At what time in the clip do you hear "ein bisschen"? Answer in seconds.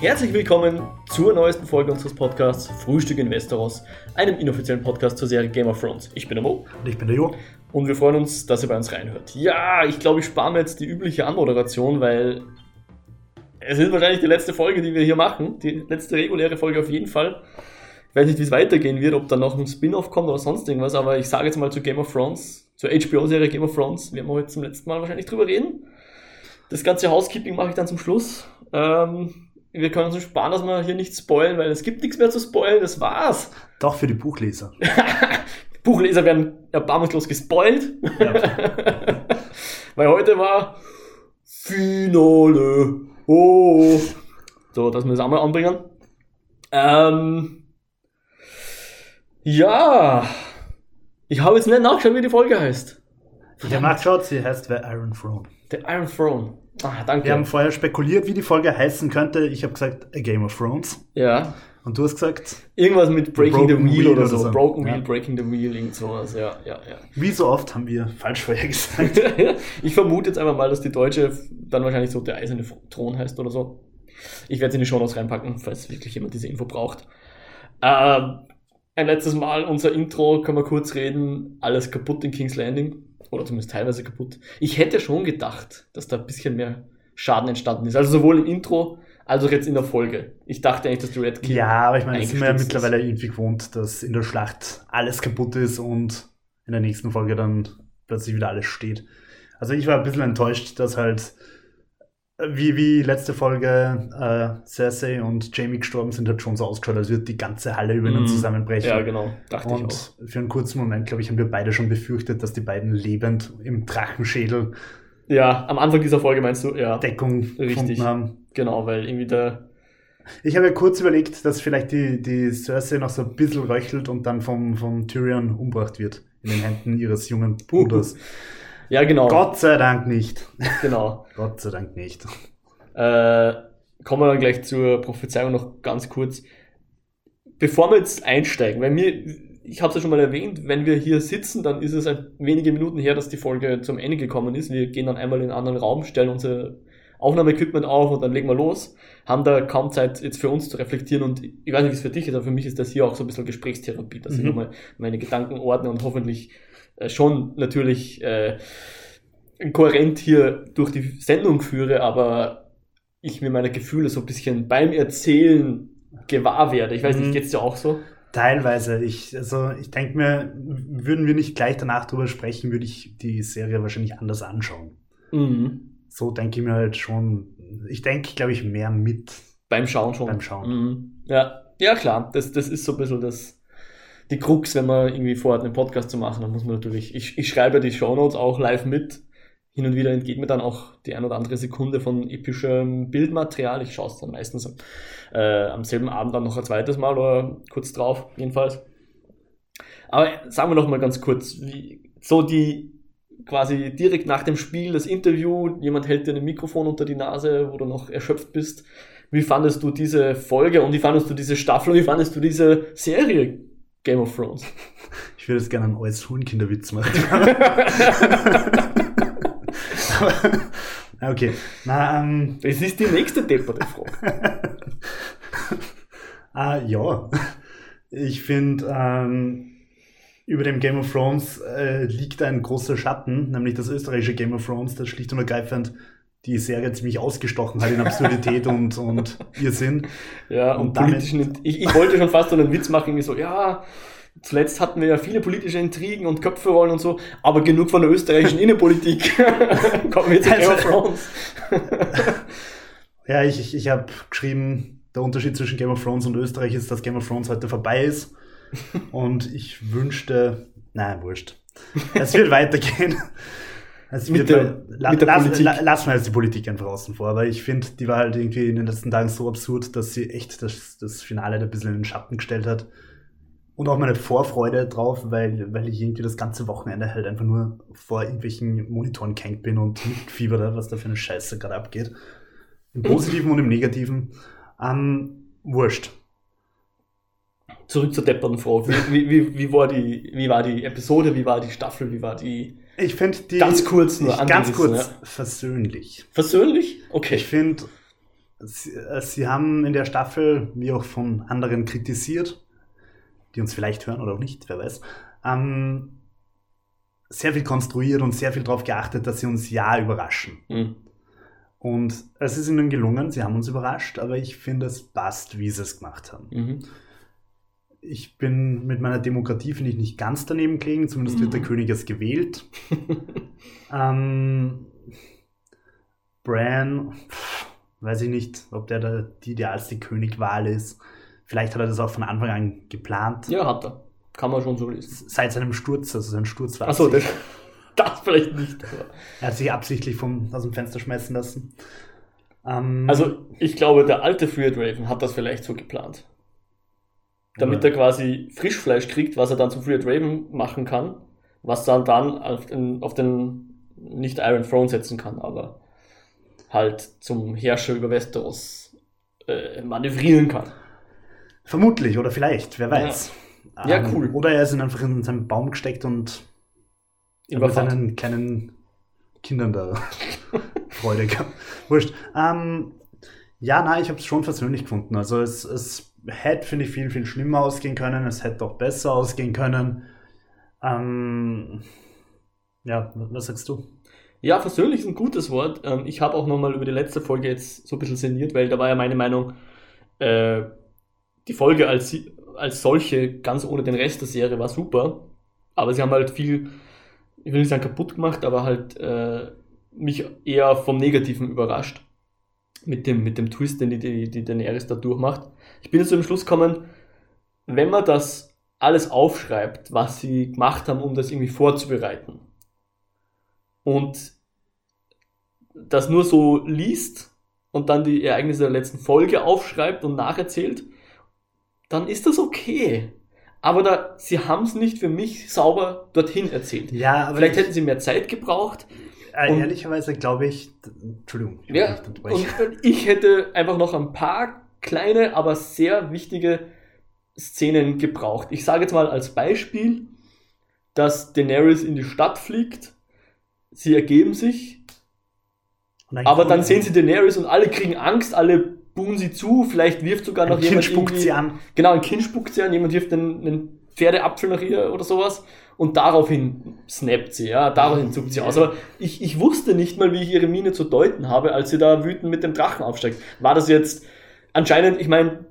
86.18-86.56, 99.98-100.22, 123.22-123.62, 153.24-153.44, 164.20-164.68, 182.92-183.20, 271.60-271.90, 387.96-388.16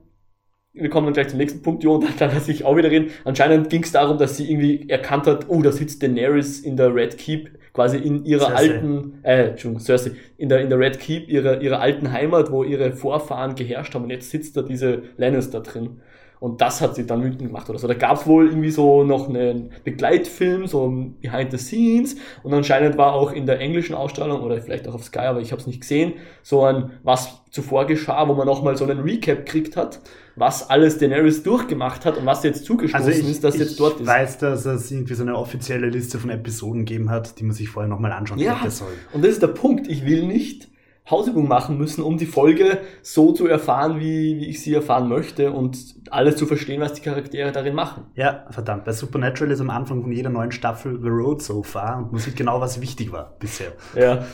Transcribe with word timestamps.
wir 0.74 0.90
kommen 0.90 1.06
dann 1.06 1.13
gleich 1.13 1.30
zum 1.30 1.38
nächsten 1.38 1.62
Punkt, 1.62 1.84
Jo, 1.84 1.96
und 1.96 2.22
dann, 2.22 2.34
lasse 2.34 2.51
ich 2.51 2.66
auch 2.66 2.75
wieder 2.75 2.90
reden. 2.90 3.12
Anscheinend 3.24 3.69
ging 3.69 3.84
es 3.84 3.92
darum, 3.92 4.18
dass 4.18 4.38
sie 4.38 4.50
irgendwie 4.50 4.90
erkannt 4.90 5.28
hat, 5.28 5.46
oh, 5.48 5.62
da 5.62 5.72
sitzt 5.72 6.01
Daenerys 6.01 6.60
in 6.60 6.78
der 6.78 6.94
Red 6.94 7.18
Keep, 7.18 7.50
quasi 7.74 7.98
in 7.98 8.25
ihrer 8.25 8.48
Cersei. 8.48 8.74
alten, 8.74 9.19
äh, 9.24 9.50
Entschuldigung, 9.50 9.84
Cersei, 9.84 10.12
in 10.38 10.50
der, 10.50 10.62
in 10.62 10.69
der 10.69 10.80
Red 10.80 11.00
Keep, 11.00 11.30
ihrer, 11.30 11.62
ihrer 11.62 11.80
alten 11.80 12.12
Heimat, 12.12 12.51
wo 12.51 12.63
ihre 12.63 12.94
Vorfahren 12.94 13.56
geherrscht 13.56 13.94
haben 13.96 14.04
und 14.04 14.10
jetzt 14.10 14.30
sitzt 14.30 14.57
da 14.57 14.62
diese 14.62 15.04
Lannister 15.18 15.62
drin. 15.62 16.01
Und 16.39 16.62
das 16.62 16.80
hat 16.80 16.95
sie 16.95 17.06
dann 17.06 17.21
wütend 17.21 17.39
gemacht 17.39 17.69
oder 17.69 17.80
so. 17.80 17.88
Da 17.88 17.94
gab 17.95 18.18
es 18.21 18.25
wohl 18.25 18.47
irgendwie 18.47 18.71
so 18.71 19.03
noch 19.03 19.27
einen 19.27 19.71
Begleitfilm, 19.83 20.68
so 20.68 20.88
ein 20.88 21.15
Behind 21.19 21.51
the 21.51 21.57
Scenes. 21.57 22.15
Und 22.44 22.53
anscheinend 22.53 22.97
war 22.97 23.13
auch 23.13 23.33
in 23.33 23.45
der 23.45 23.59
englischen 23.59 23.94
Ausstrahlung 23.94 24.41
oder 24.41 24.62
vielleicht 24.62 24.88
auch 24.88 24.94
auf 24.95 25.03
Sky, 25.03 25.19
aber 25.19 25.41
ich 25.41 25.51
habe 25.51 25.59
es 25.59 25.68
nicht 25.68 25.81
gesehen, 25.81 26.13
so 26.41 26.63
ein 26.63 26.91
was 27.03 27.41
zuvor 27.51 27.86
geschah, 27.88 28.25
wo 28.30 28.33
man 28.36 28.45
nochmal 28.47 28.77
so 28.77 28.86
einen 28.86 29.00
Recap 29.01 29.45
gekriegt 29.45 29.75
hat, 29.75 30.00
was 30.38 30.69
alles 30.69 30.97
Daenerys 30.97 31.44
durchgemacht 31.44 32.06
hat 32.06 32.18
und 32.18 32.25
was 32.25 32.44
jetzt 32.44 32.63
zugestoßen 32.63 33.06
Also 33.07 33.19
ich, 33.19 33.30
ist, 33.30 33.44
dass 33.44 33.56
ich 33.56 33.62
jetzt 33.62 33.80
dort 33.80 34.00
ist. 34.00 34.07
weiß, 34.07 34.38
dass 34.38 34.65
es 34.65 34.89
irgendwie 34.91 35.15
so 35.15 35.24
eine 35.24 35.36
offizielle 35.36 35.89
Liste 35.89 36.19
von 36.19 36.30
Episoden 36.30 36.86
gegeben 36.86 37.09
hat, 37.09 37.38
die 37.39 37.44
man 37.44 37.53
sich 37.53 37.68
vorher 37.68 37.89
nochmal 37.89 38.13
anschauen 38.13 38.39
Ja. 38.39 38.62
hätte 38.62 38.71
sollen. 38.71 38.94
Und 39.12 39.24
das 39.25 39.31
ist 39.31 39.41
der 39.41 39.47
Punkt. 39.47 39.88
Ich 39.89 40.06
will 40.06 40.25
nicht 40.25 40.69
Hausübung 41.09 41.47
machen 41.47 41.77
müssen, 41.77 42.03
um 42.03 42.17
die 42.17 42.25
Folge 42.25 42.79
so 43.01 43.31
zu 43.31 43.48
erfahren, 43.48 44.00
wie, 44.00 44.38
wie 44.39 44.45
ich 44.50 44.62
sie 44.62 44.74
erfahren 44.74 45.07
möchte 45.10 45.51
und 45.51 45.77
alles 46.12 46.36
zu 46.36 46.45
verstehen, 46.45 46.81
was 46.81 46.93
die 46.93 47.01
Charaktere 47.01 47.51
darin 47.51 47.74
machen. 47.75 48.03
Ja, 48.15 48.45
verdammt. 48.50 48.86
Bei 48.86 48.91
Supernatural 48.91 49.51
ist 49.51 49.62
am 49.62 49.69
Anfang 49.69 50.01
von 50.01 50.12
jeder 50.12 50.29
neuen 50.29 50.51
Staffel 50.51 51.00
The 51.01 51.10
Road 51.10 51.41
So 51.41 51.63
Far 51.63 51.98
und 51.98 52.12
man 52.12 52.22
sieht 52.22 52.36
genau, 52.36 52.62
was 52.62 52.81
wichtig 52.81 53.12
war 53.12 53.36
bisher. 53.39 53.72
Ja. 53.95 54.25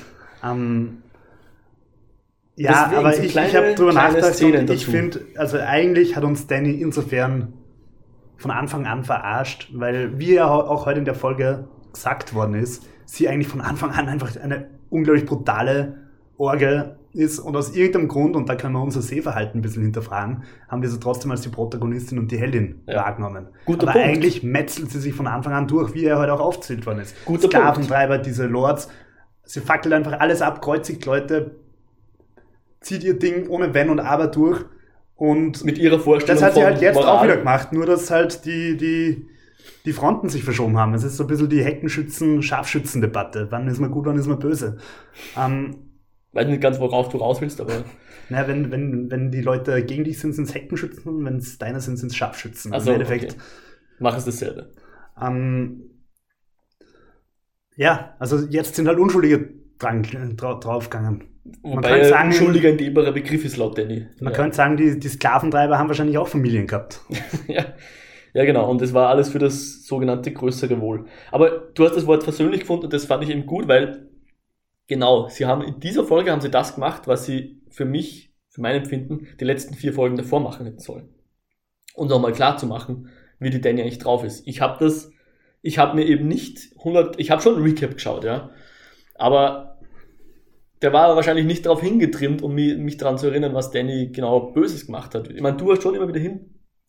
Ähm, 0.44 0.98
ja, 2.58 2.86
Deswegen 2.86 3.00
aber 3.00 3.18
ich, 3.24 3.32
kleine- 3.32 3.48
ich 3.50 3.56
habe 3.56 3.76
drüber 3.76 3.94
nachgedacht 3.94 4.42
und 4.42 4.70
ich 4.70 4.86
finde, 4.86 5.22
also 5.38 5.58
eigentlich 5.58 6.16
hat 6.16 6.24
uns 6.24 6.48
Danny 6.48 6.72
insofern 6.82 7.54
von 8.38 8.52
Anfang 8.52 8.86
an 8.86 9.04
verarscht, 9.04 9.70
weil 9.74 10.20
wie 10.20 10.34
ja 10.36 10.48
auch 10.50 10.86
heute 10.86 11.00
in 11.00 11.06
der 11.06 11.16
Folge 11.16 11.68
gesagt 11.94 12.34
worden 12.34 12.56
ist, 12.56 12.84
sie 13.06 13.28
eigentlich 13.30 13.48
von 13.48 13.62
Anfang 13.62 13.92
an 13.92 14.08
einfach 14.08 14.36
eine 14.42 14.70
unglaublich 14.90 15.26
brutale 15.26 16.05
Orge 16.38 16.98
ist 17.14 17.40
und 17.40 17.56
aus 17.56 17.74
irgendeinem 17.76 18.10
Grund, 18.10 18.36
und 18.36 18.50
da 18.50 18.56
können 18.56 18.74
wir 18.74 18.82
unser 18.82 19.02
Sehverhalten 19.02 19.60
ein 19.60 19.62
bisschen 19.62 19.84
hinterfragen, 19.84 20.44
haben 20.68 20.82
wir 20.82 20.90
sie 20.90 21.00
trotzdem 21.00 21.32
als 21.32 21.42
die 21.42 21.50
Protagonistin 21.50 22.20
und 22.20 22.30
die 22.32 22.38
Heldin 22.38 22.82
Ja. 22.88 22.98
wahrgenommen. 23.04 23.48
Guter 23.66 23.84
Aber 23.84 23.94
Punkt. 23.94 24.08
eigentlich 24.08 24.44
metzelt 24.44 24.92
sie 24.92 25.00
sich 25.00 25.14
von 25.14 25.28
Anfang 25.28 25.54
an 25.54 25.68
durch, 25.68 25.94
wie 25.94 26.04
er 26.06 26.20
heute 26.20 26.34
auch 26.34 26.42
aufzählt 26.42 26.86
worden 26.86 27.00
ist. 27.00 27.16
Guter 27.26 27.48
Sklaventreiber, 27.48 28.18
diese 28.18 28.48
Lords, 28.48 28.90
sie 29.46 29.62
fackelt 29.62 29.94
einfach 29.94 30.20
alles 30.20 30.42
ab, 30.42 30.62
kreuzigt 30.62 31.06
Leute, 31.06 31.56
zieht 32.82 33.04
ihr 33.06 33.18
Ding 33.18 33.48
ohne 33.48 33.74
Wenn 33.74 33.90
und 33.90 34.00
Aber 34.02 34.28
durch 34.28 34.66
und 35.16 35.64
Mit 35.64 35.78
ihrer 35.78 36.00
Vorstellung 36.00 36.42
das 36.42 36.46
hat 36.46 36.56
sie 36.56 36.64
halt 36.66 36.82
jetzt 36.82 36.96
Moral. 36.96 37.10
auch 37.18 37.24
wieder 37.24 37.38
gemacht, 37.38 37.72
nur 37.72 37.86
dass 37.86 38.12
halt 38.12 38.44
die, 38.44 38.76
die, 38.76 39.26
die 39.86 39.94
Fronten 39.94 40.28
sich 40.28 40.44
verschoben 40.44 40.78
haben. 40.78 40.94
Es 40.94 41.06
ist 41.06 41.16
so 41.16 41.24
ein 41.24 41.28
bisschen 41.28 41.48
die 41.48 41.64
Heckenschützen-Scharfschützen-Debatte. 41.64 43.48
Wann 43.50 43.68
ist 43.68 43.80
man 43.80 43.92
gut, 43.92 44.06
wann 44.06 44.18
ist 44.18 44.28
man 44.28 44.40
böse? 44.40 44.78
Ähm, 45.38 45.76
Weiß 46.36 46.48
nicht 46.48 46.62
ganz, 46.62 46.80
worauf 46.82 47.08
du 47.08 47.18
raus 47.18 47.40
willst, 47.40 47.62
aber 47.62 47.86
na, 48.30 48.46
wenn, 48.46 48.70
wenn, 48.70 49.10
wenn 49.10 49.32
die 49.32 49.42
Leute 49.42 49.84
gegen 49.86 50.04
dich 50.04 50.20
sind, 50.20 50.34
sind 50.34 50.50
es 50.50 50.54
Heckenschützen, 50.54 51.04
und 51.06 51.24
wenn 51.24 51.38
es 51.38 51.58
deine 51.58 51.80
sind, 51.80 51.96
sind 51.96 52.12
es 52.12 52.16
Scharfschützen. 52.18 52.74
also, 52.74 52.90
Im 52.90 52.96
Endeffekt. 52.96 53.32
okay. 53.32 53.42
mach 54.00 54.18
es 54.18 54.26
dasselbe. 54.26 54.74
Ähm, 55.22 55.92
ja, 57.78 58.16
also 58.20 58.38
jetzt 58.50 58.76
sind 58.76 58.88
halt 58.90 59.00
Unschuldige 59.00 59.50
dran, 59.80 60.04
dra 60.36 60.56
draufgegangen. 60.56 61.24
Man 61.64 61.78
Wobei 61.78 62.02
ein 62.02 62.10
sagen- 62.10 62.30
Unschuldiger 62.30 62.68
ein 62.70 62.78
dehnbarer 62.78 63.14
Begriff 63.14 63.46
ist 63.46 63.56
laut 63.56 63.78
Danny. 63.78 64.08
Man 64.20 64.34
ja. 64.34 64.38
könnte 64.38 64.58
sagen, 64.58 64.76
die, 64.76 65.00
die 65.00 65.08
Sklaventreiber 65.08 65.78
haben 65.78 65.88
wahrscheinlich 65.88 66.18
auch 66.18 66.28
Familien 66.28 66.68
gehabt. 66.68 67.00
ja. 67.48 67.64
ja, 68.34 68.44
genau. 68.44 68.70
Und 68.70 68.82
das 68.82 68.94
war 68.94 69.08
alles 69.08 69.30
für 69.30 69.40
das 69.40 69.86
sogenannte 69.86 70.34
größere 70.34 70.82
Wohl. 70.82 71.06
Aber 71.32 71.50
du 71.74 71.86
hast 71.86 71.96
das 71.96 72.08
Wort 72.08 72.24
versöhnlich 72.24 72.62
gefunden 72.62 72.86
und 72.86 72.94
das 72.94 73.06
fand 73.06 73.24
ich 73.24 73.30
eben 73.30 73.46
gut, 73.46 73.70
weil 73.70 74.10
genau, 74.88 75.28
sie 75.30 75.46
haben 75.46 75.62
in 75.62 75.80
dieser 75.80 76.06
Folge 76.06 76.32
haben 76.32 76.42
sie 76.42 76.52
das 76.52 76.76
gemacht, 76.76 77.08
was 77.08 77.26
sie 77.26 77.62
für 77.70 77.86
mich 77.86 78.34
für 78.56 78.62
mein 78.62 78.78
Empfinden, 78.78 79.28
die 79.38 79.44
letzten 79.44 79.74
vier 79.74 79.92
Folgen 79.92 80.16
davor 80.16 80.40
machen 80.40 80.66
hätten 80.66 80.80
sollen. 80.80 81.10
Und 81.94 82.12
auch 82.14 82.22
mal 82.22 82.32
klar 82.32 82.58
zu 82.58 82.68
machen, 82.68 83.10
wie 83.38 83.50
die 83.50 83.60
Danny 83.60 83.82
eigentlich 83.82 84.00
drauf 84.00 84.24
ist. 84.24 84.48
Ich 84.48 84.62
habe 84.62 84.78
das, 84.80 85.12
ich 85.62 85.78
habe 85.78 85.96
mir 85.96 86.06
eben 86.06 86.30
nicht 86.30 86.72
100, 86.78 87.20
ich 87.20 87.32
habe 87.32 87.42
schon 87.42 87.62
Recap 87.62 87.96
geschaut, 87.96 88.24
ja. 88.24 88.52
Aber 89.16 89.80
der 90.82 90.94
war 90.94 91.16
wahrscheinlich 91.18 91.46
nicht 91.46 91.66
darauf 91.66 91.82
hingetrimmt, 91.82 92.42
um 92.42 92.54
mich, 92.54 92.78
mich 92.78 92.96
daran 92.96 93.18
zu 93.18 93.28
erinnern, 93.28 93.54
was 93.54 93.72
Danny 93.72 94.08
genau 94.14 94.52
Böses 94.52 94.86
gemacht 94.86 95.16
hat. 95.16 95.30
Ich 95.30 95.42
meine, 95.42 95.58
du 95.58 95.72
hast 95.72 95.84
schon 95.84 95.96
immer 95.96 96.08
wieder 96.08 96.20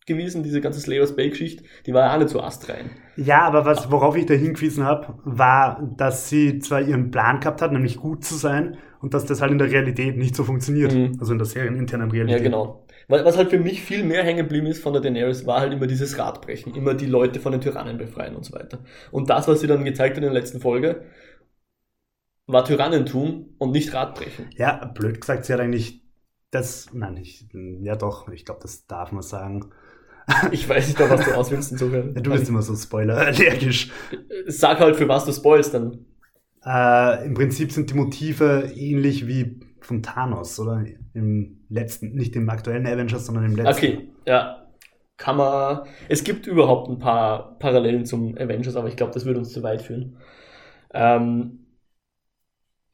hingewiesen, 0.07 0.43
diese 0.43 0.61
ganze 0.61 0.81
Slayers 0.81 1.17
Bay-Geschichte, 1.17 1.65
die 1.85 1.93
war 1.93 2.07
ja 2.07 2.11
alle 2.11 2.27
zu 2.27 2.41
astrein. 2.41 2.91
Ja, 3.17 3.41
aber 3.41 3.65
was, 3.65 3.91
worauf 3.91 4.17
ich 4.17 4.27
da 4.27 4.35
hingewiesen 4.35 4.85
habe, 4.85 5.19
war, 5.25 5.83
dass 5.97 6.29
sie 6.29 6.59
zwar 6.61 6.81
ihren 6.81 7.11
Plan 7.11 7.41
gehabt 7.41 7.63
hat, 7.63 7.73
nämlich 7.73 7.97
gut 7.97 8.25
zu 8.25 8.35
sein, 8.35 8.77
und 9.01 9.15
dass 9.15 9.27
das 9.27 9.41
halt 9.41 9.53
in 9.53 9.59
der 9.59 9.71
Realität 9.71 10.17
nicht 10.17 10.35
so 10.35 10.45
funktioniert. 10.45 10.93
Mhm. 10.93 11.17
Also 11.21 11.33
in 11.33 11.39
der 11.39 11.47
serieninternen 11.47 12.11
Realität. 12.11 12.41
Ja, 12.41 12.45
genau. 12.45 12.87
Was 13.09 13.25
was 13.25 13.37
halt 13.37 13.51
für 13.51 13.59
mich 13.59 13.83
viel 13.83 14.03
mehr 14.03 14.25
hängen 14.25 14.39
geblieben 14.39 14.67
ist 14.67 14.83
von 14.83 14.93
der 14.93 15.03
Daenerys, 15.03 15.47
war 15.47 15.61
halt 15.61 15.73
immer 15.73 15.87
dieses 15.87 16.19
Radbrechen, 16.19 16.75
immer 16.75 16.95
die 16.95 17.07
Leute 17.07 17.39
von 17.39 17.53
den 17.53 17.61
Tyrannen 17.61 17.99
befreien 17.99 18.35
und 18.35 18.45
so 18.45 18.53
weiter. 18.55 18.81
Und 19.13 19.31
das, 19.31 19.47
was 19.47 19.61
sie 19.61 19.67
dann 19.67 19.85
gezeigt 19.85 20.17
hat 20.17 20.25
in 20.25 20.31
der 20.31 20.33
letzten 20.33 20.61
Folge, 20.61 21.05
war 22.47 22.65
Tyrannentum 22.65 23.55
und 23.59 23.71
nicht 23.73 23.95
Radbrechen. 23.95 24.51
Ja, 24.57 24.85
blöd 24.87 25.21
gesagt, 25.21 25.45
sie 25.45 25.53
hat 25.53 25.61
eigentlich 25.61 26.03
das, 26.51 26.93
nein, 26.93 27.17
ich, 27.17 27.47
ja 27.83 27.97
doch, 27.97 28.29
ich 28.29 28.45
glaube, 28.45 28.61
das 28.63 28.87
darf 28.87 29.13
man 29.13 29.23
sagen. 29.23 29.71
Ich 30.51 30.69
weiß 30.69 30.89
nicht, 30.89 30.99
was 30.99 31.25
du 31.25 31.35
aus 31.35 31.51
willst 31.51 31.73
insofern. 31.73 32.15
Ja, 32.15 32.21
du 32.21 32.33
bist 32.33 32.49
immer 32.49 32.63
so 32.63 32.75
spoiler-allergisch. 32.75 33.91
Sag 34.47 34.81
halt, 34.81 34.97
für 34.97 35.09
was 35.09 35.25
du 35.25 35.33
spoilst, 35.33 35.75
dann. 35.75 36.05
Äh, 36.65 37.27
Im 37.27 37.35
Prinzip 37.35 37.71
sind 37.73 37.91
die 37.91 37.95
Motive 37.95 38.73
ähnlich 38.75 39.27
wie 39.27 39.61
von 39.81 40.03
Thanos, 40.03 40.59
oder? 40.59 40.85
Im 41.15 41.61
letzten, 41.69 42.13
nicht 42.15 42.35
im 42.35 42.49
aktuellen 42.51 42.87
Avengers, 42.87 43.27
sondern 43.27 43.45
im 43.45 43.57
letzten. 43.57 43.73
Okay, 43.73 44.09
ja. 44.27 44.63
Kann 45.17 45.37
man. 45.37 45.87
Es 46.09 46.25
gibt 46.25 46.47
überhaupt 46.47 46.91
ein 46.91 46.99
paar 46.99 47.59
Parallelen 47.59 48.05
zum 48.05 48.37
Avengers, 48.37 48.77
aber 48.77 48.89
ich 48.89 48.97
glaube, 48.97 49.13
das 49.13 49.25
würde 49.25 49.39
uns 49.39 49.53
zu 49.53 49.63
weit 49.63 49.81
führen. 49.81 50.19
Ähm, 50.93 51.66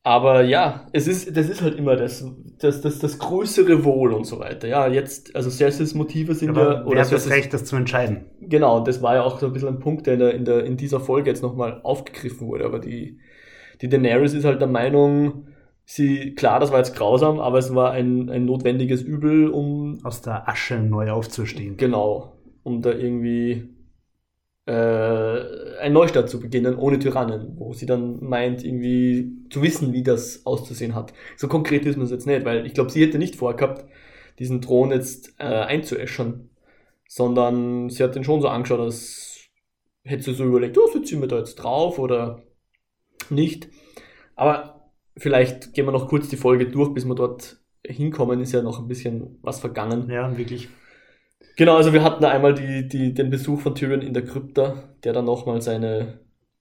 aber 0.05 0.43
ja, 0.43 0.87
es 0.93 1.07
ist, 1.07 1.37
das 1.37 1.49
ist 1.49 1.63
halt 1.63 1.77
immer 1.77 1.95
das, 1.95 2.25
das, 2.59 2.81
das, 2.81 2.99
das 2.99 3.19
größere 3.19 3.85
Wohl 3.85 4.13
und 4.13 4.25
so 4.25 4.41
weiter. 4.41 4.67
Ja, 4.67 4.89
jetzt, 4.89 5.35
also 5.37 5.49
Celsius 5.49 5.95
Motive 5.95 6.35
sind 6.35 6.51
Aber 6.51 6.81
ja, 6.81 6.85
wer 6.87 7.05
hat 7.05 7.13
das 7.13 7.31
Recht, 7.31 7.53
das 7.53 7.65
zu 7.65 7.77
entscheiden? 7.77 8.27
Genau, 8.41 8.81
das 8.81 9.01
war 9.01 9.15
ja 9.15 9.23
auch 9.23 9.39
so 9.39 9.47
ein 9.47 9.53
bisschen 9.53 9.69
ein 9.69 9.79
Punkt, 9.79 10.07
der 10.09 10.15
in, 10.15 10.21
der, 10.21 10.35
in, 10.35 10.45
der, 10.45 10.65
in 10.65 10.77
dieser 10.77 10.99
Folge 10.99 11.31
jetzt 11.31 11.43
nochmal 11.43 11.81
aufgegriffen 11.85 12.49
wurde. 12.49 12.65
Aber 12.65 12.81
die, 12.81 13.21
die 13.81 13.89
Daenerys 13.89 14.35
ist 14.35 14.45
halt 14.45 14.61
der 14.61 14.69
Meinung, 14.69 15.47
sie, 15.85 16.35
klar, 16.35 16.59
das 16.59 16.73
war 16.73 16.79
jetzt 16.79 16.97
grausam, 16.97 17.39
aber 17.39 17.59
es 17.59 17.73
war 17.73 17.93
ein, 17.93 18.29
ein 18.29 18.45
notwendiges 18.45 19.03
Übel, 19.03 19.49
um, 19.49 19.99
Aus 20.03 20.21
der 20.21 20.49
Asche 20.49 20.79
neu 20.79 21.13
aufzustehen. 21.13 21.77
genau, 21.77 22.33
um 22.65 22.83
da 22.83 22.91
irgendwie 22.91 23.69
äh, 24.67 25.79
ein 25.81 25.93
Neustart 25.93 26.31
zu 26.31 26.41
beginnen, 26.41 26.77
ohne 26.77 26.99
Tyrannen, 26.99 27.55
wo 27.57 27.73
sie 27.73 27.87
dann 27.87 28.23
meint, 28.23 28.65
irgendwie 28.65 29.33
zu 29.51 29.63
wissen, 29.63 29.93
wie 29.93 30.03
das 30.03 30.47
auszusehen 30.47 30.95
hat. 30.95 31.13
So 31.37 31.49
konkret 31.49 31.85
ist 31.87 31.97
man 31.97 32.05
es 32.05 32.13
jetzt 32.13 32.27
nicht, 32.27 32.45
weil 32.45 32.67
ich 32.67 32.75
glaube, 32.75 32.91
sie 32.91 33.03
hätte 33.03 33.19
nicht 33.19 33.37
vorgehabt, 33.37 33.85
diesen 34.39 34.63
Thron 34.63 34.91
jetzt 34.91 35.35
äh, 35.39 35.45
einzuäschern, 35.45 36.51
sondern 37.09 37.91
sie 37.91 38.03
hat 38.03 38.15
den 38.15 38.25
schon 38.25 38.41
so 38.41 38.49
angeschaut, 38.49 38.81
als 38.81 39.51
hätte 40.05 40.23
sie 40.23 40.35
so 40.35 40.45
überlegt, 40.45 40.79
oh, 40.79 40.87
sitzen 40.93 41.21
wir 41.21 41.29
da 41.29 41.39
jetzt 41.39 41.57
drauf 41.57 41.99
oder 41.99 42.43
nicht. 43.31 43.69
Aber 44.35 44.91
vielleicht 45.17 45.75
gehen 45.75 45.87
wir 45.87 45.93
noch 45.93 46.09
kurz 46.09 46.29
die 46.29 46.37
Folge 46.37 46.69
durch, 46.69 46.95
bis 46.95 47.05
wir 47.05 47.15
dort 47.15 47.61
hinkommen, 47.85 48.41
ist 48.41 48.53
ja 48.53 48.63
noch 48.63 48.79
ein 48.79 48.89
bisschen 48.89 49.39
was 49.43 49.61
vergangen. 49.61 50.09
Ja, 50.09 50.37
wirklich. 50.37 50.69
Genau, 51.57 51.77
also 51.77 51.93
wir 51.93 52.03
hatten 52.03 52.23
da 52.23 52.31
einmal 52.31 52.55
die, 52.55 52.89
die, 52.89 53.13
den 53.15 53.31
Besuch 53.31 53.61
von 53.61 53.75
Tyrion 53.75 54.01
in 54.03 54.15
der 54.15 54.25
Krypta, 54.25 54.85
der 55.05 55.13
dann 55.13 55.25
nochmal 55.27 55.61
seine, 55.61 56.21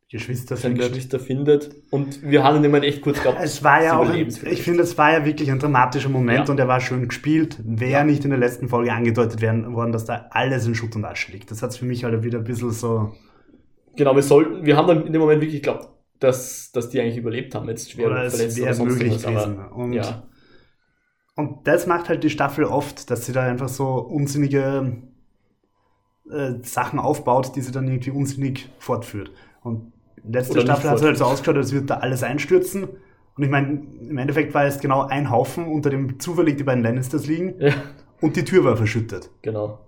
Geschwister 0.09 0.57
seine 0.57 0.75
findet. 0.75 0.89
Geschwister 0.89 1.19
findet. 1.19 1.69
Und 1.89 2.21
wir 2.29 2.43
haben 2.43 2.63
ihn 2.63 2.73
echt 2.83 3.01
kurz 3.01 3.23
gehabt. 3.23 3.39
Es 3.41 3.63
war 3.63 3.81
ja 3.81 3.97
auch, 3.97 4.09
ein, 4.09 4.27
ich 4.27 4.61
finde, 4.61 4.83
es 4.83 4.97
war 4.97 5.13
ja 5.13 5.25
wirklich 5.25 5.49
ein 5.49 5.59
dramatischer 5.59 6.09
Moment 6.09 6.47
Ja. 6.47 6.51
und 6.51 6.59
er 6.59 6.67
war 6.67 6.81
schön 6.81 7.07
gespielt. 7.07 7.57
Wäre 7.63 7.91
Ja. 7.91 8.03
nicht 8.03 8.23
in 8.25 8.31
der 8.31 8.39
letzten 8.39 8.67
Folge 8.67 8.91
angedeutet 8.91 9.39
werden, 9.41 9.73
worden, 9.73 9.93
dass 9.93 10.03
da 10.03 10.25
alles 10.31 10.67
in 10.67 10.75
Schutt 10.75 10.95
und 10.97 11.05
Asche 11.05 11.31
liegt. 11.31 11.49
Das 11.51 11.61
hat 11.63 11.69
es 11.69 11.77
für 11.77 11.85
mich 11.85 12.03
halt 12.03 12.21
wieder 12.23 12.39
ein 12.39 12.43
bisschen 12.43 12.71
so, 12.71 13.13
Genau, 13.95 14.15
wir 14.15 14.23
sollten, 14.23 14.65
wir 14.65 14.75
haben 14.77 14.87
dann 14.87 15.05
in 15.05 15.13
dem 15.13 15.21
Moment 15.21 15.41
wirklich 15.41 15.61
geglaubt, 15.61 15.89
dass, 16.19 16.71
dass 16.71 16.89
die 16.89 16.99
eigentlich 17.01 17.17
überlebt 17.17 17.55
haben, 17.55 17.67
jetzt 17.69 17.91
schwer 17.91 18.07
oder 18.07 18.23
es 18.23 18.35
verletzt 18.35 18.57
wäre 18.57 18.67
oder 18.67 18.73
sonst 18.75 18.93
möglich 18.93 19.21
gewesen. 19.21 19.59
aber 19.59 19.75
Und, 19.75 19.93
ja, 19.93 20.23
und 21.41 21.67
das 21.67 21.87
macht 21.87 22.07
halt 22.07 22.23
die 22.23 22.29
Staffel 22.29 22.65
oft, 22.65 23.09
dass 23.09 23.25
sie 23.25 23.33
da 23.33 23.41
einfach 23.41 23.67
so 23.67 23.95
unsinnige 23.95 24.97
äh, 26.31 26.53
Sachen 26.61 26.99
aufbaut, 26.99 27.55
die 27.55 27.61
sie 27.61 27.71
dann 27.71 27.87
irgendwie 27.87 28.11
unsinnig 28.11 28.69
fortführt. 28.77 29.31
Und 29.63 29.91
letzte 30.23 30.53
Oder 30.53 30.61
Staffel 30.61 30.89
hat 30.91 30.97
es 30.97 31.03
halt 31.03 31.17
so 31.17 31.25
ausgeschaut, 31.25 31.57
als 31.57 31.73
würde 31.73 31.87
da 31.87 31.95
alles 31.95 32.21
einstürzen. 32.21 32.83
Und 32.83 33.43
ich 33.43 33.49
meine, 33.49 33.81
im 34.01 34.17
Endeffekt 34.19 34.53
war 34.53 34.65
es 34.65 34.79
genau 34.79 35.07
ein 35.07 35.31
Haufen, 35.31 35.65
unter 35.65 35.89
dem 35.89 36.19
zufällig 36.19 36.57
die 36.57 36.63
beiden 36.63 36.83
Lannisters 36.83 37.25
liegen 37.25 37.55
ja, 37.59 37.73
und 38.21 38.35
die 38.35 38.43
Tür 38.43 38.63
war 38.63 38.77
verschüttet. 38.77 39.31
genau. 39.41 39.79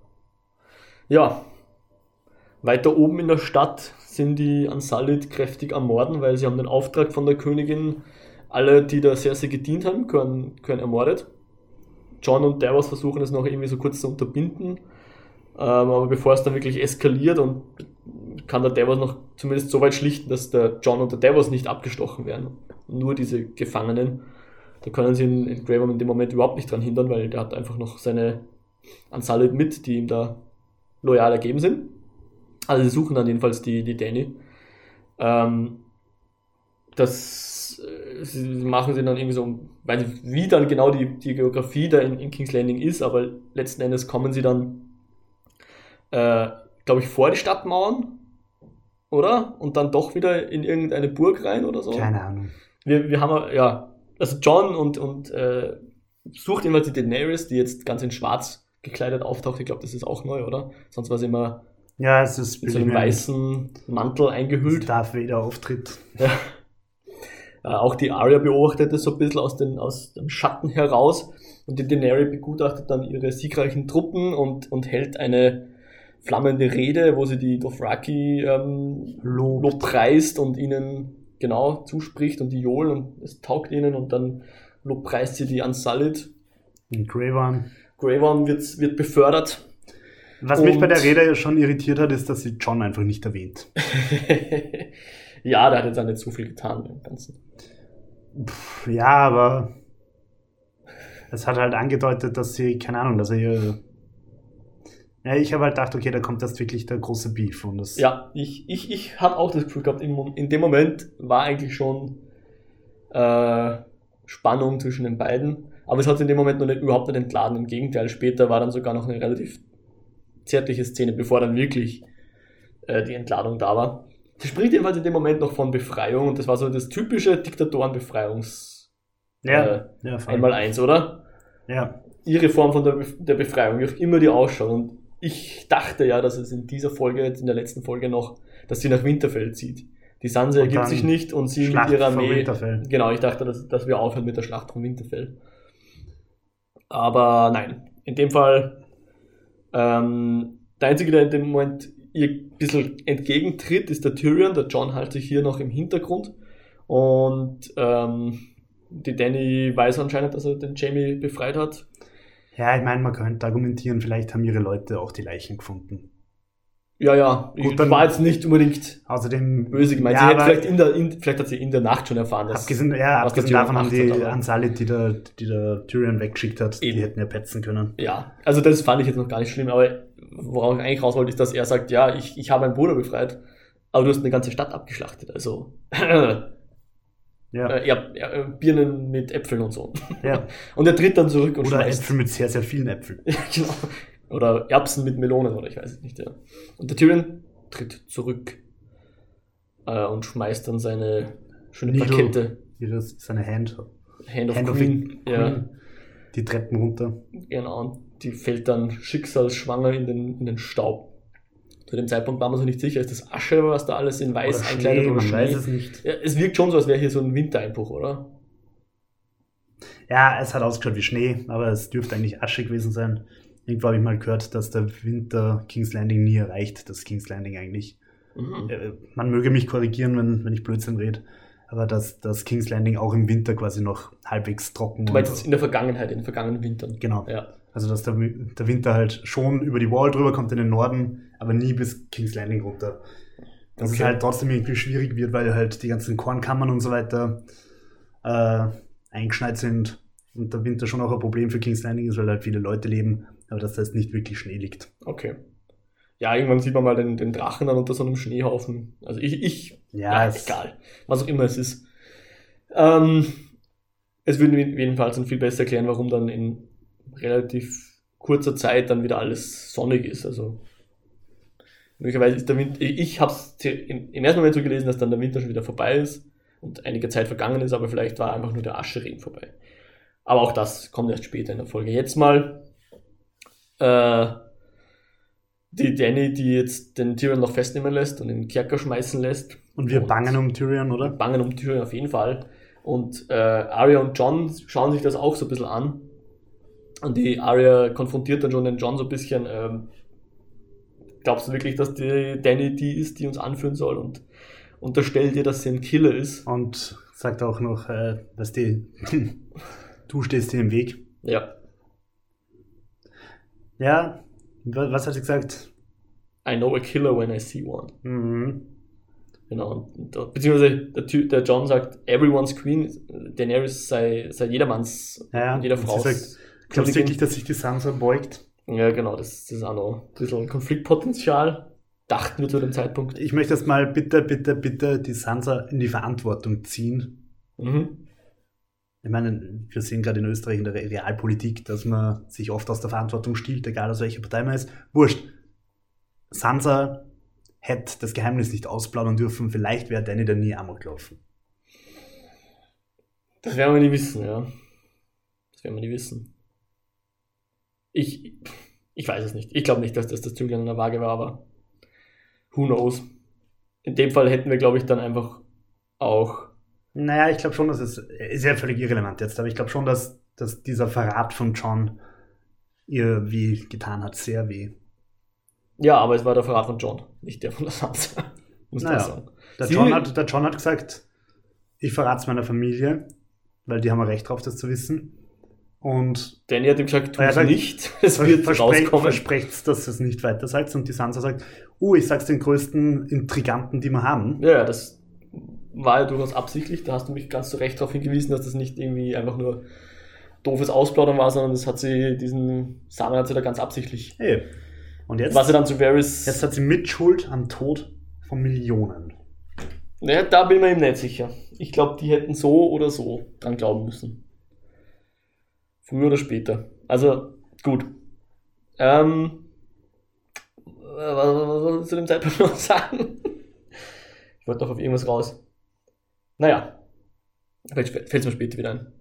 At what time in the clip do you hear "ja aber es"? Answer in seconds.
98.88-101.48, 375.78-376.24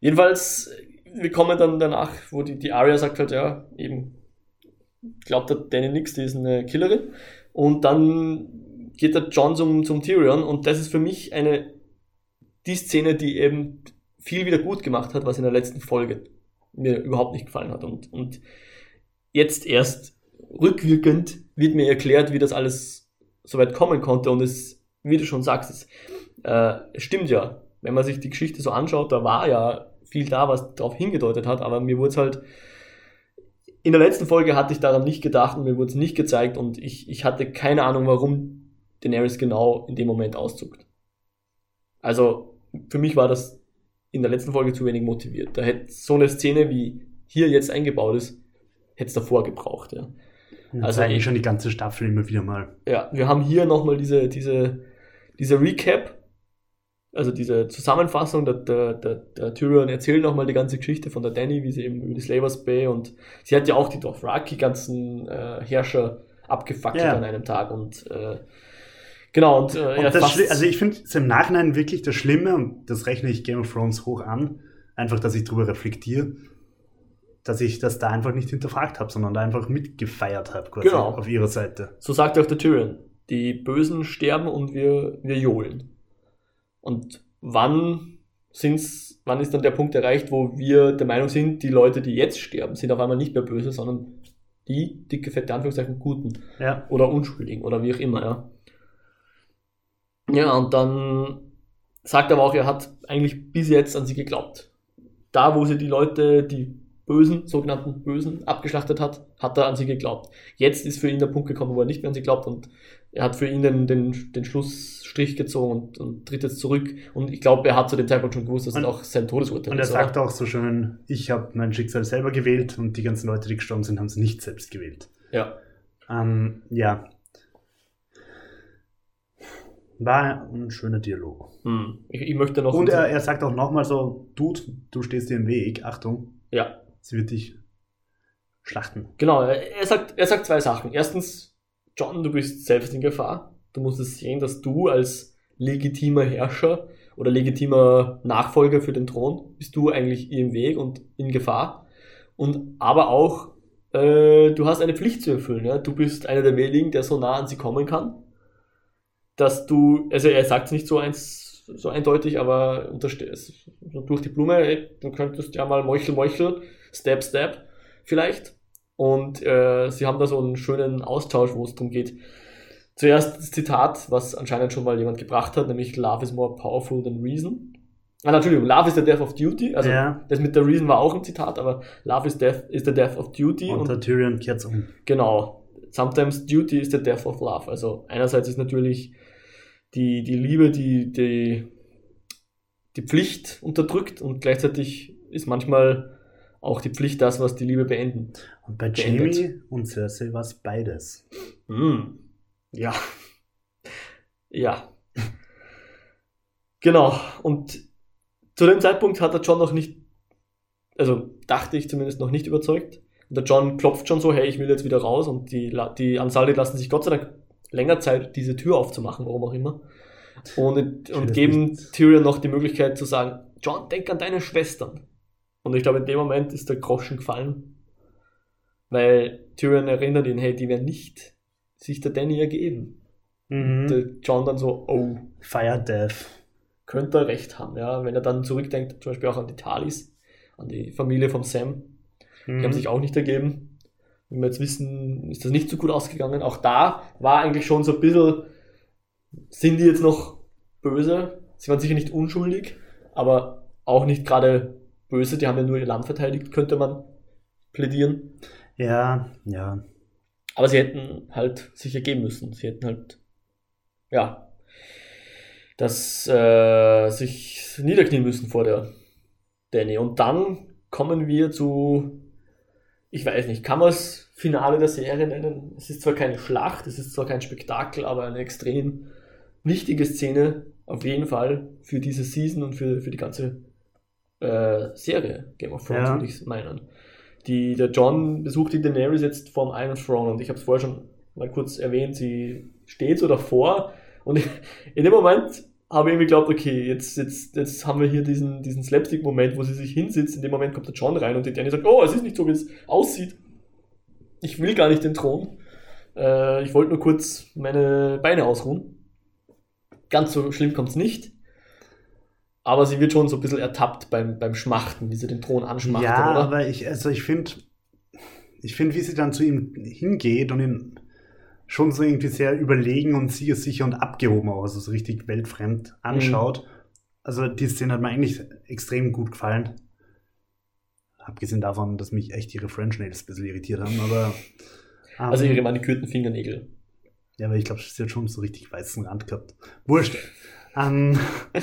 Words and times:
Jedenfalls 0.00 0.70
wir 1.12 1.30
kommen 1.30 1.58
dann 1.58 1.78
danach, 1.78 2.12
wo 2.30 2.42
die, 2.42 2.58
die 2.58 2.72
Arya 2.72 2.98
sagt 2.98 3.18
halt, 3.18 3.30
ja, 3.30 3.66
eben, 3.76 4.14
glaubt 5.24 5.50
der 5.50 5.56
Danny 5.56 5.88
nix, 5.88 6.14
die 6.14 6.22
ist 6.22 6.36
eine 6.36 6.64
Killerin. 6.64 7.12
Und 7.52 7.84
dann 7.84 8.92
geht 8.96 9.14
der 9.14 9.28
John 9.28 9.56
zum, 9.56 9.84
zum 9.84 10.02
Tyrion 10.02 10.42
und 10.42 10.66
das 10.66 10.78
ist 10.78 10.88
für 10.88 10.98
mich 10.98 11.32
eine, 11.32 11.74
die 12.66 12.76
Szene, 12.76 13.14
die 13.14 13.38
eben 13.38 13.82
viel 14.20 14.46
wieder 14.46 14.58
gut 14.58 14.82
gemacht 14.82 15.14
hat, 15.14 15.24
was 15.24 15.38
in 15.38 15.42
der 15.42 15.52
letzten 15.52 15.80
Folge 15.80 16.24
mir 16.72 16.98
überhaupt 16.98 17.32
nicht 17.32 17.46
gefallen 17.46 17.70
hat. 17.70 17.84
Und, 17.84 18.12
und 18.12 18.40
jetzt 19.32 19.66
erst 19.66 20.16
rückwirkend 20.50 21.38
wird 21.56 21.74
mir 21.74 21.88
erklärt, 21.88 22.32
wie 22.32 22.38
das 22.38 22.52
alles 22.52 23.10
so 23.44 23.58
weit 23.58 23.74
kommen 23.74 24.00
konnte. 24.00 24.30
Und 24.30 24.40
es, 24.42 24.82
wie 25.02 25.16
du 25.16 25.24
schon 25.24 25.42
sagst, 25.42 25.70
es, 25.70 25.88
äh, 26.44 26.80
es 26.92 27.02
stimmt 27.02 27.30
ja. 27.30 27.62
Wenn 27.82 27.94
man 27.94 28.04
sich 28.04 28.20
die 28.20 28.30
Geschichte 28.30 28.60
so 28.62 28.70
anschaut, 28.70 29.10
da 29.10 29.24
war 29.24 29.48
ja 29.48 29.90
viel 30.04 30.28
da, 30.28 30.48
was 30.48 30.74
darauf 30.74 30.94
hingedeutet 30.94 31.46
hat, 31.46 31.62
aber 31.62 31.80
mir 31.80 31.96
wurde 31.98 32.10
es 32.10 32.16
halt 32.16 32.42
in 33.82 33.92
der 33.92 34.00
letzten 34.00 34.26
Folge 34.26 34.56
hatte 34.56 34.72
ich 34.72 34.80
daran 34.80 35.04
nicht 35.04 35.22
gedacht 35.22 35.56
und 35.56 35.64
mir 35.64 35.76
wurde 35.76 35.90
es 35.90 35.94
nicht 35.94 36.16
gezeigt 36.16 36.56
und 36.56 36.78
ich, 36.78 37.08
ich 37.08 37.24
hatte 37.24 37.50
keine 37.50 37.84
Ahnung, 37.84 38.06
warum 38.06 38.72
Daenerys 39.00 39.38
genau 39.38 39.86
in 39.86 39.96
dem 39.96 40.06
Moment 40.06 40.36
auszuckt. 40.36 40.86
Also 42.02 42.58
für 42.90 42.98
mich 42.98 43.16
war 43.16 43.28
das 43.28 43.59
in 44.12 44.22
der 44.22 44.30
letzten 44.30 44.52
Folge 44.52 44.72
zu 44.72 44.84
wenig 44.84 45.02
motiviert. 45.02 45.56
Da 45.56 45.62
hätte 45.62 45.92
so 45.92 46.14
eine 46.14 46.28
Szene 46.28 46.68
wie 46.70 47.06
hier 47.26 47.48
jetzt 47.48 47.70
eingebaut 47.70 48.16
ist, 48.16 48.40
hätte 48.96 49.08
es 49.08 49.14
davor 49.14 49.44
gebraucht, 49.44 49.92
ja. 49.92 50.08
Das 50.72 50.84
also 50.84 51.02
eigentlich 51.02 51.24
schon 51.24 51.34
die 51.34 51.42
ganze 51.42 51.70
Staffel 51.70 52.08
immer 52.08 52.28
wieder 52.28 52.42
mal. 52.42 52.76
Ja, 52.86 53.10
wir 53.12 53.26
haben 53.26 53.42
hier 53.42 53.64
nochmal 53.64 53.96
diese, 53.96 54.28
diese, 54.28 54.84
diese 55.38 55.60
Recap, 55.60 56.16
also 57.12 57.32
diese 57.32 57.66
Zusammenfassung, 57.66 58.44
der, 58.44 58.54
der, 58.54 58.94
der, 58.94 59.14
der 59.16 59.54
Tyrion 59.54 59.88
erzählt 59.88 60.22
nochmal 60.22 60.46
die 60.46 60.52
ganze 60.52 60.78
Geschichte 60.78 61.10
von 61.10 61.22
der 61.22 61.32
Danny, 61.32 61.64
wie 61.64 61.72
sie 61.72 61.84
eben 61.84 62.02
über 62.02 62.14
die 62.14 62.20
Slavers 62.20 62.64
Bay 62.64 62.86
und 62.86 63.14
sie 63.42 63.56
hat 63.56 63.66
ja 63.66 63.74
auch 63.74 63.88
die 63.88 63.98
Dothraki 63.98 64.56
ganzen 64.56 65.26
äh, 65.26 65.60
Herrscher 65.64 66.22
abgefackelt 66.46 67.04
ja. 67.04 67.16
an 67.16 67.24
einem 67.24 67.44
Tag 67.44 67.72
und 67.72 68.08
äh, 68.10 68.38
genau 69.32 69.62
und, 69.62 69.74
äh, 69.74 69.96
und 69.96 70.04
das 70.04 70.50
also 70.50 70.64
ich 70.64 70.76
finde 70.78 70.96
es 71.02 71.14
im 71.14 71.26
Nachhinein 71.26 71.74
wirklich 71.74 72.02
das 72.02 72.14
Schlimme 72.14 72.54
und 72.54 72.88
das 72.88 73.06
rechne 73.06 73.30
ich 73.30 73.44
Game 73.44 73.60
of 73.60 73.72
Thrones 73.72 74.06
hoch 74.06 74.20
an, 74.20 74.60
einfach, 74.96 75.20
dass 75.20 75.34
ich 75.34 75.44
darüber 75.44 75.66
reflektiere, 75.68 76.32
dass 77.44 77.60
ich 77.60 77.78
das 77.78 77.98
da 77.98 78.08
einfach 78.08 78.34
nicht 78.34 78.50
hinterfragt 78.50 79.00
habe, 79.00 79.10
sondern 79.10 79.34
da 79.34 79.40
einfach 79.40 79.68
mitgefeiert 79.68 80.54
habe, 80.54 80.70
quasi 80.70 80.88
genau. 80.88 81.08
auf 81.08 81.28
ihrer 81.28 81.48
Seite. 81.48 81.96
So 81.98 82.12
sagt 82.12 82.38
auch 82.38 82.46
der 82.46 82.58
Tyrion. 82.58 82.98
Die 83.30 83.54
Bösen 83.54 84.04
sterben 84.04 84.48
und 84.48 84.74
wir, 84.74 85.18
wir 85.22 85.38
johlen. 85.38 85.96
Und 86.80 87.24
wann 87.40 88.18
sind's, 88.50 89.22
wann 89.24 89.40
ist 89.40 89.54
dann 89.54 89.62
der 89.62 89.70
Punkt 89.70 89.94
erreicht, 89.94 90.30
wo 90.30 90.58
wir 90.58 90.92
der 90.92 91.06
Meinung 91.06 91.28
sind, 91.28 91.62
die 91.62 91.68
Leute, 91.68 92.02
die 92.02 92.14
jetzt 92.14 92.40
sterben, 92.40 92.74
sind 92.74 92.90
auf 92.90 92.98
einmal 92.98 93.16
nicht 93.16 93.34
mehr 93.34 93.44
böse, 93.44 93.72
sondern 93.72 94.20
die 94.68 95.06
dicke, 95.08 95.30
fette 95.30 95.54
Anführungszeichen 95.54 95.98
Guten. 95.98 96.38
Ja. 96.58 96.86
Oder 96.90 97.08
Unschuldigen 97.08 97.62
oder 97.62 97.82
wie 97.82 97.94
auch 97.94 97.98
immer, 97.98 98.22
ja. 98.22 98.49
Ja, 100.34 100.52
und 100.52 100.74
dann 100.74 101.38
sagt 102.02 102.30
er 102.30 102.36
aber 102.36 102.46
auch, 102.46 102.54
er 102.54 102.66
hat 102.66 102.92
eigentlich 103.08 103.52
bis 103.52 103.68
jetzt 103.68 103.96
an 103.96 104.06
sie 104.06 104.14
geglaubt. 104.14 104.70
Da, 105.32 105.54
wo 105.54 105.64
sie 105.64 105.78
die 105.78 105.86
Leute, 105.86 106.42
die 106.42 106.74
Bösen, 107.06 107.46
sogenannten 107.46 108.02
Bösen, 108.02 108.46
abgeschlachtet 108.46 109.00
hat, 109.00 109.26
hat 109.38 109.58
er 109.58 109.66
an 109.66 109.76
sie 109.76 109.86
geglaubt. 109.86 110.30
Jetzt 110.56 110.86
ist 110.86 111.00
für 111.00 111.08
ihn 111.08 111.18
der 111.18 111.26
Punkt 111.26 111.48
gekommen, 111.48 111.74
wo 111.74 111.80
er 111.80 111.86
nicht 111.86 112.02
mehr 112.02 112.08
an 112.08 112.14
sie 112.14 112.22
glaubt 112.22 112.46
und 112.46 112.68
er 113.12 113.24
hat 113.24 113.34
für 113.34 113.46
ihn 113.46 113.62
den, 113.62 113.88
den, 113.88 114.32
den 114.32 114.44
Schlussstrich 114.44 115.36
gezogen 115.36 115.72
und, 115.72 115.98
und 115.98 116.26
tritt 116.26 116.44
jetzt 116.44 116.60
zurück. 116.60 116.94
Und 117.12 117.32
ich 117.32 117.40
glaube, 117.40 117.68
er 117.68 117.74
hat 117.74 117.90
zu 117.90 117.96
dem 117.96 118.06
Zeitpunkt 118.06 118.34
schon 118.34 118.44
gewusst, 118.44 118.68
dass 118.68 118.74
und, 118.74 118.82
es 118.82 118.86
auch 118.88 119.02
sein 119.02 119.26
Todesurteil 119.26 119.72
ist. 119.72 119.72
Und 119.72 119.78
er 119.78 119.86
sagt 119.86 120.16
oder? 120.16 120.26
auch 120.26 120.30
so 120.30 120.46
schön, 120.46 121.00
ich 121.08 121.30
habe 121.32 121.48
mein 121.54 121.72
Schicksal 121.72 122.04
selber 122.04 122.30
gewählt 122.30 122.78
und 122.78 122.96
die 122.96 123.02
ganzen 123.02 123.26
Leute, 123.26 123.48
die 123.48 123.56
gestorben 123.56 123.82
sind, 123.82 123.98
haben 123.98 124.06
es 124.06 124.16
nicht 124.16 124.42
selbst 124.42 124.70
gewählt. 124.70 125.08
Ja. 125.32 125.54
Ähm, 126.08 126.62
ja. 126.70 127.08
War 130.02 130.48
ein 130.50 130.70
schöner 130.70 130.98
Dialog. 130.98 131.52
Hm. 131.62 132.06
Ich, 132.08 132.22
ich, 132.22 132.34
möchte 132.34 132.62
noch. 132.62 132.72
Und 132.72 132.88
er, 132.88 133.06
er 133.06 133.20
sagt 133.20 133.42
auch 133.42 133.54
nochmal 133.54 133.84
so: 133.84 134.30
Dude, 134.34 134.60
du 134.90 135.02
stehst 135.02 135.28
dir 135.28 135.36
im 135.36 135.46
Weg, 135.46 135.84
Achtung. 135.84 136.40
Ja. 136.50 136.80
Sie 137.00 137.18
wird 137.18 137.30
dich 137.30 137.54
schlachten. 138.62 139.10
Genau, 139.18 139.42
er 139.42 139.86
sagt, 139.86 140.14
er 140.16 140.26
sagt 140.26 140.46
zwei 140.46 140.60
Sachen. 140.60 140.92
Erstens, 140.92 141.54
John, 141.96 142.22
du 142.22 142.32
bist 142.32 142.64
selbst 142.64 142.94
in 142.94 143.02
Gefahr. 143.02 143.54
Du 143.74 143.82
musst 143.82 144.00
es 144.00 144.18
sehen, 144.18 144.40
dass 144.40 144.62
du 144.62 144.88
als 144.88 145.36
legitimer 145.58 146.24
Herrscher 146.24 146.88
oder 147.16 147.30
legitimer 147.30 148.20
Nachfolger 148.24 148.80
für 148.80 148.94
den 148.94 149.06
Thron 149.06 149.54
bist 149.58 149.76
du 149.76 149.90
eigentlich 149.90 150.32
im 150.32 150.54
Weg 150.54 150.78
und 150.78 151.02
in 151.18 151.30
Gefahr. 151.30 151.86
Und 152.36 152.76
aber 152.78 153.10
auch, 153.10 153.52
äh, 153.92 154.52
du 154.52 154.64
hast 154.64 154.80
eine 154.80 154.94
Pflicht 154.94 155.22
zu 155.22 155.32
erfüllen. 155.32 155.66
Ja? 155.66 155.76
Du 155.76 155.94
bist 155.94 156.26
einer 156.26 156.40
der 156.40 156.56
wenigen, 156.56 156.90
der 156.90 157.02
so 157.02 157.18
nah 157.18 157.34
an 157.34 157.46
sie 157.46 157.56
kommen 157.56 157.84
kann, 157.84 158.14
dass 159.40 159.66
du, 159.66 160.08
also 160.12 160.28
er 160.28 160.44
sagt 160.44 160.66
es 160.66 160.72
nicht 160.72 160.86
so 160.86 160.98
eins, 160.98 161.64
so 161.66 161.88
eindeutig, 161.88 162.38
aber 162.38 162.92
durch 162.92 163.16
die 163.16 164.28
Blume, 164.28 164.88
du 165.00 165.10
könntest 165.10 165.54
ja 165.54 165.64
mal 165.64 165.82
Meuchel, 165.82 166.14
Meuchel, 166.14 166.62
Step, 166.92 167.24
Step 167.24 167.68
vielleicht. 168.04 168.54
Und 168.96 169.44
äh, 169.46 169.88
sie 169.90 170.04
haben 170.04 170.18
da 170.18 170.26
so 170.26 170.38
einen 170.38 170.56
schönen 170.56 171.00
Austausch, 171.00 171.54
wo 171.54 171.64
es 171.64 171.74
darum 171.74 171.90
geht. 171.90 172.18
Zuerst 172.96 173.38
das 173.38 173.50
Zitat, 173.50 174.10
was 174.10 174.34
anscheinend 174.34 174.74
schon 174.74 174.84
mal 174.84 174.98
jemand 174.98 175.16
gebracht 175.16 175.56
hat, 175.56 175.68
nämlich 175.68 175.96
Love 175.96 176.22
is 176.22 176.32
more 176.32 176.54
powerful 176.56 177.02
than 177.02 177.22
reason. 177.22 177.72
Ah, 178.24 178.34
Entschuldigung, 178.34 178.66
Love 178.66 178.88
is 178.88 178.94
the 178.94 179.02
death 179.02 179.22
of 179.22 179.34
duty. 179.34 179.74
Also 179.74 179.88
ja. 179.88 180.22
das 180.28 180.38
mit 180.38 180.54
der 180.54 180.66
Reason 180.66 180.86
war 180.86 180.98
auch 180.98 181.14
ein 181.14 181.24
Zitat, 181.24 181.58
aber 181.58 181.80
Love 182.04 182.26
is 182.26 182.36
death 182.36 182.64
is 182.68 182.84
the 182.84 182.92
death 182.92 183.16
of 183.16 183.32
duty. 183.32 183.70
Und, 183.70 183.80
und 183.80 183.88
der 183.88 184.00
Tyrion 184.00 184.38
kehrt 184.38 184.62
um. 184.66 184.88
Genau. 185.06 185.64
Sometimes 185.92 186.44
duty 186.44 186.80
is 186.80 186.90
the 186.90 187.02
death 187.02 187.24
of 187.24 187.40
love. 187.40 187.70
Also 187.70 188.04
einerseits 188.08 188.48
ist 188.48 188.58
natürlich 188.58 189.14
die, 189.94 190.22
die 190.22 190.36
Liebe, 190.36 190.70
die, 190.70 191.12
die, 191.12 191.68
die 192.96 193.02
Pflicht 193.02 193.58
unterdrückt 193.62 194.20
und 194.20 194.40
gleichzeitig 194.40 195.16
ist 195.30 195.46
manchmal 195.46 196.18
auch 196.60 196.80
die 196.80 196.90
Pflicht 196.90 197.20
das, 197.22 197.40
was 197.40 197.56
die 197.56 197.64
Liebe 197.64 197.84
beenden. 197.84 198.32
Und 198.66 198.78
bei 198.78 198.90
beendet. 198.90 199.36
Jamie 199.36 199.62
und 199.70 199.86
Cersei 199.86 200.32
war 200.32 200.42
es 200.42 200.54
beides. 200.54 201.26
Mm. 201.68 202.18
Ja. 202.72 202.94
Ja. 204.50 204.92
genau. 206.80 207.18
Und 207.42 207.80
zu 208.56 208.66
dem 208.66 208.80
Zeitpunkt 208.80 209.20
hat 209.20 209.32
er 209.32 209.40
John 209.40 209.58
noch 209.58 209.72
nicht, 209.72 209.96
also 210.98 211.30
dachte 211.46 211.76
ich 211.78 211.88
zumindest 211.88 212.20
noch 212.20 212.30
nicht 212.30 212.46
überzeugt. 212.46 213.00
Und 213.28 213.36
der 213.36 213.44
John 213.44 213.76
klopft 213.78 214.06
schon 214.06 214.20
so, 214.20 214.32
hey, 214.32 214.46
ich 214.46 214.58
will 214.58 214.68
jetzt 214.68 214.84
wieder 214.84 214.98
raus. 214.98 215.28
Und 215.28 215.52
die, 215.52 215.76
die 215.96 216.18
Ansaldi 216.18 216.52
lassen 216.52 216.76
sich 216.76 216.90
Gott 216.90 217.04
sei 217.04 217.16
Dank 217.16 217.32
länger 217.70 218.00
Zeit, 218.00 218.36
diese 218.36 218.56
Tür 218.56 218.76
aufzumachen, 218.76 219.26
warum 219.26 219.44
auch 219.44 219.52
immer. 219.52 219.80
Und, 220.56 221.10
und 221.10 221.32
geben 221.32 221.76
Tyrion 221.92 222.22
noch 222.22 222.38
die 222.38 222.48
Möglichkeit 222.48 222.96
zu 222.96 223.04
sagen, 223.04 223.46
John, 223.62 223.88
denk 223.88 224.08
an 224.10 224.18
deine 224.18 224.40
Schwestern. 224.40 225.06
Und 225.62 225.76
ich 225.76 225.82
glaube, 225.82 225.98
in 225.98 226.06
dem 226.06 226.18
Moment 226.18 226.52
ist 226.52 226.68
der 226.68 226.76
Groschen 226.76 227.18
gefallen. 227.18 227.76
Weil 228.88 229.46
Tyrion 229.56 229.88
erinnert 229.88 230.26
ihn, 230.26 230.38
hey, 230.38 230.54
die 230.54 230.68
werden 230.68 230.84
nicht 230.84 231.34
sich 231.76 232.00
der 232.00 232.12
Danny 232.12 232.40
ergeben. 232.40 233.02
Mhm. 233.48 233.86
Der 233.88 234.04
John 234.22 234.44
dann 234.44 234.58
so, 234.58 234.86
oh. 234.88 235.18
Fire 235.40 235.82
Death. 235.82 236.26
Könnte 236.86 237.18
er 237.18 237.26
recht 237.28 237.58
haben, 237.58 237.76
ja. 237.76 238.02
Wenn 238.04 238.14
er 238.14 238.20
dann 238.20 238.42
zurückdenkt, 238.42 239.02
zum 239.02 239.12
Beispiel 239.12 239.28
auch 239.28 239.36
an 239.36 239.46
die 239.46 239.56
Talis, 239.56 240.16
an 240.56 240.68
die 240.68 240.90
Familie 240.90 241.28
von 241.28 241.44
Sam. 241.44 241.68
Mhm. 241.68 241.82
Die 242.46 242.52
haben 242.52 242.66
mhm. 242.66 242.72
sich 242.72 242.88
auch 242.88 243.00
nicht 243.00 243.16
ergeben. 243.16 243.69
Wie 244.30 244.38
wir 244.38 244.46
jetzt 244.46 244.60
wissen, 244.60 245.30
ist 245.30 245.44
das 245.44 245.50
nicht 245.50 245.68
so 245.68 245.76
gut 245.76 245.90
ausgegangen. 245.90 246.42
Auch 246.42 246.56
da 246.56 247.02
war 247.18 247.40
eigentlich 247.40 247.66
schon 247.66 247.84
so 247.84 247.94
ein 247.94 248.00
bisschen, 248.00 248.44
sind 249.48 249.78
die 249.78 249.84
jetzt 249.84 250.02
noch 250.02 250.38
böse? 250.82 251.40
Sie 251.56 251.68
waren 251.70 251.80
sicher 251.80 251.94
nicht 251.94 252.10
unschuldig, 252.10 252.76
aber 253.12 253.68
auch 253.84 254.06
nicht 254.06 254.24
gerade 254.24 254.80
böse, 255.08 255.36
die 255.36 255.46
haben 255.46 255.58
ja 255.58 255.64
nur 255.64 255.78
ihr 255.78 255.86
Land 255.86 256.06
verteidigt, 256.06 256.52
könnte 256.52 256.76
man 256.76 257.04
plädieren. 257.72 258.40
Ja, 258.76 259.30
ja. 259.44 259.84
Aber 260.54 260.68
sie 260.68 260.78
hätten 260.78 261.28
halt 261.30 261.70
sich 261.74 261.94
ergeben 261.94 262.22
müssen. 262.22 262.52
Sie 262.52 262.66
hätten 262.66 262.86
halt, 262.86 263.18
ja, 264.10 264.48
das 265.76 266.26
äh, 266.28 267.08
sich 267.10 267.78
niederknien 267.82 268.22
müssen 268.22 268.48
vor 268.48 268.64
der 268.64 268.92
Danny. 269.70 269.98
Und 269.98 270.18
dann 270.20 270.68
kommen 270.90 271.26
wir 271.26 271.50
zu, 271.50 272.19
ich 273.10 273.26
weiß 273.26 273.46
nicht, 273.48 273.64
kann 273.64 273.78
man 273.78 273.88
es 273.88 274.30
Finale 274.34 274.78
der 274.78 274.88
Serie 274.88 275.26
nennen? 275.26 275.74
Es 275.76 275.90
ist 275.90 276.02
zwar 276.02 276.14
keine 276.14 276.38
Schlacht, 276.38 276.86
es 276.86 276.98
ist 276.98 277.12
zwar 277.12 277.26
kein 277.26 277.42
Spektakel, 277.42 278.04
aber 278.04 278.24
eine 278.24 278.38
extrem 278.38 279.06
wichtige 279.64 280.04
Szene 280.06 280.66
auf 280.86 281.04
jeden 281.04 281.26
Fall 281.26 281.68
für 281.82 282.00
diese 282.00 282.24
Season 282.24 282.62
und 282.62 282.74
für, 282.74 283.00
für 283.00 283.10
die 283.10 283.16
ganze 283.16 283.62
äh, 284.40 284.88
Serie 284.94 285.52
Game 285.58 285.72
of 285.72 285.86
Thrones, 285.86 286.08
ja. 286.08 286.14
würde 286.14 286.26
ich 286.26 286.46
meinen. 286.46 286.82
Die, 287.46 287.74
der 287.74 287.90
John 287.90 288.42
besucht 288.42 288.72
die 288.72 288.80
Daenerys 288.80 289.22
jetzt 289.22 289.50
vom 289.50 289.72
Iron 289.74 289.96
Throne 289.96 290.30
und 290.30 290.40
ich 290.40 290.48
habe 290.48 290.58
es 290.58 290.64
vorher 290.64 290.80
schon 290.80 291.08
mal 291.34 291.50
kurz 291.50 291.78
erwähnt, 291.78 292.16
sie 292.16 292.70
steht 292.86 293.18
so 293.18 293.28
davor 293.28 293.92
und 294.24 294.40
in 294.94 295.04
dem 295.04 295.12
Moment 295.12 295.64
habe 295.90 296.10
irgendwie 296.10 296.26
geglaubt, 296.26 296.48
okay, 296.48 296.86
jetzt, 296.86 297.16
jetzt, 297.16 297.56
jetzt 297.56 297.84
haben 297.86 298.00
wir 298.00 298.08
hier 298.08 298.22
diesen, 298.22 298.62
diesen 298.62 298.84
Slapstick-Moment, 298.84 299.56
wo 299.56 299.64
sie 299.64 299.74
sich 299.74 299.92
hinsitzt. 299.92 300.36
In 300.36 300.42
dem 300.42 300.52
Moment 300.52 300.72
kommt 300.72 300.86
der 300.86 300.94
John 300.94 301.16
rein 301.16 301.36
und 301.36 301.44
die 301.46 301.52
Danny 301.52 301.70
sagt, 301.70 301.84
oh, 301.84 302.02
es 302.04 302.14
ist 302.14 302.22
nicht 302.22 302.36
so, 302.36 302.46
wie 302.46 302.52
es 302.52 302.68
aussieht. 302.86 303.36
Ich 304.40 304.60
will 304.60 304.74
gar 304.74 304.88
nicht 304.88 305.02
den 305.02 305.14
Thron. 305.14 305.58
Äh, 306.16 306.62
ich 306.62 306.74
wollte 306.74 306.90
nur 306.90 307.00
kurz 307.00 307.46
meine 307.56 308.20
Beine 308.22 308.44
ausruhen. 308.44 309.04
Ganz 310.10 310.32
so 310.32 310.52
schlimm 310.52 310.74
kommt 310.74 310.90
es 310.90 310.96
nicht. 310.96 311.32
Aber 312.62 312.86
sie 312.86 313.00
wird 313.00 313.12
schon 313.12 313.28
so 313.28 313.36
ein 313.36 313.40
bisschen 313.40 313.58
ertappt 313.58 314.10
beim, 314.10 314.38
beim 314.38 314.54
Schmachten, 314.54 315.10
wie 315.10 315.16
sie 315.16 315.26
den 315.26 315.40
Thron 315.40 315.64
anschmachtet, 315.64 316.10
ja, 316.10 316.30
oder? 316.30 316.40
aber 316.40 316.68
ich, 316.68 316.86
also 316.86 317.08
ich 317.08 317.22
finde, 317.22 317.52
ich 318.62 318.76
finde, 318.76 318.94
wie 318.94 319.00
sie 319.00 319.14
dann 319.14 319.32
zu 319.32 319.42
ihm 319.42 319.74
hingeht 319.74 320.52
und 320.52 320.60
ihn 320.60 320.99
schon 321.70 321.92
so 321.92 322.02
irgendwie 322.02 322.26
sehr 322.26 322.58
überlegen 322.58 323.14
und 323.14 323.30
sicher 323.30 323.84
und 323.84 323.94
abgehoben 323.94 324.48
auch, 324.50 324.62
also 324.62 324.80
so 324.80 324.90
richtig 324.90 325.28
weltfremd 325.28 325.96
anschaut. 326.02 326.66
Also 327.22 327.46
die 327.46 327.68
Szene 327.68 327.92
hat 327.92 328.00
mir 328.00 328.08
eigentlich 328.08 328.40
extrem 328.66 329.12
gut 329.12 329.30
gefallen. 329.30 329.80
Abgesehen 331.18 331.60
davon, 331.60 331.96
dass 331.96 332.10
mich 332.10 332.32
echt 332.32 332.52
ihre 332.56 332.68
French 332.68 332.98
Nails 332.98 333.22
ein 333.22 333.26
bisschen 333.26 333.46
irritiert 333.46 333.78
haben, 333.80 334.00
aber. 334.00 334.34
Also 335.16 335.44
ähm, 335.44 335.52
ihre 335.52 335.62
manikürten 335.62 336.08
Fingernägel. 336.08 336.68
Ja, 337.38 337.46
aber 337.46 337.54
ich 337.56 337.64
glaube, 337.64 337.80
sie 337.80 338.02
hat 338.02 338.10
schon 338.10 338.26
so 338.26 338.40
richtig 338.40 338.72
weißen 338.72 339.06
Rand 339.06 339.28
gehabt. 339.28 339.54
Wurscht. 339.86 340.18
ähm, 340.74 341.20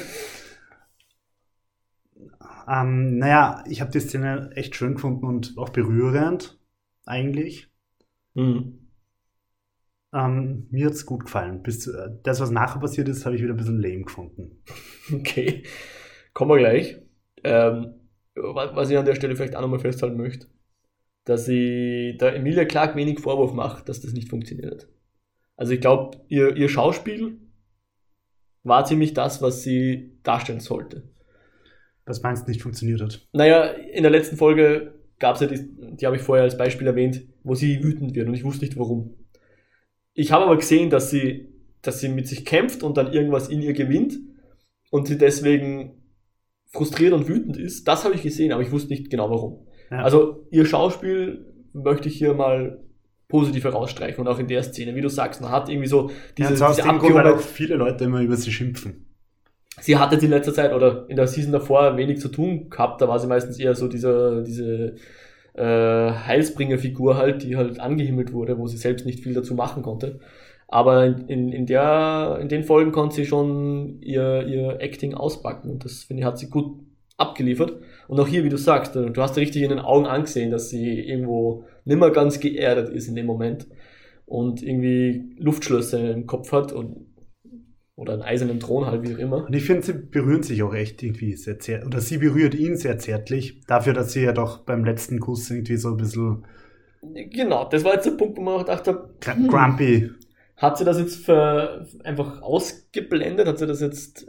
ähm, 2.70 3.18
naja, 3.18 3.62
ich 3.68 3.82
habe 3.82 3.92
die 3.92 4.00
Szene 4.00 4.52
echt 4.56 4.74
schön 4.78 4.94
gefunden 4.94 5.26
und 5.26 5.58
auch 5.58 5.70
berührend, 5.70 6.58
eigentlich. 7.06 7.70
Mhm. 8.36 8.77
Ähm, 10.14 10.68
mir 10.72 10.88
hat's 10.88 11.06
gut 11.06 11.26
gefallen. 11.26 11.62
Bis 11.64 11.86
äh, 11.88 12.10
das, 12.24 12.40
was 12.40 12.50
nachher 12.50 12.80
passiert 12.80 13.10
ist, 13.10 13.26
habe 13.26 13.36
ich 13.36 13.42
wieder 13.44 13.54
ein 13.54 13.58
bisschen 13.58 13.82
lame 13.82 14.04
gefunden. 14.04 14.64
Okay, 15.14 15.64
kommen 16.34 16.52
wir 16.52 16.58
gleich. 16.58 16.98
Ähm, 17.44 17.94
wa- 18.36 18.76
was 18.76 18.90
ich 18.90 18.98
an 18.98 19.06
der 19.06 19.16
Stelle 19.16 19.36
vielleicht 19.36 19.56
auch 19.56 19.62
nochmal 19.62 19.80
festhalten 19.80 20.18
möchte, 20.18 20.48
dass 21.26 21.46
sie 21.46 22.18
der 22.20 22.36
Emilia 22.36 22.66
Clark 22.66 22.96
wenig 22.96 23.20
Vorwurf 23.22 23.54
macht, 23.54 23.90
dass 23.90 24.02
das 24.02 24.14
nicht 24.14 24.30
funktioniert 24.30 24.72
hat. 24.84 24.88
Also 25.58 25.74
ich 25.74 25.82
glaube, 25.82 26.20
ihr, 26.30 26.56
ihr 26.58 26.70
Schauspiel 26.70 27.38
war 28.64 28.86
ziemlich 28.86 29.14
das, 29.14 29.42
was 29.42 29.64
sie 29.64 30.18
darstellen 30.24 30.60
sollte. 30.60 31.04
Was 32.06 32.22
meinst 32.24 32.48
du 32.48 32.52
nicht 32.52 32.62
funktioniert 32.62 33.02
hat? 33.02 33.28
Naja, 33.34 33.66
in 33.66 34.04
der 34.04 34.12
letzten 34.12 34.38
Folge 34.38 34.94
gab 35.20 35.36
es 35.36 35.42
ja 35.42 35.48
die, 35.48 35.96
die 35.98 36.06
habe 36.06 36.16
ich 36.16 36.22
vorher 36.22 36.44
als 36.44 36.58
Beispiel 36.58 36.88
erwähnt, 36.88 37.24
wo 37.44 37.56
sie 37.56 37.84
wütend 37.84 38.16
wird 38.16 38.28
und 38.28 38.34
ich 38.34 38.44
wusste 38.44 38.66
nicht 38.66 38.78
warum. 38.78 39.16
Ich 40.18 40.32
habe 40.32 40.46
aber 40.46 40.58
gesehen, 40.58 40.90
dass 40.90 41.12
sie, 41.12 41.48
dass 41.84 42.00
sie 42.00 42.10
mit 42.10 42.28
sich 42.28 42.44
kämpft 42.44 42.82
und 42.82 42.98
dann 42.98 43.14
irgendwas 43.14 43.50
in 43.50 43.62
ihr 43.62 43.74
gewinnt 43.74 44.18
und 44.90 45.08
sie 45.08 45.18
deswegen 45.18 46.02
frustriert 46.66 47.14
und 47.14 47.28
wütend 47.28 47.56
ist. 47.56 47.88
Das 47.88 48.04
habe 48.04 48.16
ich 48.16 48.24
gesehen, 48.24 48.52
aber 48.52 48.64
ich 48.64 48.72
wusste 48.72 48.90
nicht 48.90 49.12
genau 49.12 49.30
warum. 49.30 49.68
Ja. 49.92 50.02
Also 50.02 50.48
ihr 50.50 50.66
Schauspiel 50.66 51.46
möchte 51.72 52.10
ich 52.10 52.18
hier 52.18 52.34
mal 52.34 52.84
positiv 53.28 53.66
herausstreichen 53.66 54.20
und 54.20 54.28
auch 54.28 54.40
in 54.40 54.48
der 54.48 54.64
Szene, 54.64 54.96
wie 54.96 55.02
du 55.02 55.10
sagst, 55.10 55.40
man 55.40 55.52
hat 55.52 55.70
irgendwie 55.70 55.88
so 55.88 56.10
diese, 56.36 56.56
ja, 56.56 56.70
diese 56.72 56.84
Abgehobenheit. 56.86 57.40
viele 57.40 57.76
Leute 57.76 58.06
immer 58.06 58.22
über 58.22 58.38
sie 58.38 58.52
schimpfen. 58.52 59.06
Sie 59.82 59.98
hatte 59.98 60.16
in 60.16 60.32
letzter 60.32 60.54
Zeit 60.54 60.74
oder 60.74 61.08
in 61.10 61.16
der 61.16 61.28
Season 61.28 61.52
davor 61.52 61.96
wenig 61.96 62.20
zu 62.20 62.30
tun 62.30 62.72
gehabt, 62.72 63.02
da 63.02 63.08
war 63.08 63.20
sie 63.20 63.28
meistens 63.28 63.60
eher 63.60 63.76
so 63.76 63.88
dieser, 63.88 64.42
diese 64.42 64.96
äh, 65.58 65.62
Heilsbringer-Figur 65.62 67.18
halt, 67.18 67.44
die 67.44 67.58
halt 67.58 67.80
angehimmelt 67.80 68.34
wurde, 68.34 68.58
wo 68.58 68.68
sie 68.68 68.78
selbst 68.78 69.06
nicht 69.06 69.22
viel 69.22 69.34
dazu 69.34 69.56
machen 69.56 69.84
konnte. 69.84 70.20
Aber 70.68 71.06
in, 71.06 71.52
in, 71.52 71.66
der, 71.66 72.40
in 72.42 72.50
den 72.50 72.64
Folgen 72.64 72.92
konnte 72.92 73.16
sie 73.16 73.26
schon 73.26 74.02
ihr, 74.02 74.46
ihr 74.48 74.82
Acting 74.82 75.14
auspacken 75.14 75.70
und 75.70 75.86
das 75.86 76.04
finde 76.04 76.22
ich, 76.22 76.26
hat 76.26 76.38
sie 76.38 76.50
gut 76.50 76.80
abgeliefert. 77.18 77.74
Und 78.08 78.20
auch 78.20 78.28
hier, 78.28 78.44
wie 78.44 78.50
du 78.50 78.58
sagst, 78.58 78.96
du 78.96 79.14
hast 79.18 79.38
richtig 79.38 79.64
in 79.64 79.70
den 79.70 79.80
Augen 79.80 80.06
angesehen, 80.06 80.52
dass 80.52 80.70
sie 80.70 81.00
irgendwo 81.00 81.66
nimmer 81.86 82.12
ganz 82.12 82.40
geerdet 82.40 82.90
ist 82.90 83.08
in 83.08 83.16
dem 83.16 83.26
Moment 83.26 83.68
und 84.26 84.62
irgendwie 84.62 85.36
Luftschlösser 85.38 86.12
im 86.12 86.28
Kopf 86.28 86.52
hat 86.52 86.74
und 86.74 87.07
oder 87.98 88.14
einen 88.14 88.22
eisernen 88.24 88.62
Thron 88.62 88.86
halt, 88.88 89.04
wie 89.04 89.16
auch 89.16 89.20
immer. 89.20 89.48
Und 89.48 89.56
ich 89.56 89.64
finde, 89.66 89.82
sie 89.86 89.94
berühren 89.94 90.44
sich 90.44 90.62
auch 90.64 90.74
echt 90.76 91.02
irgendwie 91.04 91.36
sehr 91.36 91.58
zärtlich. 91.60 91.88
Oder 91.88 92.02
sie 92.02 92.18
berührt 92.18 92.54
ihn 92.54 92.76
sehr 92.78 93.00
zärtlich. 93.00 93.62
Dafür, 93.66 93.94
dass 93.94 94.12
sie 94.12 94.22
ja 94.22 94.34
doch 94.34 94.60
beim 94.60 94.84
letzten 94.86 95.20
Kuss 95.20 95.50
irgendwie 95.50 95.78
so 95.78 95.90
ein 95.90 95.98
bisschen 95.98 96.46
Genau, 97.02 97.66
das 97.70 97.84
war 97.84 97.94
jetzt 97.94 98.06
der 98.06 98.12
Punkt, 98.12 98.38
wo 98.38 98.42
man 98.42 98.56
auch 98.56 98.66
gr- 99.22 99.36
hm, 99.36 99.48
grumpy. 99.48 100.10
hat 100.58 100.78
sie 100.78 100.86
das 100.86 101.00
jetzt 101.00 101.26
für, 101.26 101.88
einfach 102.04 102.42
ausgeblendet? 102.42 103.48
Hat 103.48 103.60
sie 103.60 103.68
das 103.68 103.82
jetzt 103.82 104.28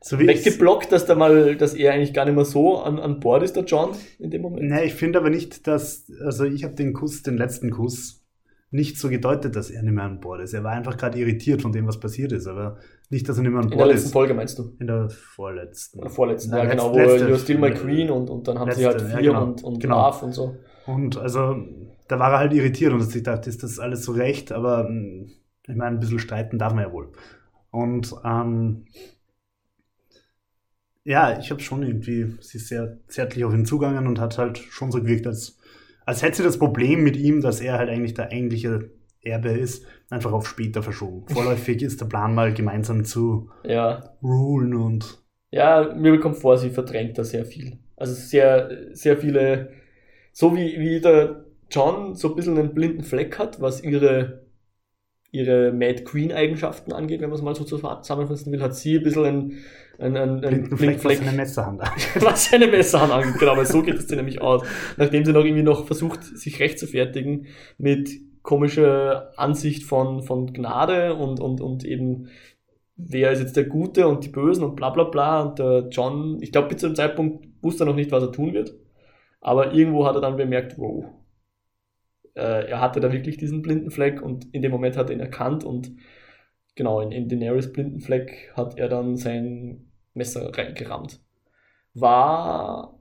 So 0.00 0.18
weggeblockt, 0.18 0.92
dass 0.92 1.06
da 1.06 1.14
mal, 1.14 1.56
dass 1.56 1.74
er 1.74 1.92
eigentlich 1.92 2.12
gar 2.14 2.24
nicht 2.24 2.34
mehr 2.34 2.44
so 2.44 2.78
an, 2.78 2.98
an 2.98 3.20
Bord 3.20 3.42
ist, 3.42 3.56
der 3.56 3.64
John, 3.64 3.96
in 4.18 4.30
dem 4.30 4.42
Moment? 4.42 4.70
ne, 4.70 4.84
ich 4.84 4.94
finde 4.94 5.18
aber 5.18 5.30
nicht, 5.30 5.66
dass, 5.66 6.10
also 6.20 6.44
ich 6.44 6.64
habe 6.64 6.74
den 6.74 6.92
Kuss, 6.92 7.22
den 7.22 7.36
letzten 7.36 7.70
Kuss, 7.70 8.23
nicht 8.74 8.98
so 8.98 9.08
gedeutet, 9.08 9.54
dass 9.54 9.70
er 9.70 9.82
nicht 9.84 9.92
mehr 9.92 10.02
an 10.02 10.18
Bord 10.18 10.40
ist. 10.40 10.52
Er 10.52 10.64
war 10.64 10.72
einfach 10.72 10.96
gerade 10.96 11.16
irritiert 11.16 11.62
von 11.62 11.70
dem, 11.70 11.86
was 11.86 12.00
passiert 12.00 12.32
ist, 12.32 12.48
aber 12.48 12.76
nicht, 13.08 13.28
dass 13.28 13.36
er 13.36 13.42
nicht 13.44 13.52
mehr 13.52 13.60
an 13.60 13.66
In 13.66 13.70
der 13.70 13.76
Bord 13.76 13.90
letzten 13.90 14.06
ist. 14.06 14.12
Folge 14.12 14.34
meinst 14.34 14.58
du? 14.58 14.74
In 14.80 14.88
der 14.88 15.08
vorletzten. 15.10 16.00
Oder 16.00 16.10
vorletzten, 16.10 16.50
Na, 16.50 16.64
ja 16.64 16.70
genau, 16.70 16.92
wo 16.92 16.98
letzte- 16.98 17.28
You're 17.28 17.38
Still 17.38 17.58
My 17.58 17.70
Queen 17.72 18.10
und, 18.10 18.28
und 18.28 18.48
dann 18.48 18.58
haben 18.58 18.72
sie 18.72 18.82
letzte, 18.82 19.02
halt 19.04 19.12
ja, 19.12 19.18
vier 19.18 19.30
genau. 19.30 19.44
und, 19.44 19.62
und 19.62 19.80
Genau. 19.80 20.10
Love 20.10 20.24
und 20.24 20.32
so. 20.32 20.56
Und 20.86 21.16
also, 21.16 21.56
da 22.08 22.18
war 22.18 22.32
er 22.32 22.38
halt 22.40 22.52
irritiert 22.52 22.92
und 22.92 23.00
hat 23.00 23.06
sich 23.06 23.22
gedacht, 23.22 23.46
ist 23.46 23.62
das 23.62 23.78
alles 23.78 24.04
so 24.04 24.10
recht, 24.12 24.50
aber 24.50 24.88
mh, 24.90 25.26
ich 25.68 25.76
meine, 25.76 25.96
ein 25.96 26.00
bisschen 26.00 26.18
streiten 26.18 26.58
darf 26.58 26.74
man 26.74 26.84
ja 26.84 26.92
wohl. 26.92 27.12
Und 27.70 28.12
ähm, 28.24 28.86
ja, 31.04 31.38
ich 31.38 31.50
habe 31.50 31.60
schon 31.60 31.82
irgendwie, 31.82 32.34
sie 32.40 32.58
ist 32.58 32.68
sehr 32.68 32.98
zärtlich 33.08 33.44
auf 33.44 33.52
ihn 33.54 33.66
zugegangen 33.66 34.06
und 34.06 34.18
hat 34.18 34.38
halt 34.38 34.58
schon 34.58 34.90
so 34.90 35.00
gewirkt, 35.00 35.26
als, 35.26 35.58
als 36.06 36.22
hätte 36.22 36.38
sie 36.38 36.42
das 36.42 36.58
Problem 36.58 37.02
mit 37.02 37.16
ihm, 37.16 37.40
dass 37.40 37.60
er 37.60 37.78
halt 37.78 37.90
eigentlich 37.90 38.14
der 38.14 38.30
eigentliche 38.30 38.90
Erbe 39.22 39.50
ist, 39.50 39.86
einfach 40.10 40.32
auf 40.32 40.46
später 40.46 40.82
verschoben. 40.82 41.26
Vorläufig 41.32 41.82
ist 41.82 42.00
der 42.00 42.06
Plan 42.06 42.34
mal 42.34 42.52
gemeinsam 42.52 43.04
zu 43.04 43.50
Ja, 43.64 44.14
rulen 44.22 44.74
und 44.74 45.22
Ja, 45.50 45.94
mir 45.94 46.18
kommt 46.20 46.36
vor, 46.36 46.58
sie 46.58 46.70
verdrängt 46.70 47.18
da 47.18 47.24
sehr 47.24 47.44
viel. 47.44 47.78
Also 47.96 48.12
sehr, 48.12 48.70
sehr 48.92 49.16
viele, 49.16 49.70
so 50.32 50.56
wie, 50.56 50.78
wie 50.78 51.00
der 51.00 51.44
John 51.70 52.14
so 52.14 52.28
ein 52.30 52.36
bisschen 52.36 52.58
einen 52.58 52.74
blinden 52.74 53.04
Fleck 53.04 53.38
hat, 53.38 53.60
was 53.60 53.82
ihre, 53.82 54.46
ihre 55.30 55.72
Mad 55.72 56.04
Queen 56.04 56.32
Eigenschaften 56.32 56.92
angeht, 56.92 57.20
wenn 57.20 57.30
man 57.30 57.38
es 57.38 57.42
mal 57.42 57.54
so 57.54 57.64
zusammenfassen 57.64 58.52
will, 58.52 58.62
hat 58.62 58.74
sie 58.74 58.98
ein 58.98 59.02
bisschen 59.02 59.24
einen, 59.24 59.52
einen, 59.98 60.16
einen, 60.16 60.44
einen 60.44 60.68
blinden 60.68 60.98
Fleck, 60.98 61.20
was 61.20 61.26
seine 61.26 61.36
Messerhand 61.36 61.80
an. 61.80 61.90
was 62.20 62.44
seine 62.50 62.66
Messerhand 62.66 63.12
angeht. 63.12 63.38
Genau, 63.38 63.56
weil 63.56 63.66
so 63.66 63.82
geht 63.82 63.96
es 63.96 64.06
dir 64.06 64.16
nämlich 64.16 64.40
aus. 64.40 64.66
Nachdem 64.96 65.24
sie 65.24 65.32
noch 65.32 65.44
irgendwie 65.44 65.62
noch 65.62 65.86
versucht, 65.86 66.24
sich 66.24 66.60
recht 66.60 66.78
zu 66.78 66.86
fertigen 66.86 67.46
mit 67.78 68.10
komischer 68.42 69.32
Ansicht 69.36 69.84
von, 69.84 70.22
von 70.22 70.52
Gnade 70.52 71.14
und, 71.14 71.40
und, 71.40 71.60
und 71.60 71.84
eben, 71.84 72.28
wer 72.96 73.32
ist 73.32 73.40
jetzt 73.40 73.56
der 73.56 73.64
Gute 73.64 74.06
und 74.06 74.24
die 74.24 74.28
Bösen 74.28 74.64
und 74.64 74.76
bla 74.76 74.90
bla 74.90 75.04
bla. 75.04 75.42
Und 75.42 75.58
der 75.58 75.88
John, 75.90 76.38
ich 76.40 76.52
glaube, 76.52 76.68
bis 76.68 76.78
zu 76.78 76.88
dem 76.88 76.94
Zeitpunkt 76.94 77.46
wusste 77.62 77.84
er 77.84 77.86
noch 77.86 77.94
nicht, 77.94 78.12
was 78.12 78.22
er 78.22 78.32
tun 78.32 78.52
wird. 78.52 78.74
Aber 79.40 79.74
irgendwo 79.74 80.06
hat 80.06 80.14
er 80.14 80.20
dann 80.20 80.36
bemerkt, 80.36 80.78
wow, 80.78 81.04
äh, 82.34 82.68
er 82.68 82.80
hatte 82.80 83.00
da 83.00 83.12
wirklich 83.12 83.36
diesen 83.36 83.62
blinden 83.62 83.90
Fleck 83.90 84.20
und 84.20 84.52
in 84.54 84.62
dem 84.62 84.72
Moment 84.72 84.96
hat 84.96 85.10
er 85.10 85.14
ihn 85.14 85.20
erkannt 85.20 85.64
und 85.64 85.92
genau, 86.74 87.00
in, 87.00 87.12
in 87.12 87.28
Daenerys 87.28 87.72
blinden 87.72 88.00
Fleck 88.00 88.52
hat 88.56 88.78
er 88.78 88.88
dann 88.88 89.16
sein 89.16 89.83
Messer 90.14 90.56
reingerammt. 90.56 91.20
War 91.94 92.98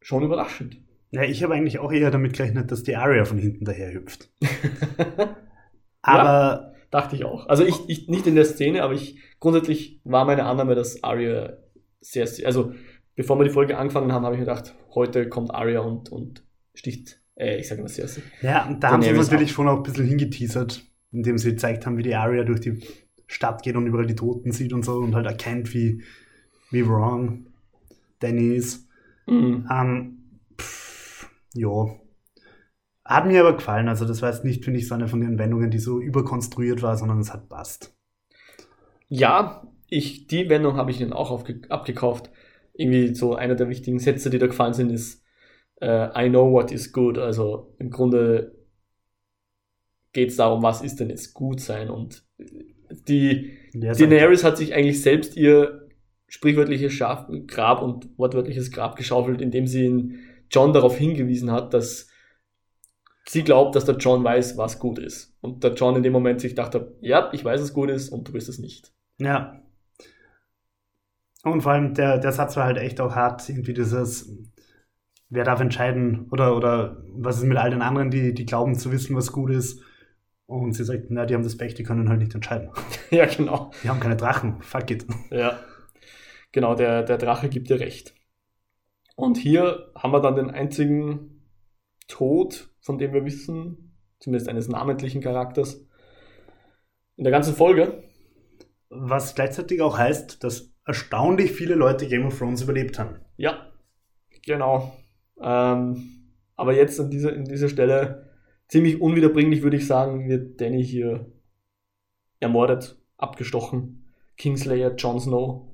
schon 0.00 0.22
überraschend. 0.22 0.78
Ja, 1.10 1.22
ich 1.22 1.42
habe 1.42 1.54
eigentlich 1.54 1.78
auch 1.78 1.92
eher 1.92 2.10
damit 2.10 2.32
gerechnet, 2.32 2.72
dass 2.72 2.82
die 2.82 2.96
Arya 2.96 3.24
von 3.24 3.38
hinten 3.38 3.64
daher 3.64 3.92
hüpft. 3.92 4.30
Aber 6.02 6.74
Dachte 6.94 7.16
ich 7.16 7.24
auch. 7.24 7.48
Also 7.48 7.64
ich, 7.64 7.74
ich 7.88 8.06
nicht 8.06 8.24
in 8.28 8.36
der 8.36 8.44
Szene, 8.44 8.84
aber 8.84 8.94
ich 8.94 9.18
grundsätzlich 9.40 10.00
war 10.04 10.24
meine 10.24 10.44
Annahme, 10.44 10.76
dass 10.76 11.02
Arya 11.02 11.54
sehr, 12.00 12.28
sehr 12.28 12.46
also 12.46 12.72
bevor 13.16 13.36
wir 13.36 13.42
die 13.42 13.50
Folge 13.50 13.76
angefangen 13.76 14.12
haben, 14.12 14.24
habe 14.24 14.36
ich 14.36 14.38
mir 14.38 14.46
gedacht, 14.46 14.76
heute 14.94 15.28
kommt 15.28 15.52
Arya 15.52 15.80
und, 15.80 16.12
und 16.12 16.44
sticht, 16.72 17.20
äh, 17.34 17.58
ich 17.58 17.66
sage 17.66 17.82
mal 17.82 17.88
Cersei. 17.88 18.22
Ja, 18.42 18.68
und 18.68 18.78
da 18.78 18.92
haben 18.92 19.02
sie 19.02 19.10
natürlich 19.10 19.50
schon 19.50 19.66
auch 19.66 19.78
ein 19.78 19.82
bisschen 19.82 20.06
hingeteasert, 20.06 20.84
indem 21.10 21.36
sie 21.36 21.50
gezeigt 21.50 21.84
haben, 21.84 21.98
wie 21.98 22.04
die 22.04 22.14
Arya 22.14 22.44
durch 22.44 22.60
die 22.60 22.80
Stadt 23.26 23.64
geht 23.64 23.74
und 23.74 23.88
überall 23.88 24.06
die 24.06 24.14
Toten 24.14 24.52
sieht 24.52 24.72
und 24.72 24.84
so 24.84 24.98
und 24.98 25.16
halt 25.16 25.26
erkennt, 25.26 25.74
wie, 25.74 26.04
wie 26.70 26.86
wrong 26.86 27.46
Danny 28.20 28.54
ist. 28.54 28.88
Mhm. 29.26 29.68
Ähm, 29.70 30.18
pff, 30.58 31.30
ja. 31.54 31.86
Hat 33.04 33.26
mir 33.26 33.40
aber 33.40 33.56
gefallen. 33.56 33.88
Also, 33.88 34.06
das 34.06 34.22
war 34.22 34.30
jetzt 34.30 34.44
nicht, 34.44 34.64
finde 34.64 34.80
ich, 34.80 34.88
so 34.88 34.94
eine 34.94 35.08
von 35.08 35.20
den 35.20 35.38
Wendungen, 35.38 35.70
die 35.70 35.78
so 35.78 36.00
überkonstruiert 36.00 36.82
war, 36.82 36.96
sondern 36.96 37.20
es 37.20 37.32
hat 37.32 37.48
passt. 37.48 37.94
Ja, 39.08 39.66
ich, 39.88 40.26
die 40.26 40.48
Wendung 40.48 40.76
habe 40.76 40.90
ich 40.90 41.00
ihnen 41.00 41.12
auch 41.12 41.30
aufge, 41.30 41.60
abgekauft. 41.68 42.30
Irgendwie 42.72 43.14
so 43.14 43.34
einer 43.34 43.54
der 43.54 43.68
wichtigen 43.68 43.98
Sätze, 43.98 44.30
die 44.30 44.38
da 44.38 44.46
gefallen 44.46 44.72
sind, 44.72 44.90
ist 44.90 45.22
äh, 45.80 46.26
I 46.26 46.28
know 46.30 46.50
what 46.50 46.72
is 46.72 46.92
good. 46.92 47.18
Also 47.18 47.74
im 47.78 47.90
Grunde 47.90 48.56
geht 50.12 50.30
es 50.30 50.36
darum, 50.36 50.62
was 50.62 50.80
ist 50.82 50.98
denn 50.98 51.10
jetzt 51.10 51.34
gut 51.34 51.60
sein. 51.60 51.90
Und 51.90 52.24
die, 53.08 53.52
halt- 53.74 54.00
Daenerys 54.00 54.44
hat 54.44 54.56
sich 54.56 54.74
eigentlich 54.74 55.02
selbst 55.02 55.36
ihr 55.36 55.83
sprichwörtliches 56.34 56.92
Schaf 56.92 57.28
Grab 57.46 57.80
und 57.80 58.18
wortwörtliches 58.18 58.72
Grab 58.72 58.96
geschaufelt, 58.96 59.40
indem 59.40 59.68
sie 59.68 59.84
ihn 59.84 60.18
John 60.50 60.72
darauf 60.72 60.96
hingewiesen 60.96 61.52
hat, 61.52 61.72
dass 61.72 62.08
sie 63.28 63.44
glaubt, 63.44 63.76
dass 63.76 63.84
der 63.84 63.98
John 63.98 64.24
weiß, 64.24 64.58
was 64.58 64.80
gut 64.80 64.98
ist. 64.98 65.38
Und 65.40 65.62
der 65.62 65.74
John 65.74 65.94
in 65.94 66.02
dem 66.02 66.12
Moment 66.12 66.40
sich 66.40 66.56
dachte, 66.56 66.96
ja, 67.00 67.30
ich 67.32 67.44
weiß, 67.44 67.62
was 67.62 67.72
gut 67.72 67.88
ist 67.88 68.08
und 68.08 68.26
du 68.26 68.32
bist 68.32 68.48
es 68.48 68.58
nicht. 68.58 68.92
Ja. 69.18 69.62
Und 71.44 71.60
vor 71.60 71.70
allem 71.70 71.94
der, 71.94 72.18
der 72.18 72.32
Satz 72.32 72.56
war 72.56 72.64
halt 72.64 72.78
echt 72.78 73.00
auch 73.00 73.14
hart, 73.14 73.48
irgendwie 73.48 73.74
dieses, 73.74 74.36
wer 75.28 75.44
darf 75.44 75.60
entscheiden 75.60 76.26
oder, 76.32 76.56
oder 76.56 77.04
was 77.12 77.38
ist 77.38 77.44
mit 77.44 77.58
all 77.58 77.70
den 77.70 77.82
anderen, 77.82 78.10
die, 78.10 78.34
die 78.34 78.44
glauben 78.44 78.74
zu 78.74 78.90
wissen, 78.90 79.14
was 79.14 79.30
gut 79.30 79.52
ist. 79.52 79.80
Und 80.46 80.72
sie 80.72 80.82
sagt, 80.82 81.04
na, 81.10 81.26
die 81.26 81.34
haben 81.34 81.44
das 81.44 81.56
Pech, 81.56 81.74
die 81.74 81.84
können 81.84 82.08
halt 82.08 82.18
nicht 82.18 82.34
entscheiden. 82.34 82.70
ja, 83.10 83.24
genau. 83.26 83.70
Die 83.84 83.88
haben 83.88 84.00
keine 84.00 84.16
Drachen, 84.16 84.60
fuck 84.62 84.90
it. 84.90 85.06
Ja. 85.30 85.60
Genau, 86.54 86.76
der, 86.76 87.02
der 87.02 87.18
Drache 87.18 87.48
gibt 87.48 87.68
dir 87.68 87.80
recht. 87.80 88.14
Und 89.16 89.36
hier 89.36 89.90
haben 89.96 90.12
wir 90.12 90.20
dann 90.20 90.36
den 90.36 90.52
einzigen 90.52 91.50
Tod, 92.06 92.70
von 92.80 92.96
dem 92.96 93.12
wir 93.12 93.24
wissen, 93.24 93.98
zumindest 94.20 94.48
eines 94.48 94.68
namentlichen 94.68 95.20
Charakters, 95.20 95.84
in 97.16 97.24
der 97.24 97.32
ganzen 97.32 97.56
Folge. 97.56 98.04
Was 98.88 99.34
gleichzeitig 99.34 99.82
auch 99.82 99.98
heißt, 99.98 100.44
dass 100.44 100.72
erstaunlich 100.86 101.50
viele 101.50 101.74
Leute 101.74 102.06
Game 102.06 102.24
of 102.24 102.38
Thrones 102.38 102.62
überlebt 102.62 103.00
haben. 103.00 103.18
Ja, 103.36 103.72
genau. 104.46 104.96
Ähm, 105.42 106.30
aber 106.54 106.76
jetzt 106.76 107.00
an 107.00 107.10
dieser, 107.10 107.32
an 107.32 107.46
dieser 107.46 107.68
Stelle 107.68 108.30
ziemlich 108.68 109.00
unwiederbringlich, 109.00 109.62
würde 109.62 109.78
ich 109.78 109.88
sagen, 109.88 110.28
wird 110.28 110.60
Danny 110.60 110.84
hier 110.84 111.32
ermordet, 112.38 112.96
abgestochen. 113.16 114.14
Kingslayer, 114.36 114.94
Jon 114.94 115.18
Snow. 115.18 115.73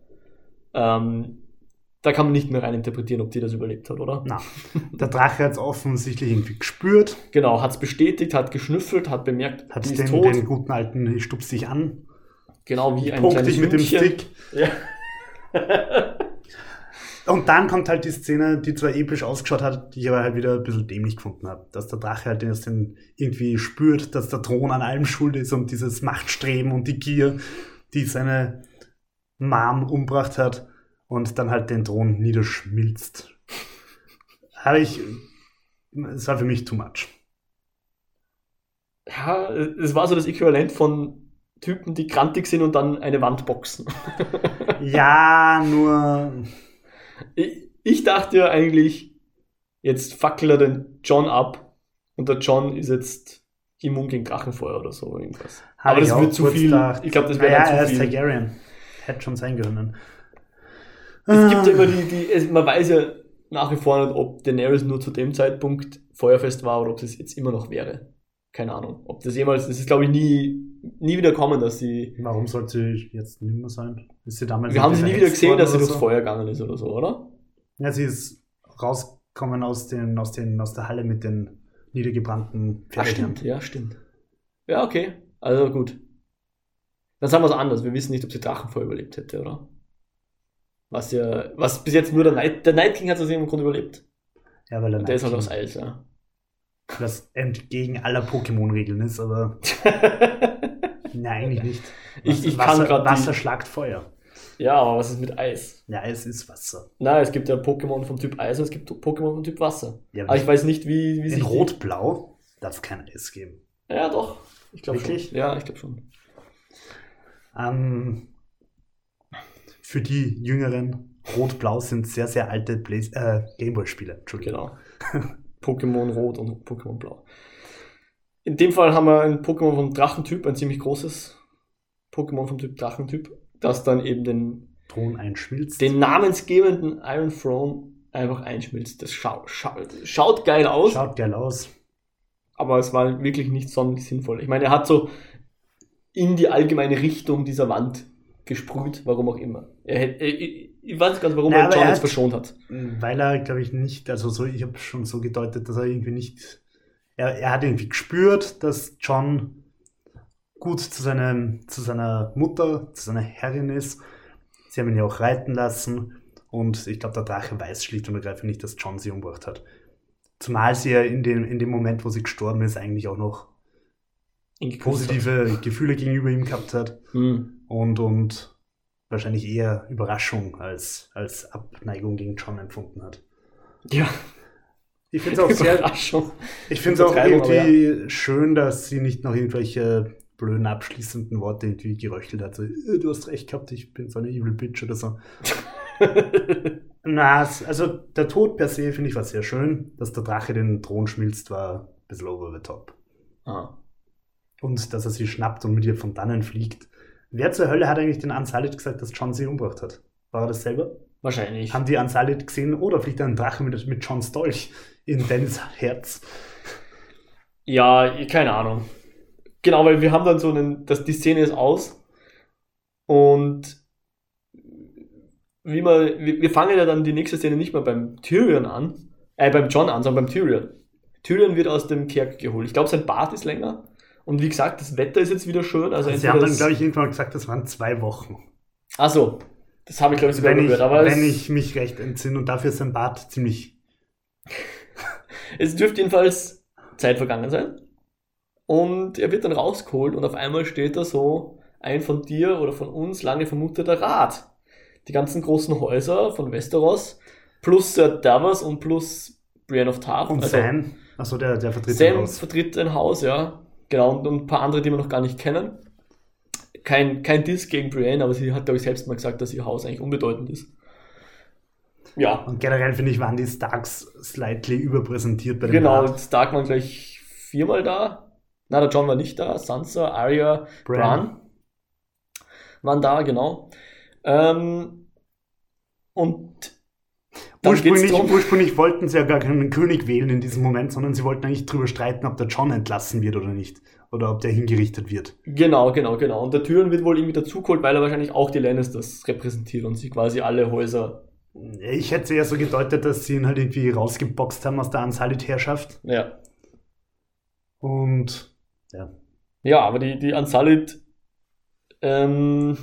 Ähm, 0.74 1.38
da 2.02 2.12
kann 2.12 2.26
man 2.26 2.32
nicht 2.32 2.50
mehr 2.50 2.62
rein 2.62 2.74
interpretieren, 2.74 3.20
ob 3.20 3.30
die 3.30 3.40
das 3.40 3.52
überlebt 3.52 3.90
hat, 3.90 4.00
oder? 4.00 4.24
Na, 4.26 4.40
der 4.92 5.08
Drache 5.08 5.44
hat 5.44 5.52
es 5.52 5.58
offensichtlich 5.58 6.30
irgendwie 6.30 6.58
gespürt, 6.58 7.16
Genau, 7.32 7.60
hat 7.60 7.72
es 7.72 7.78
bestätigt, 7.78 8.32
hat 8.32 8.50
geschnüffelt, 8.52 9.10
hat 9.10 9.24
bemerkt, 9.24 9.66
hat 9.70 9.84
die 9.84 9.94
den, 9.94 10.06
ist 10.06 10.10
tot. 10.10 10.34
den 10.34 10.46
guten 10.46 10.72
alten, 10.72 11.14
ich 11.14 11.24
stupst 11.24 11.52
dich 11.52 11.68
an, 11.68 12.06
genau 12.64 12.96
wie 12.96 13.12
ein 13.12 13.20
punkt 13.20 13.36
kleines 13.36 13.52
dich 13.52 13.60
mit 13.60 13.72
dem. 13.72 13.80
Stick. 13.80 14.26
Ja. 14.52 14.68
Und 17.26 17.48
dann 17.48 17.68
kommt 17.68 17.88
halt 17.88 18.04
die 18.04 18.10
Szene, 18.10 18.58
die 18.58 18.74
zwar 18.74 18.94
episch 18.94 19.22
ausgeschaut 19.22 19.62
hat, 19.62 19.94
die 19.94 20.00
ich 20.00 20.08
aber 20.08 20.20
halt 20.22 20.34
wieder 20.34 20.54
ein 20.54 20.62
bisschen 20.64 20.88
dämlich 20.88 21.16
gefunden 21.16 21.46
habe. 21.48 21.66
Dass 21.70 21.86
der 21.86 21.98
Drache 21.98 22.30
halt 22.30 22.42
erst 22.42 22.66
den 22.66 22.96
irgendwie 23.16 23.58
spürt, 23.58 24.14
dass 24.14 24.28
der 24.28 24.42
Thron 24.42 24.72
an 24.72 24.82
allem 24.82 25.04
schuld 25.04 25.36
ist 25.36 25.52
und 25.52 25.70
dieses 25.70 26.02
Machtstreben 26.02 26.72
und 26.72 26.88
die 26.88 26.98
Gier, 26.98 27.38
die 27.94 28.04
seine 28.04 28.62
Mom 29.40 29.84
umgebracht 29.90 30.38
hat 30.38 30.68
und 31.08 31.38
dann 31.38 31.50
halt 31.50 31.70
den 31.70 31.84
Thron 31.84 32.20
niederschmilzt. 32.20 33.30
Habe 34.54 34.78
ich, 34.78 35.00
es 36.14 36.26
war 36.26 36.38
für 36.38 36.44
mich 36.44 36.64
too 36.64 36.74
much. 36.74 37.08
ja, 39.08 39.50
es 39.52 39.94
war 39.94 40.06
so 40.08 40.14
das 40.14 40.26
Äquivalent 40.26 40.72
von 40.72 41.32
Typen, 41.60 41.94
die 41.94 42.06
grantig 42.06 42.46
sind 42.46 42.62
und 42.62 42.74
dann 42.74 42.98
eine 43.02 43.20
Wand 43.20 43.46
boxen. 43.46 43.86
Ja, 44.78 45.62
nur, 45.64 46.32
Ich, 47.34 47.70
ich 47.82 48.04
dachte 48.04 48.38
ja 48.38 48.50
eigentlich, 48.50 49.14
jetzt 49.82 50.14
fackelt 50.14 50.50
er 50.52 50.58
den 50.58 51.00
John 51.04 51.26
ab 51.28 51.76
und 52.16 52.28
der 52.28 52.38
John 52.38 52.76
ist 52.76 52.88
jetzt 52.88 53.44
immun 53.80 54.08
gegen 54.08 54.24
Drachenfeuer 54.24 54.80
oder 54.80 54.92
so 54.92 55.18
irgendwas. 55.18 55.62
habe 55.78 55.96
Aber 55.96 56.00
das 56.00 56.16
wird 56.16 56.34
zu 56.34 56.46
viel. 56.46 56.62
gedacht. 56.64 57.02
Ich 57.04 57.12
glaube, 57.12 57.28
das 57.28 57.40
wäre 57.40 57.52
naja, 57.52 57.64
dann 57.64 57.68
er 57.68 57.78
zu 57.78 57.84
ist 57.84 57.90
viel. 57.90 57.98
Targaryen. 57.98 58.60
Hätte 59.06 59.22
schon 59.22 59.36
sein 59.36 59.60
können. 59.60 59.96
Es 61.26 61.48
gibt 61.48 61.66
ja 61.66 61.72
immer 61.72 61.86
die, 61.86 62.08
die 62.08 62.32
es, 62.32 62.50
man 62.50 62.66
weiß 62.66 62.88
ja 62.88 63.12
nach 63.50 63.70
wie 63.70 63.76
vor 63.76 64.04
nicht, 64.04 64.14
ob 64.16 64.42
Daenerys 64.44 64.82
nur 64.84 65.00
zu 65.00 65.10
dem 65.10 65.34
Zeitpunkt 65.34 66.00
feuerfest 66.12 66.62
war 66.64 66.80
oder 66.80 66.92
ob 66.92 67.02
es 67.02 67.18
jetzt 67.18 67.36
immer 67.36 67.52
noch 67.52 67.70
wäre. 67.70 68.12
Keine 68.52 68.74
Ahnung. 68.74 69.02
Ob 69.06 69.22
das 69.22 69.36
jemals, 69.36 69.66
das 69.68 69.78
ist 69.78 69.86
glaube 69.86 70.04
ich 70.04 70.10
nie, 70.10 70.60
nie 70.98 71.16
wieder 71.18 71.32
kommen, 71.32 71.60
dass 71.60 71.78
sie, 71.78 72.14
Warum 72.18 72.46
sollte 72.46 72.68
sie 72.96 73.10
jetzt 73.12 73.42
nicht 73.42 73.54
mehr 73.54 73.68
sein? 73.68 74.08
Ist 74.24 74.38
sie 74.38 74.46
damals 74.46 74.74
wir 74.74 74.82
haben 74.82 74.94
sie 74.94 75.02
nie 75.04 75.14
wieder 75.16 75.30
gesehen, 75.30 75.56
dass 75.58 75.72
sie 75.72 75.78
durchs 75.78 75.92
so? 75.94 75.98
Feuer 76.00 76.18
gegangen 76.20 76.48
ist 76.48 76.60
oder 76.60 76.76
so, 76.76 76.86
oder? 76.96 77.28
Ja, 77.78 77.92
sie 77.92 78.04
ist 78.04 78.42
rausgekommen 78.82 79.62
aus, 79.62 79.88
den, 79.88 80.18
aus, 80.18 80.32
den, 80.32 80.60
aus 80.60 80.74
der 80.74 80.88
Halle 80.88 81.04
mit 81.04 81.24
den 81.24 81.60
niedergebrannten 81.92 82.86
Ah, 82.94 83.04
Pferdetieren. 83.04 83.34
stimmt, 83.34 83.42
ja, 83.42 83.60
stimmt. 83.60 83.96
Ja, 84.66 84.84
okay. 84.84 85.12
Also 85.40 85.70
gut. 85.70 85.98
Dann 87.20 87.28
sagen 87.30 87.44
wir 87.44 87.48
es 87.48 87.52
anders. 87.52 87.84
Wir 87.84 87.92
wissen 87.92 88.12
nicht, 88.12 88.24
ob 88.24 88.32
sie 88.32 88.40
Drachenfeuer 88.40 88.84
überlebt 88.84 89.16
hätte, 89.16 89.40
oder? 89.40 89.68
Was 90.88 91.12
ja, 91.12 91.50
was 91.56 91.84
bis 91.84 91.94
jetzt 91.94 92.12
nur 92.12 92.24
der 92.24 92.32
Night, 92.32 92.66
der 92.66 92.72
Night 92.72 92.94
King 92.96 93.10
hat 93.10 93.20
das 93.20 93.28
im 93.30 93.46
Grunde 93.46 93.64
überlebt. 93.64 94.04
Ja, 94.70 94.82
weil 94.82 94.94
er 94.94 95.02
Der 95.02 95.14
ist 95.14 95.22
halt 95.24 95.34
aus 95.34 95.50
Eis, 95.50 95.74
ja. 95.74 96.04
was 96.98 97.30
entgegen 97.34 97.98
aller 97.98 98.22
Pokémon-Regeln 98.26 99.00
ist, 99.02 99.20
aber 99.20 99.60
nein, 101.12 101.44
eigentlich 101.44 101.62
nicht. 101.62 101.82
Ich- 102.24 102.44
ich 102.46 102.58
kann 102.58 102.68
Wasser, 102.80 102.84
die- 103.00 103.04
Wasser 103.04 103.34
schlagt 103.34 103.68
Feuer. 103.68 104.12
ja, 104.58 104.74
aber 104.80 104.98
was 104.98 105.10
ist 105.10 105.20
mit 105.20 105.38
Eis? 105.38 105.84
Ja, 105.86 106.02
es 106.02 106.26
ist 106.26 106.48
Wasser. 106.48 106.90
Na, 106.98 107.20
es 107.20 107.30
gibt 107.32 107.48
ja 107.48 107.56
Pokémon 107.56 108.04
vom 108.04 108.18
Typ 108.18 108.38
Eis 108.40 108.58
und 108.58 108.64
es 108.64 108.70
gibt 108.70 108.90
Pokémon 108.90 109.34
vom 109.34 109.42
Typ 109.44 109.60
Wasser. 109.60 110.00
Ja, 110.12 110.24
Aber 110.24 110.36
ich 110.36 110.46
weiß 110.46 110.64
nicht, 110.64 110.86
wie, 110.86 111.22
wie 111.22 111.32
in 111.32 111.42
Rot-Blau 111.42 112.38
darf 112.60 112.74
es 112.74 112.82
kein 112.82 113.06
Eis 113.08 113.30
geben. 113.32 113.60
Ja, 113.88 114.08
doch. 114.08 114.38
Ich 114.72 114.82
glaube 114.82 114.98
schon. 115.00 115.08
Wirklich? 115.08 115.32
Ja, 115.32 115.56
ich 115.56 115.64
glaube 115.64 115.78
schon. 115.78 116.10
Ähm, 117.56 118.28
für 119.82 120.00
die 120.00 120.42
Jüngeren, 120.42 121.20
Rot-Blau 121.36 121.80
sind 121.80 122.06
sehr, 122.06 122.28
sehr 122.28 122.50
alte 122.50 122.74
äh, 122.74 123.42
Gameboy-Spiele. 123.58 124.18
Entschuldigung. 124.20 124.70
Genau. 125.12 125.26
Pokémon 125.62 126.10
Rot 126.12 126.38
und 126.38 126.64
Pokémon 126.64 126.98
Blau. 126.98 127.24
In 128.44 128.56
dem 128.56 128.72
Fall 128.72 128.94
haben 128.94 129.06
wir 129.06 129.20
ein 129.20 129.42
Pokémon 129.42 129.74
vom 129.74 129.92
Drachentyp, 129.92 130.46
ein 130.46 130.56
ziemlich 130.56 130.78
großes 130.78 131.36
Pokémon 132.12 132.46
vom 132.46 132.58
Typ 132.58 132.76
Drachentyp, 132.76 133.30
das 133.60 133.84
dann 133.84 134.04
eben 134.04 134.24
den, 134.24 134.76
Thron 134.88 135.16
einschmilzt. 135.16 135.80
den 135.80 135.98
namensgebenden 135.98 137.00
Iron 137.04 137.30
Throne 137.30 137.92
einfach 138.12 138.40
einschmilzt. 138.40 139.02
Das 139.02 139.12
schau, 139.12 139.42
schau, 139.46 139.76
schaut 140.04 140.44
geil 140.44 140.66
aus, 140.66 140.94
Schaut 140.94 141.16
geil 141.16 141.32
aus. 141.32 141.70
aber 142.56 142.78
es 142.78 142.92
war 142.92 143.22
wirklich 143.22 143.48
nicht 143.48 143.70
sonderlich 143.70 144.06
sinnvoll. 144.06 144.42
Ich 144.42 144.48
meine, 144.48 144.64
er 144.64 144.70
hat 144.70 144.86
so 144.86 145.10
in 146.12 146.36
die 146.36 146.48
allgemeine 146.48 147.00
Richtung 147.00 147.44
dieser 147.44 147.68
Wand 147.68 148.06
gesprüht, 148.44 149.02
warum 149.04 149.28
auch 149.28 149.36
immer. 149.36 149.68
Er 149.84 150.00
hätte, 150.00 150.24
ich, 150.24 150.74
ich 150.82 150.98
weiß 150.98 151.12
nicht 151.12 151.22
ganz, 151.22 151.36
warum 151.36 151.52
Na, 151.52 151.68
er 151.68 151.72
John 151.72 151.88
jetzt 151.88 152.00
verschont 152.00 152.34
hat. 152.34 152.54
Weil 152.68 153.20
er, 153.20 153.38
glaube 153.38 153.62
ich, 153.62 153.72
nicht, 153.72 154.10
also 154.10 154.28
so, 154.28 154.44
ich 154.44 154.62
habe 154.62 154.76
schon 154.78 155.04
so 155.04 155.20
gedeutet, 155.20 155.68
dass 155.68 155.76
er 155.76 155.84
irgendwie 155.84 156.10
nicht, 156.10 156.60
er, 157.16 157.38
er 157.38 157.52
hat 157.52 157.62
irgendwie 157.62 157.88
gespürt, 157.88 158.62
dass 158.62 158.96
John 158.98 159.64
gut 160.58 160.80
zu, 160.80 161.02
seinem, 161.02 161.68
zu 161.68 161.80
seiner 161.80 162.32
Mutter, 162.34 162.92
zu 162.92 163.04
seiner 163.04 163.20
Herrin 163.20 163.70
ist. 163.70 164.00
Sie 164.68 164.80
haben 164.80 164.88
ihn 164.88 164.96
ja 164.96 165.04
auch 165.04 165.20
reiten 165.20 165.54
lassen 165.54 166.16
und 166.50 166.86
ich 166.86 167.00
glaube, 167.00 167.14
der 167.14 167.24
Drache 167.24 167.58
weiß 167.58 167.84
schlicht 167.84 168.08
und 168.08 168.16
ergreifend 168.16 168.44
nicht, 168.44 168.62
dass 168.62 168.76
John 168.78 168.98
sie 168.98 169.10
umgebracht 169.10 169.46
hat. 169.46 169.64
Zumal 170.38 170.74
sie 170.74 170.90
ja 170.90 171.02
in 171.02 171.22
dem, 171.22 171.44
in 171.44 171.58
dem 171.58 171.70
Moment, 171.70 172.04
wo 172.04 172.08
sie 172.08 172.22
gestorben 172.22 172.62
ist, 172.62 172.76
eigentlich 172.76 173.08
auch 173.08 173.16
noch 173.16 173.49
Geküsst 174.68 174.80
hat. 174.80 174.84
positive 174.84 175.58
Gefühle 175.62 175.96
gegenüber 175.96 176.28
ihm 176.30 176.44
gehabt 176.44 176.74
hat 176.74 177.00
Hm. 177.12 177.62
und, 177.68 177.98
und 177.98 178.56
wahrscheinlich 179.08 179.46
eher 179.46 179.86
Überraschung 179.90 180.60
als, 180.60 181.10
als 181.14 181.50
Abneigung 181.52 182.16
gegen 182.16 182.36
John 182.36 182.58
empfunden 182.58 183.02
hat. 183.02 183.22
Ja, 183.90 184.08
Ich 185.10 185.22
finde 185.22 185.42
es 185.42 185.46
auch 185.46 185.50
sehr, 185.50 185.84
ich 186.68 186.80
finde 186.80 186.94
es 186.94 187.00
auch 187.00 187.16
irgendwie 187.16 188.08
schön, 188.10 188.54
dass 188.54 188.88
sie 188.88 189.00
nicht 189.00 189.24
noch 189.24 189.34
irgendwelche 189.34 190.16
blöden 190.36 190.66
abschließenden 190.66 191.40
Worte 191.40 191.66
irgendwie 191.66 191.96
geröchelt 191.96 192.42
hat. 192.42 192.54
So, 192.54 192.62
"Äh, 192.62 192.98
du 193.00 193.10
hast 193.10 193.26
recht 193.28 193.50
gehabt, 193.50 193.72
ich 193.72 193.92
bin 193.92 194.08
so 194.08 194.18
eine 194.20 194.28
Evil 194.30 194.52
Bitch 194.52 194.82
oder 194.82 194.94
so. 194.94 195.18
Na, 197.02 197.40
also 197.66 197.86
der 197.86 198.28
Tod 198.28 198.56
per 198.56 198.68
se 198.68 198.92
finde 198.92 199.10
ich 199.10 199.16
war 199.16 199.24
sehr 199.24 199.42
schön. 199.42 199.92
Dass 199.96 200.12
der 200.12 200.22
Drache 200.22 200.52
den 200.54 200.82
Thron 200.82 201.06
schmilzt, 201.06 201.50
war 201.50 201.88
ein 201.88 202.06
bisschen 202.08 202.28
over 202.28 202.52
the 202.54 202.62
top. 202.62 202.94
ah. 203.46 203.76
Und 204.60 204.92
dass 204.92 205.04
er 205.04 205.10
sie 205.10 205.26
schnappt 205.26 205.64
und 205.64 205.74
mit 205.74 205.84
ihr 205.84 205.96
von 205.96 206.14
dannen 206.14 206.42
fliegt. 206.42 206.88
Wer 207.30 207.52
zur 207.52 207.68
Hölle 207.68 207.88
hat 207.88 207.98
eigentlich 207.98 208.18
den 208.18 208.30
Ansalit 208.30 208.76
gesagt, 208.76 209.00
dass 209.00 209.12
John 209.14 209.32
sie 209.32 209.46
umgebracht 209.46 209.82
hat? 209.82 210.02
War 210.32 210.42
er 210.42 210.48
das 210.48 210.62
selber? 210.62 210.96
Wahrscheinlich. 211.22 211.72
Haben 211.74 211.84
die 211.84 211.98
Ansalit 211.98 212.46
gesehen 212.46 212.74
oder 212.74 213.00
fliegt 213.00 213.20
ein 213.20 213.36
Drache 213.36 213.62
mit, 213.62 213.86
mit 213.86 214.04
Johns 214.04 214.32
Dolch 214.32 214.72
in 215.04 215.26
Dennis 215.28 215.60
Herz? 215.76 216.22
Ja, 217.64 218.12
keine 218.26 218.52
Ahnung. 218.52 218.84
Genau, 219.62 219.84
weil 219.84 220.00
wir 220.00 220.12
haben 220.12 220.24
dann 220.24 220.38
so 220.38 220.50
einen, 220.50 220.86
dass 220.86 221.04
die 221.04 221.12
Szene 221.12 221.40
ist 221.40 221.52
aus 221.52 222.02
und 223.06 223.76
wie 225.62 225.82
man, 225.82 226.18
wir 226.18 226.40
wir 226.40 226.50
fangen 226.50 226.78
ja 226.78 226.86
dann 226.86 227.04
die 227.04 227.12
nächste 227.12 227.36
Szene 227.36 227.56
nicht 227.56 227.74
mehr 227.74 227.82
beim 227.82 228.20
Tyrion 228.22 228.64
an, 228.64 229.10
äh, 229.36 229.50
beim 229.50 229.68
John 229.68 229.90
an, 229.90 230.02
sondern 230.02 230.24
beim 230.24 230.32
Tyrion. 230.32 230.70
Tyrion 231.22 231.54
wird 231.54 231.68
aus 231.68 231.86
dem 231.86 232.08
Kerk 232.08 232.38
geholt. 232.38 232.66
Ich 232.66 232.72
glaube, 232.72 232.88
sein 232.88 233.04
Bart 233.04 233.34
ist 233.34 233.44
länger 233.44 233.84
Und 234.24 234.42
wie 234.42 234.48
gesagt, 234.48 234.80
das 234.80 234.96
Wetter 234.96 235.20
ist 235.20 235.30
jetzt 235.30 235.46
wieder 235.46 235.62
schön. 235.62 235.92
Also 235.94 236.14
Sie 236.14 236.28
haben 236.28 236.40
dann, 236.40 236.56
glaube 236.56 236.72
ich, 236.72 236.80
irgendwann 236.80 237.08
gesagt, 237.08 237.34
das 237.34 237.48
waren 237.48 237.66
zwei 237.66 238.00
Wochen. 238.00 238.36
Also, 238.96 239.38
das 239.84 240.00
habe 240.00 240.14
ich, 240.14 240.18
glaube 240.18 240.30
ich, 240.30 240.36
sogar 240.36 240.52
Wenn, 240.52 240.60
ich, 240.60 240.64
gehört. 240.66 240.82
Aber 240.82 241.04
wenn 241.04 241.24
ich 241.24 241.48
mich 241.48 241.74
recht 241.74 241.98
entsinne 241.98 242.38
und 242.38 242.46
dafür 242.46 242.70
ist 242.70 242.78
sein 242.78 242.92
Bart 242.92 243.30
ziemlich. 243.32 243.76
es 245.58 245.76
dürfte 245.76 245.98
jedenfalls 245.98 246.64
Zeit 246.96 247.18
vergangen 247.18 247.50
sein. 247.50 247.80
Und 248.66 249.18
er 249.18 249.32
wird 249.32 249.44
dann 249.44 249.52
rausgeholt 249.52 250.14
und 250.14 250.24
auf 250.24 250.34
einmal 250.34 250.64
steht 250.64 250.96
da 250.96 251.04
so 251.04 251.58
ein 251.80 252.02
von 252.02 252.22
dir 252.22 252.60
oder 252.60 252.72
von 252.72 252.88
uns 252.88 253.22
lange 253.22 253.46
vermuteter 253.46 254.00
Rat. 254.00 254.48
Die 255.08 255.12
ganzen 255.12 255.42
großen 255.42 255.80
Häuser 255.80 256.32
von 256.32 256.52
Westeros 256.52 257.18
plus 257.62 257.94
Sir 257.94 258.08
Davos 258.20 258.62
und 258.62 258.80
plus 258.80 259.42
Brienne 259.66 259.90
of 259.90 260.00
Tarth. 260.00 260.30
Und 260.30 260.42
also 260.42 260.56
Sam, 260.56 260.94
achso, 261.16 261.36
der, 261.36 261.56
der 261.56 261.72
vertritt 261.72 261.96
Sam 261.96 262.06
den 262.06 262.16
Haus. 262.18 262.38
vertritt 262.38 262.78
ein 262.78 262.94
Haus, 262.94 263.22
ja. 263.22 263.60
Genau, 263.90 264.16
und, 264.16 264.26
und 264.26 264.42
ein 264.42 264.46
paar 264.46 264.62
andere, 264.62 264.82
die 264.82 264.90
wir 264.90 264.96
noch 264.96 265.08
gar 265.08 265.20
nicht 265.20 265.38
kennen. 265.38 265.78
Kein, 266.84 267.22
kein 267.22 267.44
Diss 267.44 267.68
gegen 267.68 267.90
Brienne, 267.90 268.24
aber 268.24 268.32
sie 268.32 268.52
hat, 268.52 268.64
glaube 268.64 268.78
ich, 268.78 268.82
selbst 268.82 269.06
mal 269.06 269.14
gesagt, 269.14 269.40
dass 269.42 269.52
ihr 269.52 269.64
Haus 269.64 269.84
eigentlich 269.84 270.00
unbedeutend 270.00 270.48
ist. 270.48 270.72
Ja, 272.16 272.44
Und 272.44 272.60
generell 272.60 272.94
finde 272.94 273.10
ich, 273.10 273.20
waren 273.20 273.36
die 273.36 273.46
Starks 273.46 274.00
slightly 274.22 274.76
überpräsentiert 274.76 275.60
bei 275.60 275.66
dem 275.66 275.72
genau. 275.74 276.06
Rat. 276.06 276.20
Stark 276.20 276.52
waren 276.52 276.64
gleich 276.64 277.20
viermal 277.20 277.82
da. 277.82 278.32
Na, 278.68 278.80
der 278.80 278.88
John 278.88 279.06
war 279.06 279.16
nicht 279.16 279.38
da. 279.38 279.58
Sansa, 279.58 280.08
Arya, 280.08 280.66
Bran. 280.84 280.96
Bran 280.96 281.40
waren 282.82 283.02
da, 283.02 283.22
genau. 283.22 283.70
Ähm, 284.24 285.10
und 286.14 286.79
Ursprünglich, 287.64 288.12
ursprünglich 288.12 288.78
wollten 288.78 289.08
sie 289.08 289.18
ja 289.18 289.24
gar 289.24 289.38
keinen 289.38 289.68
König 289.68 290.06
wählen 290.06 290.30
in 290.30 290.40
diesem 290.40 290.62
Moment, 290.62 290.92
sondern 290.92 291.12
sie 291.12 291.24
wollten 291.24 291.44
eigentlich 291.44 291.66
drüber 291.66 291.86
streiten, 291.86 292.24
ob 292.26 292.38
der 292.38 292.46
John 292.46 292.70
entlassen 292.70 293.20
wird 293.20 293.36
oder 293.36 293.48
nicht. 293.48 293.82
Oder 294.12 294.30
ob 294.32 294.40
der 294.40 294.50
hingerichtet 294.50 295.10
wird. 295.10 295.36
Genau, 295.44 295.92
genau, 295.92 296.16
genau. 296.16 296.42
Und 296.42 296.52
der 296.52 296.64
Tyrion 296.64 296.90
wird 296.90 297.04
wohl 297.04 297.16
irgendwie 297.16 297.34
dazugeholt, 297.34 297.82
weil 297.82 297.94
er 297.94 298.02
wahrscheinlich 298.02 298.32
auch 298.32 298.50
die 298.50 298.58
Lannisters 298.58 299.22
repräsentiert 299.28 299.84
und 299.84 299.94
sie 299.94 300.10
quasi 300.10 300.40
alle 300.40 300.72
Häuser. 300.72 301.28
Ich 301.80 302.10
hätte 302.10 302.24
es 302.24 302.30
eher 302.30 302.44
so 302.44 302.56
gedeutet, 302.56 303.04
dass 303.04 303.26
sie 303.26 303.36
ihn 303.36 303.46
halt 303.46 303.58
irgendwie 303.58 303.90
rausgeboxt 303.90 304.64
haben 304.66 304.80
aus 304.80 304.90
der 304.90 305.04
Unsullied-Herrschaft. 305.04 306.00
Ja. 306.02 306.40
Und 307.78 308.56
ja, 308.92 309.12
Ja, 309.62 309.80
aber 309.80 309.98
die, 309.98 310.18
die 310.18 310.32
Unsullied 310.32 311.00
ähm, 312.02 312.76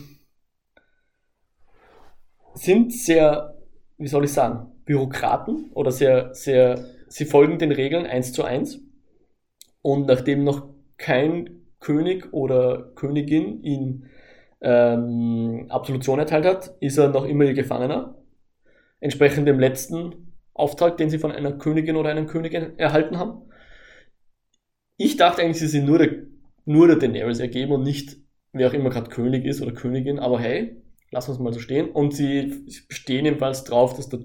sind 2.54 2.94
sehr, 2.94 3.57
wie 3.98 4.08
soll 4.08 4.26
ich 4.26 4.34
sagen, 4.34 4.72
Bürokraten 4.86 5.72
oder 5.74 5.92
sehr, 5.92 6.34
sehr, 6.34 6.86
sie 7.08 7.26
folgen 7.26 7.60
den 7.60 7.72
Regeln 7.72 8.06
eins 8.06 8.32
zu 8.34 8.44
eins. 8.44 8.80
Und 9.82 10.08
nachdem 10.08 10.44
noch 10.44 10.70
kein 10.98 11.62
König 11.80 12.34
oder 12.34 12.92
Königin 12.96 13.64
ihn 13.64 14.10
ähm, 14.62 15.66
Absolution 15.70 16.20
erteilt 16.20 16.46
hat, 16.46 16.76
ist 16.80 16.98
er 16.98 17.10
noch 17.10 17.26
immer 17.26 17.46
ihr 17.46 17.54
Gefangener. 17.54 18.16
Entsprechend 19.00 19.48
dem 19.48 19.60
letzten 19.60 20.34
Auftrag, 20.54 20.98
den 20.98 21.10
sie 21.10 21.20
von 21.20 21.32
einer 21.32 21.52
Königin 21.54 21.96
oder 21.96 22.10
einem 22.10 22.28
Königin 22.28 22.78
erhalten 22.80 23.18
haben. 23.18 23.44
Ich 24.98 25.18
dachte 25.18 25.44
eigentlich, 25.44 25.60
sie 25.60 25.68
sind 25.68 25.86
nur 25.86 26.00
der, 26.00 26.24
nur 26.66 26.88
der 26.88 26.96
Daenerys 26.96 27.40
ergeben 27.40 27.74
und 27.74 27.84
nicht, 27.84 28.18
wer 28.52 28.68
auch 28.68 28.74
immer 28.74 28.90
gerade 28.90 29.12
König 29.12 29.46
ist 29.46 29.62
oder 29.62 29.72
Königin, 29.72 30.18
aber 30.18 30.40
hey, 30.40 30.82
lassen 31.12 31.30
wir 31.30 31.34
es 31.34 31.40
mal 31.40 31.54
so 31.54 31.60
stehen. 31.60 31.90
Und 31.90 32.14
sie 32.14 32.66
bestehen 32.88 33.26
jedenfalls 33.26 33.64
drauf, 33.64 33.96
dass 33.96 34.10
der 34.10 34.20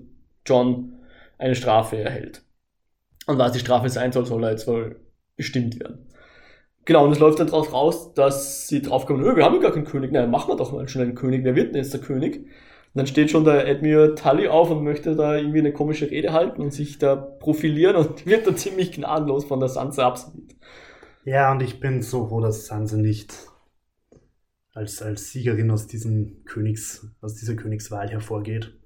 John 0.46 0.94
eine 1.38 1.54
Strafe 1.54 1.98
erhält. 1.98 2.42
Und 3.26 3.38
was 3.38 3.52
die 3.52 3.60
Strafe 3.60 3.88
sein 3.88 4.12
soll, 4.12 4.26
soll 4.26 4.42
er 4.44 4.50
jetzt 4.50 4.66
wohl 4.66 5.00
bestimmt 5.36 5.78
werden. 5.80 6.06
Genau, 6.84 7.04
und 7.04 7.12
es 7.12 7.20
läuft 7.20 7.38
dann 7.38 7.46
drauf 7.46 7.72
raus, 7.72 8.12
dass 8.14 8.66
sie 8.66 8.82
draufkommen, 8.82 9.22
"Nö, 9.22 9.36
wir 9.36 9.44
haben 9.44 9.60
gar 9.60 9.70
keinen 9.72 9.84
König, 9.84 10.10
nein, 10.10 10.30
machen 10.30 10.48
wir 10.48 10.56
doch 10.56 10.72
mal 10.72 10.88
schnell 10.88 11.06
einen 11.06 11.14
König, 11.14 11.44
wer 11.44 11.54
wird 11.54 11.68
denn 11.68 11.82
jetzt 11.82 11.92
der 11.92 12.00
König? 12.00 12.38
Und 12.38 12.98
dann 12.98 13.06
steht 13.06 13.30
schon 13.30 13.44
der 13.44 13.66
Admiral 13.68 14.14
Tully 14.16 14.48
auf 14.48 14.70
und 14.70 14.82
möchte 14.82 15.14
da 15.14 15.36
irgendwie 15.36 15.60
eine 15.60 15.72
komische 15.72 16.10
Rede 16.10 16.32
halten 16.32 16.60
und 16.60 16.72
sich 16.72 16.98
da 16.98 17.14
profilieren 17.14 17.96
und 17.96 18.26
wird 18.26 18.46
dann 18.46 18.56
ziemlich 18.56 18.92
gnadenlos 18.92 19.44
von 19.44 19.60
der 19.60 19.68
Sansa 19.68 20.06
absolut. 20.06 20.56
Ja, 21.24 21.52
und 21.52 21.62
ich 21.62 21.78
bin 21.78 22.02
so 22.02 22.26
froh, 22.26 22.40
dass 22.40 22.66
Sansa 22.66 22.96
nicht 22.96 23.32
als, 24.72 25.02
als 25.02 25.30
Siegerin 25.30 25.70
aus 25.70 25.86
diesem 25.86 26.44
Königs, 26.44 27.06
aus 27.20 27.34
dieser 27.34 27.54
Königswahl 27.54 28.08
hervorgeht. 28.08 28.78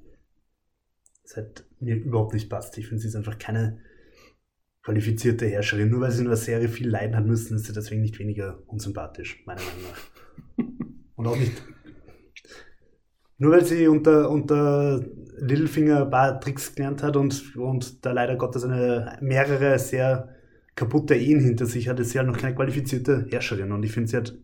Das 1.22 1.37
hat 1.37 1.64
mir 1.80 1.97
überhaupt 1.97 2.34
nicht 2.34 2.49
passt. 2.49 2.76
Ich 2.78 2.89
finde, 2.89 3.03
sie 3.03 3.09
ist 3.09 3.16
einfach 3.16 3.39
keine 3.39 3.80
qualifizierte 4.82 5.47
Herrscherin. 5.47 5.91
Nur 5.91 6.01
weil 6.01 6.12
sie 6.12 6.22
in 6.22 6.28
der 6.28 6.37
Serie 6.37 6.68
viel 6.68 6.89
leiden 6.89 7.16
hat 7.16 7.26
müssen, 7.26 7.57
ist 7.57 7.66
sie 7.66 7.72
deswegen 7.72 8.03
nicht 8.03 8.18
weniger 8.18 8.62
unsympathisch, 8.66 9.43
meiner 9.45 9.61
Meinung 9.61 9.82
nach. 9.91 10.64
Und 11.16 11.26
auch 11.26 11.37
nicht. 11.37 11.62
Nur 13.39 13.53
weil 13.53 13.64
sie 13.64 13.87
unter, 13.89 14.30
unter 14.30 15.05
Littlefinger 15.39 16.05
ein 16.05 16.11
paar 16.11 16.41
Tricks 16.41 16.74
gelernt 16.74 17.03
hat 17.03 17.16
und, 17.16 17.55
und 17.57 18.05
da 18.07 18.12
leider 18.12 18.37
Gottes 18.37 18.64
eine, 18.64 19.18
mehrere 19.20 19.78
sehr 19.78 20.34
kaputte 20.74 21.14
Ehen 21.14 21.41
hinter 21.41 21.66
sich 21.66 21.89
hat, 21.89 22.01
ist 22.01 22.11
sie 22.11 22.18
halt 22.18 22.28
noch 22.28 22.39
keine 22.39 22.55
qualifizierte 22.55 23.26
Herrscherin. 23.28 23.72
Und 23.72 23.82
ich 23.82 23.93
finde, 23.93 24.09
sie 24.09 24.16
hat. 24.16 24.34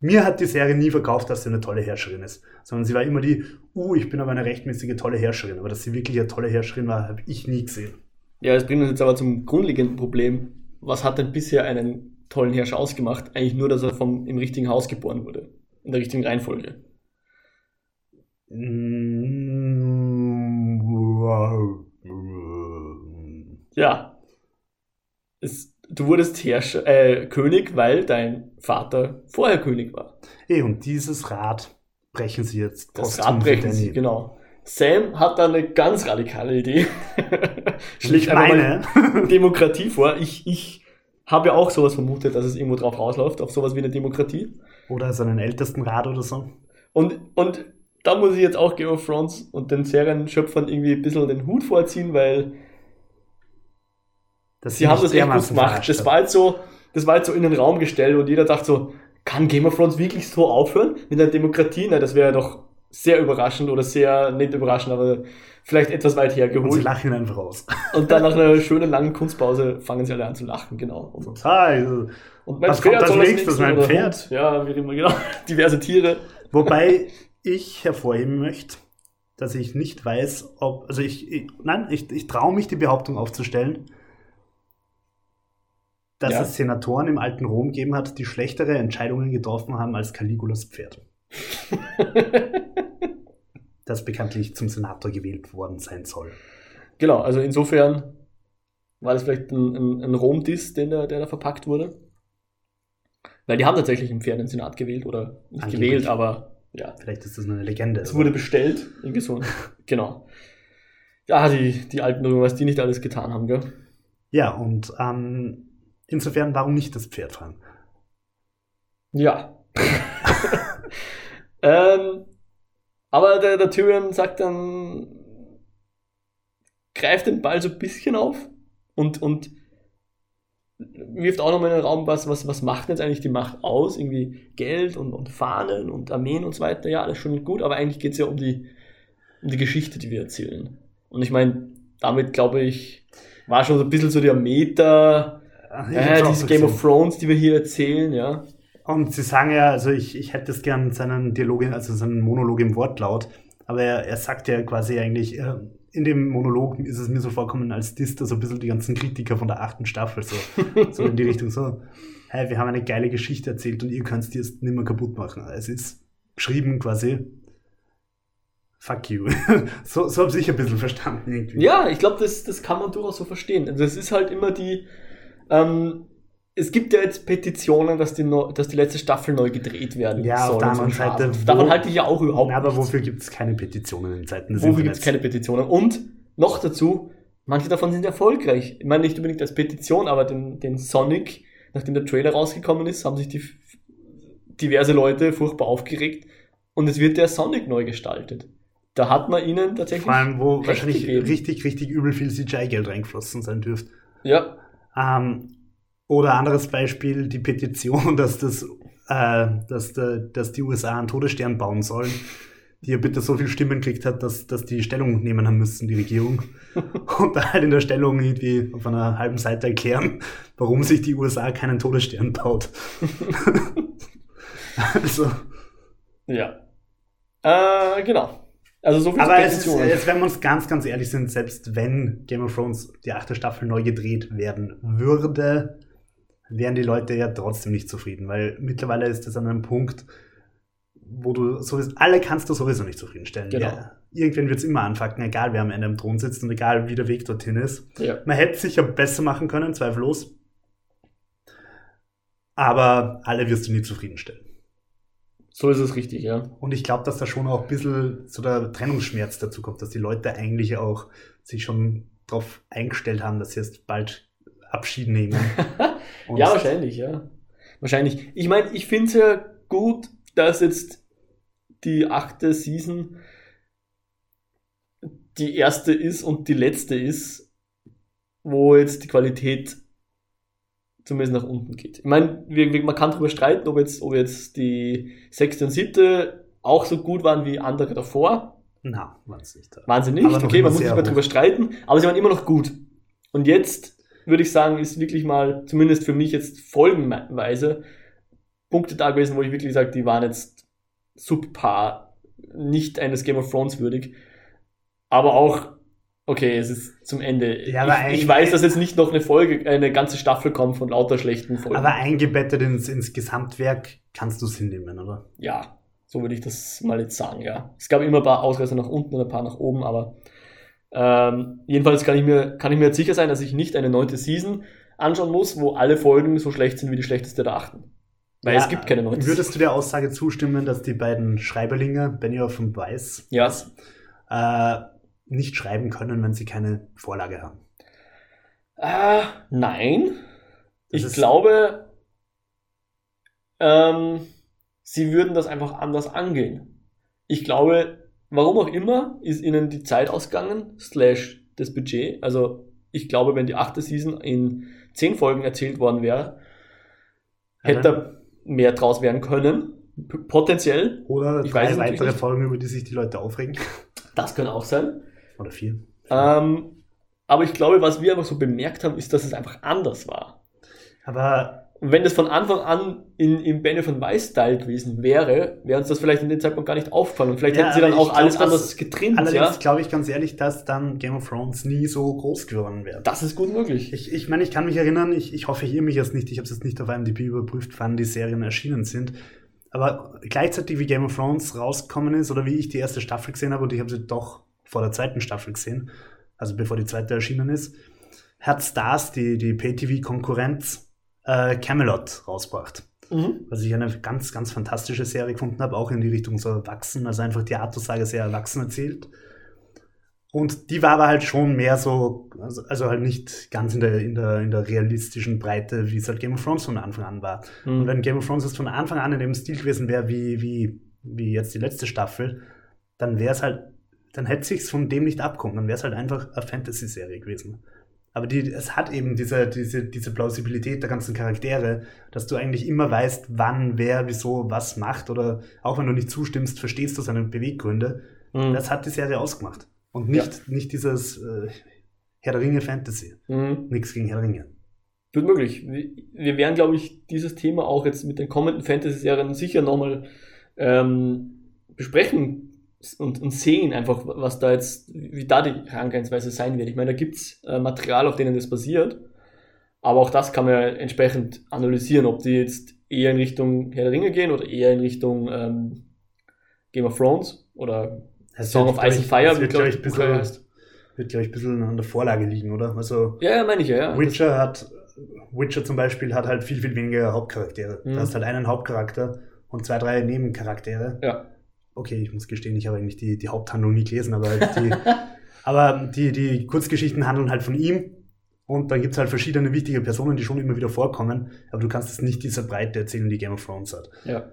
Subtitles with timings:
[0.00, 2.44] Mir hat die Serie nie verkauft, dass sie eine tolle Herrscherin ist.
[2.62, 3.44] Sondern sie war immer die,
[3.74, 5.58] uh, ich bin aber eine rechtmäßige tolle Herrscherin.
[5.58, 7.94] Aber dass sie wirklich eine tolle Herrscherin war, habe ich nie gesehen.
[8.40, 10.52] Ja, das bringt uns jetzt aber zum grundlegenden Problem.
[10.80, 13.34] Was hat denn bisher einen tollen Herrscher ausgemacht?
[13.34, 15.48] Eigentlich nur, dass er vom, im richtigen Haus geboren wurde.
[15.82, 16.76] In der richtigen Reihenfolge.
[23.74, 24.18] Ja.
[25.40, 30.18] Es, du wurdest Herrscher, äh, König, weil dein Vater vorher König war.
[30.48, 31.74] Eh, und dieses Rad
[32.12, 32.96] brechen sie jetzt.
[32.98, 34.38] Das Rad brechen sie, genau.
[34.64, 36.86] Sam hat da eine ganz radikale Idee.
[38.00, 38.82] Ich einfach meine,
[39.12, 40.16] mal Demokratie vor.
[40.16, 40.84] Ich, ich
[41.26, 44.58] habe ja auch sowas vermutet, dass es irgendwo drauf rausläuft, auf sowas wie eine Demokratie.
[44.88, 46.50] oder seinen ältesten Rad oder so.
[46.92, 47.64] Und, und
[48.02, 51.46] da muss ich jetzt auch Game of Thrones und den Serienschöpfern irgendwie ein bisschen den
[51.46, 52.54] Hut vorziehen, weil
[54.60, 55.88] Dass sie haben das echt gut gemacht.
[55.88, 56.58] Das war jetzt so,
[56.92, 58.92] das war jetzt so in den Raum gestellt und jeder dachte so,
[59.24, 61.86] kann Game of Thrones wirklich so aufhören mit einer Demokratie?
[61.90, 65.18] Na, das wäre doch sehr überraschend oder sehr, nicht überraschend, aber
[65.62, 66.82] vielleicht etwas weit Und sie hergeholt.
[66.82, 67.66] lachen ihn einfach aus.
[67.92, 71.10] Und dann nach einer schönen langen Kunstpause fangen sie alle an zu lachen, genau.
[71.12, 71.82] Und, Hi.
[72.46, 74.14] und mein Was kommt als das nächstes, nächste mein Pferd?
[74.14, 74.30] Hund.
[74.30, 75.12] Ja, wie immer, genau.
[75.48, 76.16] Diverse Tiere.
[76.50, 77.08] Wobei
[77.42, 78.78] ich hervorheben möchte,
[79.36, 83.18] dass ich nicht weiß, ob, also ich, ich nein, ich, ich traue mich die Behauptung
[83.18, 83.86] aufzustellen,
[86.18, 86.42] dass Ja.
[86.42, 91.00] es Senatoren im alten Rom gegeben hat, die schlechtere Entscheidungen getroffen haben als Caligulas Pferd,
[93.84, 96.32] das bekanntlich zum Senator gewählt worden sein soll.
[96.98, 98.14] Genau, also insofern
[99.00, 101.96] war das vielleicht ein, ein, ein Rom-Diss, den da, der da verpackt wurde.
[103.46, 105.90] Weil die haben tatsächlich im Pferd den Senat gewählt oder nicht Angeblich.
[105.90, 108.00] gewählt, aber ja, Vielleicht ist das eine Legende.
[108.00, 108.86] es wurde bestellt.
[109.02, 109.40] Irgendwie so.
[109.86, 110.26] genau.
[111.28, 113.60] Ja, die, die alten Römer, was die nicht alles getan haben, gell?
[114.30, 115.67] ja, und ähm,
[116.08, 117.56] insofern, warum nicht das Pferd fahren?
[119.12, 119.56] Ja.
[121.62, 122.24] ähm,
[123.10, 125.06] aber der, der Tyrion sagt dann,
[126.94, 128.36] greift den Ball so ein bisschen auf
[128.94, 129.50] und, und
[130.78, 133.96] wirft auch nochmal in den Raum, was, was, was macht jetzt eigentlich die Macht aus?
[133.96, 136.88] Irgendwie Geld und, und Fahnen und Armeen und so weiter.
[136.88, 138.66] Ja, alles schon gut, aber eigentlich geht es ja um die,
[139.42, 140.76] um die Geschichte, die wir erzählen.
[141.08, 141.68] Und ich meine,
[142.00, 143.06] damit glaube ich,
[143.46, 145.42] war schon so ein bisschen so der Meta,
[145.90, 146.80] Dieses so Game of.
[146.80, 148.44] Thrones, die wir hier erzählen, ja.
[148.84, 152.60] Und sie sagen ja, also ich, ich hätte es gern seinen Dialog, also seinen Monolog
[152.60, 153.28] im Wortlaut,
[153.66, 155.56] aber er, er sagt ja quasi eigentlich, äh,
[155.92, 158.68] in dem Monolog ist es mir so vorkommen, als disst er so ein bisschen die
[158.68, 160.36] ganzen Kritiker von der achten Staffel, so,
[160.90, 161.82] so in die Richtung so,
[162.28, 165.16] hey, wir haben eine geile Geschichte erzählt und ihr könnt die jetzt nicht mehr kaputt
[165.16, 165.44] machen.
[165.54, 166.02] Es ist
[166.36, 167.26] geschrieben quasi,
[168.78, 169.28] fuck you.
[169.84, 171.62] so so habe ich ein bisschen verstanden irgendwie.
[171.62, 173.68] Ja, ich glaube, das, das kann man durchaus so verstehen.
[173.68, 174.86] Also es ist halt immer die,
[175.50, 176.06] ähm,
[176.54, 180.24] es gibt ja jetzt Petitionen, dass die, neu, dass die letzte Staffel neu gedreht werden
[180.24, 180.58] Ja, auf soll.
[180.58, 182.78] der anderen ein Seite, wo- Davon halte ich ja auch überhaupt Na, aber nichts.
[182.86, 185.66] wofür gibt es keine Petitionen in Zeiten des Wofür gibt es keine Petitionen?
[185.68, 186.00] Und
[186.36, 187.12] noch dazu,
[187.46, 188.76] manche davon sind erfolgreich.
[188.80, 191.44] Ich meine nicht unbedingt als Petition, aber den, den Sonic,
[191.74, 193.40] nachdem der Trailer rausgekommen ist, haben sich die
[194.60, 196.26] diverse Leute furchtbar aufgeregt
[196.74, 198.48] und es wird der Sonic neu gestaltet.
[198.94, 200.06] Da hat man ihnen tatsächlich.
[200.06, 201.24] Vor allem, wo wahrscheinlich gegeben.
[201.26, 203.90] richtig, richtig übel viel CGI-Geld reingeflossen sein dürfte.
[204.24, 204.56] Ja,
[204.96, 205.54] Ähm,
[206.06, 208.62] oder anderes Beispiel, die Petition, dass, das,
[209.08, 212.10] äh, dass, der, dass die USA einen Todesstern bauen sollen,
[212.80, 215.88] die ja bitte so viele Stimmen gekriegt hat, dass, dass die Stellung nehmen haben müssen,
[215.88, 216.42] die Regierung.
[217.18, 220.20] Und da halt in der Stellung irgendwie auf einer halben Seite erklären,
[220.56, 222.70] warum sich die USA keinen Todesstern baut.
[224.94, 225.30] also,
[226.26, 226.60] ja.
[227.42, 228.47] Äh, genau.
[228.82, 231.74] Also so viel aber es ist, jetzt, wenn wir uns ganz, ganz ehrlich sind, selbst
[231.74, 235.78] wenn Game of Thrones die achte Staffel neu gedreht werden würde,
[236.48, 240.06] wären die Leute ja trotzdem nicht zufrieden, weil mittlerweile ist das an einem Punkt,
[240.94, 243.50] wo du sowieso, alle kannst du sowieso nicht zufriedenstellen.
[243.50, 243.66] Genau.
[243.66, 246.88] Ja, irgendwann wird es immer anfangen, egal wer am Ende am Thron sitzt und egal
[246.88, 247.86] wie der Weg dorthin ist.
[247.98, 248.18] ja.
[248.26, 250.34] Man hätte es sicher besser machen können, zweifellos.
[252.54, 254.47] Aber alle wirst du nie zufriedenstellen.
[255.60, 256.48] So ist es richtig, ja.
[256.60, 259.90] Und ich glaube, dass da schon auch ein bisschen so der Trennungsschmerz dazu kommt, dass
[259.90, 261.08] die Leute eigentlich auch
[261.42, 264.30] sich schon darauf eingestellt haben, dass sie jetzt bald
[264.70, 265.38] Abschied nehmen.
[266.36, 267.28] Ja, wahrscheinlich, ja.
[267.80, 268.30] Wahrscheinlich.
[268.34, 271.02] Ich meine, ich finde es ja gut, dass jetzt
[271.84, 273.16] die achte Season
[275.38, 277.50] die erste ist und die letzte ist,
[278.42, 279.78] wo jetzt die Qualität
[281.08, 282.00] zumindest nach unten geht.
[282.00, 286.84] Ich meine, man kann darüber streiten, ob jetzt, ob jetzt die sechste und siebte auch
[286.84, 288.60] so gut waren wie andere davor.
[288.82, 289.18] Na,
[289.56, 289.76] nicht.
[289.86, 290.26] Waren sie nicht.
[290.26, 292.72] Aber Okay, man muss nicht mehr drüber streiten, aber sie waren immer noch gut.
[293.32, 297.84] Und jetzt würde ich sagen, ist wirklich mal, zumindest für mich jetzt folgenweise,
[298.68, 300.66] Punkte da gewesen, wo ich wirklich sage, die waren jetzt
[301.14, 302.18] subpar,
[302.54, 304.14] nicht eines Game of Thrones würdig.
[305.08, 305.77] Aber auch,
[306.28, 307.68] okay, es ist zum Ende.
[307.68, 310.76] Ja, aber ich, ich weiß, dass jetzt nicht noch eine Folge, eine ganze Staffel kommt
[310.76, 311.76] von lauter schlechten Folgen.
[311.76, 315.26] Aber eingebettet ins, ins Gesamtwerk kannst du es hinnehmen, oder?
[315.38, 317.74] ja, so würde ich das mal jetzt sagen, ja.
[317.78, 320.16] Es gab immer ein paar Ausreißer nach unten und ein paar nach oben, aber
[320.90, 323.90] ähm, jedenfalls kann ich, mir, kann ich mir jetzt sicher sein, dass ich nicht eine
[323.90, 324.64] neunte Season
[324.96, 327.84] anschauen muss, wo alle Folgen so schlecht sind wie die schlechteste der achten.
[328.42, 332.08] Weil Ja, es gibt keine neunte Würdest du der Aussage zustimmen, dass die beiden Schreiberlinge,
[332.10, 333.52] Benioff und Weiss, Ja,
[334.30, 334.80] äh,
[335.28, 337.60] nicht schreiben können, wenn sie keine Vorlage haben?
[338.76, 340.12] äh, nein.
[340.90, 341.90] Das Ich glaube,
[343.60, 344.20] ähm,
[344.82, 346.84] sie würden das einfach anders angehen.
[347.26, 352.22] Ich glaube, warum auch immer, ist ihnen die Zeit ausgegangen, slash das Budget.
[352.22, 356.40] Also ich glaube, wenn die achte Season in zehn Folgen erzählt worden wäre,
[357.62, 359.74] hätte da mehr draus werden können.
[360.08, 361.04] P potenziell.
[361.08, 362.18] Oder Ich drei weitere nicht.
[362.18, 363.58] Folgen, über die sich die Leute aufregen?
[364.14, 365.02] Das kann auch sein.
[365.38, 365.78] Oder vier?
[366.10, 366.84] Ähm,
[367.26, 370.44] aber ich glaube, was wir einfach so bemerkt haben, ist, dass es einfach anders war.
[371.04, 375.78] Aber Und wenn das von Anfang an in, im Benny von Weiß-Style gewesen wäre, wäre
[375.80, 377.30] uns das vielleicht in dem Zeitpunkt gar nicht aufgefallen.
[377.30, 379.18] Und vielleicht Ja, hätten sie dann auch alles glaub, anders getrimmt.
[379.18, 379.56] allerdings Ja?
[379.58, 383.02] glaube ich ganz ehrlich, dass dann Game of Thrones nie so groß geworden wäre.
[383.02, 383.92] Das ist gut möglich.
[383.92, 386.30] Ich, ich meine, ich kann mich erinnern, ich, ich hoffe, ich irre mich jetzt nicht,
[386.30, 389.12] ich habe es jetzt nicht auf IMDb überprüft, wann die Serien erschienen sind.
[389.70, 393.52] Aber gleichzeitig wie Game of Thrones rausgekommen ist oder wie ich die erste Staffel gesehen
[393.52, 395.90] habe und ich habe sie doch vor der zweiten Staffel gesehen,
[396.36, 397.74] also bevor die zweite erschienen ist,
[398.40, 400.88] hat Stars, die, die Pay-TV-Konkurrenz,
[401.24, 402.84] äh, Camelot rausgebracht.
[403.10, 403.46] Mhm.
[403.48, 407.06] Was ich eine ganz, ganz fantastische Serie gefunden habe, auch in die Richtung so erwachsen,
[407.06, 409.08] also einfach die Artussage sehr erwachsen erzählt.
[410.30, 413.98] Und die war aber halt schon mehr so, also, also halt nicht ganz in der,
[414.00, 417.22] in, der, in der realistischen Breite, wie es halt Game of Thrones von Anfang an
[417.22, 417.44] war.
[417.64, 417.86] Und Mhm.
[417.86, 420.80] wenn Game of Thrones jetzt von Anfang an in dem Stil gewesen wäre, wie, wie,
[421.02, 422.42] wie jetzt die letzte Staffel,
[422.98, 423.72] dann wäre es halt,
[424.12, 425.56] dann hätte sich's von dem nicht abkommen.
[425.56, 427.58] Dann wäre es halt einfach eine Fantasy-Serie gewesen.
[428.14, 432.66] Aber die, es hat eben diese, diese, diese Plausibilität der ganzen Charaktere, dass du eigentlich
[432.66, 435.08] immer weißt, wann, wer, wieso, was macht.
[435.10, 438.02] Oder auch wenn du nicht zustimmst, verstehst du seine Beweggründe.
[438.32, 438.54] Mhm.
[438.54, 439.68] Das hat die Serie ausgemacht.
[439.92, 441.48] Und nicht, nicht dieses äh,
[442.20, 443.14] Herr der Ringe Fantasy.
[443.28, 443.68] Mhm.
[443.70, 444.46] Nichts gegen Herr der Ringe.
[445.14, 445.66] Gut möglich.
[445.66, 450.04] Wir- Wir werden, glaube ich, dieses Thema auch jetzt mit den kommenden Fantasy-Serien sicher nochmal
[450.56, 452.47] ähm, besprechen
[452.98, 456.68] und, und sehen, einfach, was da jetzt, wie da die Herangehensweise sein wird.
[456.68, 458.98] Ich meine, da gibt's äh, Material, auf denen das basiert,
[459.80, 463.84] aber auch das kann man ja entsprechend analysieren, ob die jetzt eher in Richtung Herr
[463.84, 465.84] der Ringe gehen oder eher in Richtung ähm,
[466.72, 468.02] Game of Thrones oder
[468.36, 470.44] Es Song of Ice and glaub Fire, es wie wird, glaube ich, ein heißt.
[470.96, 472.76] wird, glaube ich, ein bisschen an der Vorlage liegen, oder?
[472.76, 473.76] Also, Ja, ja, meine ich ja.
[473.76, 473.98] ja.
[473.98, 474.70] Witcher hat,
[475.32, 477.80] Witcher zum Beispiel hat halt viel, viel weniger Hauptcharaktere.
[477.84, 477.94] Mhm.
[477.94, 480.98] Du hast halt einen Hauptcharakter und zwei, drei Nebencharaktere.
[481.02, 481.26] ja.
[481.78, 484.72] Okay, ich muss gestehen, ich habe eigentlich die, die Haupthandlung nie gelesen, aber halt die,
[485.44, 487.94] aber die, die Kurzgeschichten handeln halt von ihm.
[488.46, 491.68] Und dann gibt es halt verschiedene wichtige Personen, die schon immer wieder vorkommen, aber du
[491.68, 493.90] kannst es nicht dieser Breite erzählen, die Game of Thrones hat.
[494.04, 494.32] Ja.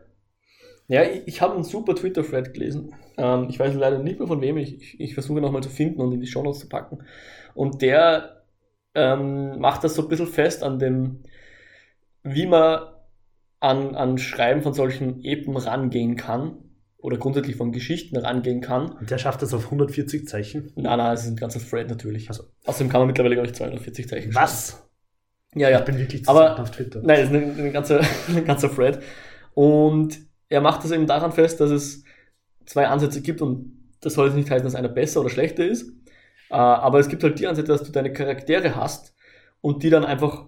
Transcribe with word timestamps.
Ja, 0.88 1.04
ich, 1.04 1.28
ich 1.28 1.42
habe 1.42 1.54
einen 1.54 1.64
super 1.64 1.96
Twitter-Thread 1.96 2.54
gelesen. 2.54 2.96
Ähm, 3.18 3.48
ich 3.50 3.60
weiß 3.60 3.74
leider 3.76 4.00
nicht 4.00 4.20
mehr 4.20 4.28
von 4.28 4.42
wem. 4.42 4.58
Ich, 4.58 4.82
ich, 4.82 5.00
ich 5.00 5.14
versuche 5.14 5.42
nochmal 5.42 5.64
zu 5.64 5.70
finden 5.70 6.02
und 6.02 6.14
in 6.14 6.22
die 6.22 6.28
Shownotes 6.28 6.62
zu 6.62 6.70
packen. 6.70 7.00
Und 7.54 7.82
der 7.82 8.44
ähm, 8.94 9.60
macht 9.60 9.84
das 9.84 9.96
so 9.96 10.04
ein 10.04 10.08
bisschen 10.08 10.28
fest 10.28 10.64
an 10.64 10.80
dem, 10.80 11.24
wie 12.24 12.48
man 12.48 12.88
an, 13.60 13.96
an 13.96 14.18
Schreiben 14.18 14.62
von 14.62 14.74
solchen 14.74 15.24
Epen 15.24 15.58
rangehen 15.58 16.16
kann. 16.16 16.65
Oder 17.06 17.18
grundsätzlich 17.18 17.56
von 17.56 17.72
Geschichten 17.72 18.18
rangehen 18.18 18.62
kann. 18.62 18.92
Und 18.94 19.12
der 19.12 19.20
schafft 19.20 19.40
das 19.44 19.54
auf 19.54 19.66
140 19.66 20.28
Zeichen. 20.28 20.72
Na, 20.76 20.98
na, 20.98 21.14
es 21.14 21.22
ist 21.24 21.30
ein 21.30 21.36
ganzer 21.36 21.60
Thread 21.60 21.88
natürlich. 21.88 22.30
Also, 22.30 22.46
Außerdem 22.66 22.90
kann 22.90 23.02
man 23.02 23.08
mittlerweile, 23.08 23.36
glaube 23.36 23.48
ich, 23.50 23.54
240 23.54 24.10
Zeichen 24.10 24.32
schreiben. 24.32 24.44
was? 24.44 24.84
Ja, 25.54 25.70
ja. 25.70 25.80
Ich 25.80 25.86
bin 25.86 26.00
wirklich 26.00 26.28
Aber- 26.28 26.60
auf 26.60 26.72
Twitter. 26.72 27.02
Nein, 27.04 27.20
das 27.22 27.30
ist 27.30 27.36
ein, 27.36 27.66
ein, 27.68 27.72
ganzer, 27.74 28.02
ein 28.28 28.44
ganzer 28.44 28.74
Thread. 28.74 29.04
Und 29.54 30.18
er 30.50 30.62
macht 30.62 30.84
das 30.84 30.90
eben 30.90 31.06
daran 31.06 31.32
fest, 31.32 31.60
dass 31.62 31.70
es 31.70 32.04
zwei 32.66 32.88
Ansätze 32.88 33.22
gibt 33.22 33.40
und 33.42 33.72
das 34.02 34.16
soll 34.16 34.26
jetzt 34.28 34.36
nicht 34.36 34.50
heißen, 34.50 34.66
dass 34.66 34.74
einer 34.74 34.90
besser 34.90 35.22
oder 35.22 35.30
schlechter 35.30 35.64
ist. 35.64 35.88
Äh, 36.50 36.56
aber 36.56 36.98
es 37.00 37.08
gibt 37.08 37.24
halt 37.24 37.38
die 37.40 37.46
Ansätze, 37.46 37.68
dass 37.72 37.84
du 37.84 37.92
deine 37.92 38.14
Charaktere 38.14 38.76
hast 38.76 39.14
und 39.62 39.84
die 39.84 39.92
dann 39.92 40.06
einfach 40.06 40.48